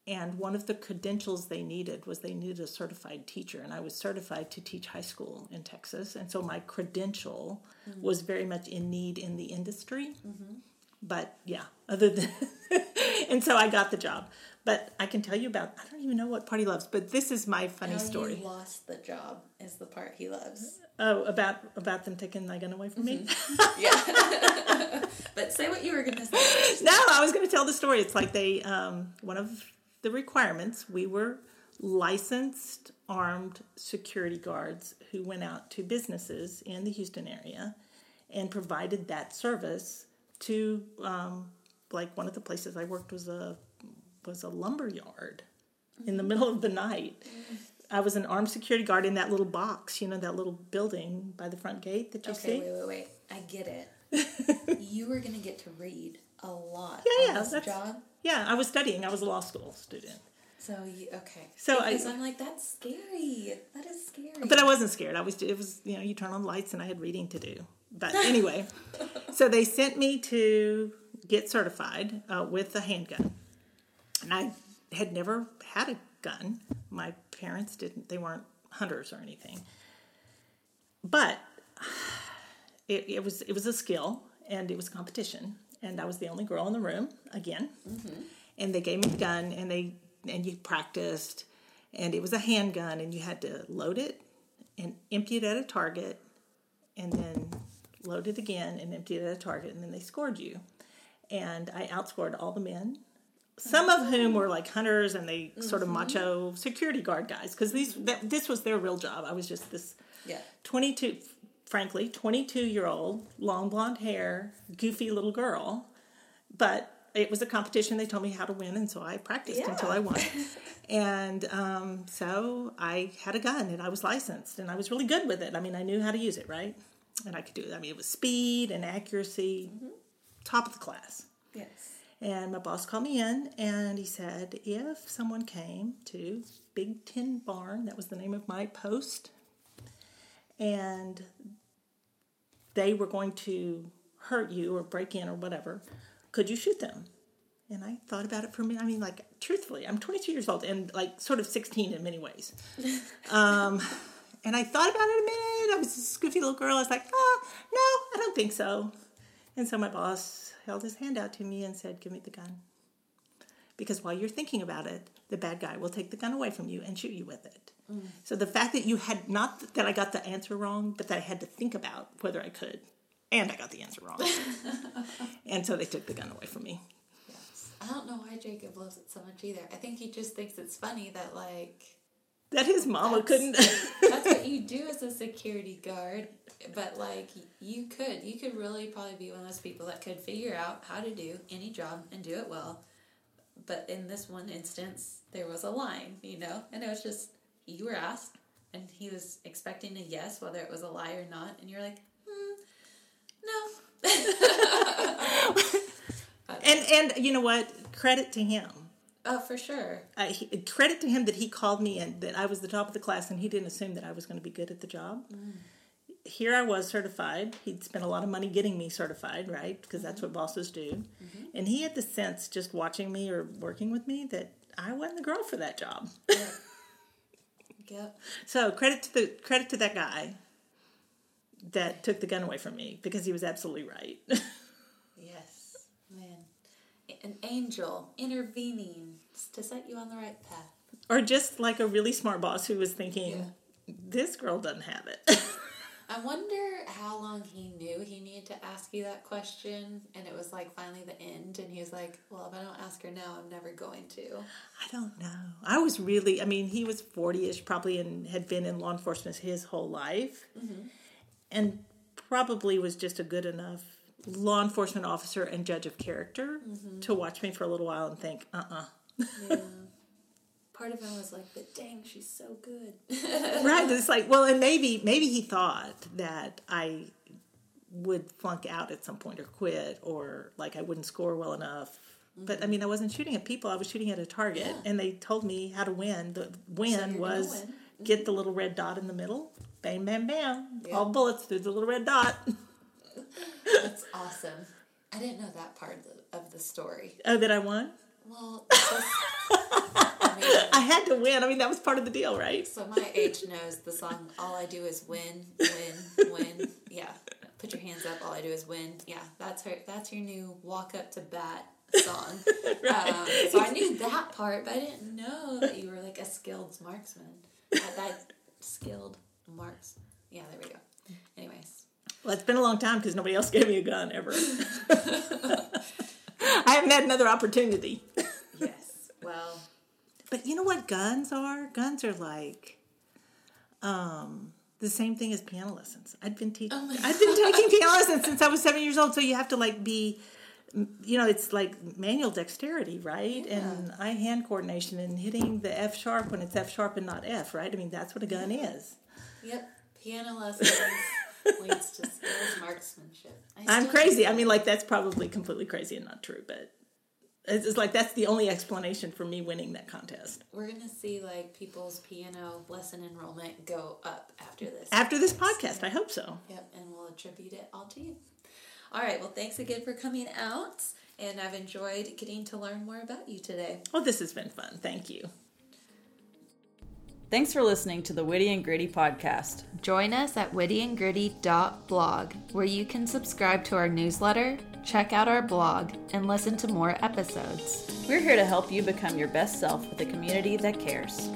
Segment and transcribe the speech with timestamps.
[0.07, 3.79] and one of the credentials they needed was they needed a certified teacher and i
[3.79, 8.01] was certified to teach high school in texas and so my credential mm-hmm.
[8.01, 10.55] was very much in need in the industry mm-hmm.
[11.01, 12.29] But yeah other than
[13.29, 14.27] and so i got the job.
[14.63, 17.11] But i can tell you about i don't even know what part he loves but
[17.11, 18.41] this is my funny How story.
[18.43, 20.79] lost the job is the part he loves.
[20.97, 23.27] oh about about them taking my gun away from me?
[23.77, 25.05] Yeah.
[25.35, 26.83] but say what you were going to say.
[26.83, 27.99] No i was going to tell the story.
[27.99, 29.63] It's like they um, one of
[30.01, 31.37] the requirements we were
[31.79, 37.75] licensed armed security guards who went out to businesses in the houston area
[38.33, 40.05] and provided that service
[40.45, 41.51] to um,
[41.91, 43.57] like one of the places i worked was a
[44.25, 45.43] was a lumber yard
[46.07, 47.15] in the middle of the night
[47.91, 51.33] i was an armed security guard in that little box you know that little building
[51.37, 53.07] by the front gate that you Okay, see wait, wait, wait.
[53.31, 53.87] I get it.
[54.81, 58.01] you were going to get to read a lot Yeah, yeah, this that's- job.
[58.23, 60.19] yeah i was studying i was a law school student
[60.59, 61.45] So you okay?
[61.57, 63.53] So I- because I, am like that's scary.
[63.75, 64.45] That is scary.
[64.51, 65.15] But I wasn't scared.
[65.15, 65.35] I was.
[65.51, 67.55] It was you know you turn on the lights and I had reading to do.
[67.91, 68.65] But anyway,
[69.33, 70.91] so they sent me to
[71.27, 73.33] get certified uh, with a handgun,
[74.21, 74.51] and I
[74.91, 76.59] had never had a gun.
[76.89, 78.09] My parents didn't.
[78.09, 79.61] They weren't hunters or anything.
[81.03, 81.39] But
[82.87, 86.17] it, it was it was a skill and it was a competition, and I was
[86.17, 87.69] the only girl in the room again.
[88.57, 89.93] And they gave me the gun, and they
[90.27, 91.45] and you practiced,
[91.93, 94.21] and it was a handgun, and you had to load it
[94.77, 96.21] and empty it at a target,
[96.97, 97.49] and then
[98.07, 100.59] load it again and empty it at a target, and then they scored you.
[101.31, 102.99] And I outscored all the men,
[103.57, 107.71] some of whom were like hunters and they sort of macho security guard guys, because
[107.71, 109.25] these that, this was their real job.
[109.25, 109.95] I was just this
[110.25, 110.39] yeah.
[110.63, 111.17] 22
[111.65, 115.87] frankly 22 year old long blonde hair goofy little girl
[116.55, 119.59] but it was a competition they told me how to win and so i practiced
[119.59, 119.71] Yeah.
[119.71, 120.19] until i won
[120.89, 125.05] and um, so i had a gun and i was licensed and i was really
[125.05, 126.75] good with it i mean i knew how to use it right
[127.25, 129.69] and i could do it i mean it was speed and accuracy
[130.43, 131.93] top of the class Yes.
[132.21, 136.43] and my boss called me in and he said, if someone came to
[136.73, 139.31] Big Tin Barn, that was the name of my post,
[140.59, 141.23] and
[142.73, 145.81] they were going to hurt you or break in or whatever,
[146.33, 147.05] could you shoot them?
[147.69, 148.83] And I thought about it for a minute.
[148.83, 152.19] I mean, like, truthfully, I'm 22 years old and like sort of 16 in many
[152.19, 152.53] ways.
[153.31, 153.81] Um,
[154.45, 155.75] and I thought about it a minute.
[155.75, 156.77] I was a goofy little girl.
[156.77, 157.41] I was like, oh,
[157.73, 158.91] no, I don't think so.
[159.57, 162.29] And so my boss held his hand out to me and said, Give me the
[162.29, 162.61] gun.
[163.77, 166.69] Because while you're thinking about it, the bad guy will take the gun away from
[166.69, 167.71] you and shoot you with it.
[167.91, 168.01] Mm.
[168.23, 171.17] So the fact that you had not that I got the answer wrong, but that
[171.17, 172.79] I had to think about whether I could,
[173.31, 174.21] and I got the answer wrong.
[175.45, 176.81] and so they took the gun away from me.
[177.27, 177.71] Yes.
[177.81, 179.61] I don't know why Jacob loves it so much either.
[179.71, 181.83] I think he just thinks it's funny that like
[182.51, 183.55] That his mama That's- couldn't.
[184.11, 186.27] that's what you do as a security guard.
[186.73, 190.19] But like you could, you could really probably be one of those people that could
[190.19, 192.81] figure out how to do any job and do it well.
[193.65, 197.31] But in this one instance, there was a line, you know, and it was just
[197.65, 198.37] you were asked
[198.73, 201.81] and he was expecting a yes, whether it was a lie or not, and you're
[201.81, 201.97] like,
[202.27, 202.55] hmm,
[203.45, 203.69] no.
[206.63, 207.71] And and you know what?
[207.95, 208.69] Credit to him.
[209.25, 210.03] Oh, for sure.
[210.15, 212.87] I, he, credit to him that he called me and that I was the top
[212.87, 214.81] of the class and he didn't assume that I was going to be good at
[214.81, 215.23] the job.
[215.33, 215.53] Mm.
[216.23, 217.55] Here I was certified.
[217.63, 219.79] He'd spent a lot of money getting me certified, right?
[219.81, 220.33] Because that's mm-hmm.
[220.33, 221.03] what bosses do.
[221.23, 221.45] Mm-hmm.
[221.53, 225.17] And he had the sense, just watching me or working with me, that I wasn't
[225.17, 226.09] the girl for that job.
[227.87, 228.17] Yep.
[228.47, 230.33] so credit to the credit to that guy
[231.71, 234.19] that took the gun away from me because he was absolutely right.
[235.17, 235.54] Yes.
[237.25, 239.15] An angel intervening
[239.53, 240.69] to set you on the right path.
[241.09, 243.51] or just like a really smart boss who was thinking,
[243.87, 245.43] this girl doesn't have it.
[246.07, 250.35] I wonder how long he knew he needed to ask you that question, and it
[250.37, 253.09] was like finally the end, and he was like, "Well, if I don't ask her
[253.09, 255.39] now, I'm never going to." I don't know.
[255.63, 258.91] I was really, I mean, he was 40 ish probably and had been in law
[258.91, 260.89] enforcement his whole life mm-hmm.
[261.49, 261.79] and
[262.15, 263.94] probably was just a good enough
[264.27, 266.59] law enforcement officer and judge of character
[267.01, 268.85] to watch me for a little while and think, uh uh
[269.49, 269.55] Yeah.
[270.73, 272.93] Part of him was like, "But dang, she's so good."
[273.63, 273.89] right.
[273.89, 277.05] It's like, well, and maybe, maybe he thought that I
[277.91, 281.97] would flunk out at some point or quit or like I wouldn't score well enough.
[282.35, 283.69] But I mean, I wasn't shooting at people.
[283.69, 284.73] I was shooting at a target, Yeah.
[284.83, 286.33] and they told me how to win.
[286.33, 287.73] The win gonna was win.
[288.03, 290.97] get the little red dot in the middle, bam, bam, bam, Yeah.
[290.97, 292.35] all bullets through the little red dot.
[293.83, 294.65] That's awesome.
[295.13, 297.15] I didn't know that part of the, story.
[297.25, 297.91] Oh, that I won.
[298.25, 301.43] Well, I mean, I had to win.
[301.43, 302.67] I mean, that was part of the deal, right?
[302.67, 304.29] so my age knows the song.
[304.37, 306.69] All I do is win, win, win.
[306.89, 307.11] Yeah,
[307.59, 308.25] put your hands up.
[308.25, 308.93] All I do is win.
[309.07, 309.75] Yeah, that's her.
[309.87, 312.31] That's your new walk up to bat song.
[312.67, 316.25] um, so I knew that part, but I didn't know that you were like a
[316.25, 317.27] skilled marksman.
[317.71, 319.17] That, that skilled
[319.47, 319.99] marks.
[320.29, 320.79] Yeah, there we go.
[321.37, 321.84] Anyways,
[322.25, 324.33] Well, it's been a long time because nobody else gave me a gun ever.
[326.67, 328.03] I haven't had another opportunity.
[328.59, 329.11] yes.
[329.23, 329.59] Well,
[330.31, 331.67] But you know what guns are?
[331.67, 332.77] Guns are like
[333.81, 336.15] um the same thing as piano lessons.
[336.23, 339.13] I'd been teaching Oh I've been taking piano lessons since I was 7 years old,
[339.13, 340.19] so you have to like be
[341.05, 343.45] you know, it's like manual dexterity, right?
[343.47, 347.23] And eye hand coordination and hitting the F sharp when it's F sharp and not
[347.25, 347.71] F, right?
[347.71, 348.95] I mean, that's what a gun is.
[349.43, 349.69] yep.
[350.03, 350.71] Piano lessons
[351.61, 353.43] leads to skills marksmanship.
[353.57, 354.27] I I'm crazy.
[354.27, 356.71] I mean, like that's probably completely crazy and not true, but
[357.47, 360.43] it's it's like that's the only explanation for me winning that contest.
[360.51, 364.89] We're gonna see like people's piano lesson enrollment go up after this.
[364.91, 366.37] After this podcast, I hope so.
[366.49, 368.15] Yep, and we'll attribute it all to you.
[368.91, 370.81] All right, well, thanks again for coming out,
[371.19, 373.81] and I've enjoyed getting to learn more about you today.
[373.91, 374.79] Well, this has been fun.
[374.81, 375.29] Thank you.
[377.31, 379.63] Thanks for listening to the Witty and Gritty podcast.
[379.81, 385.93] Join us at wittyandgritty.blog, where you can subscribe to our newsletter, check out our blog,
[386.13, 388.05] and listen to more episodes.
[388.07, 391.29] We're here to help you become your best self with a community that cares.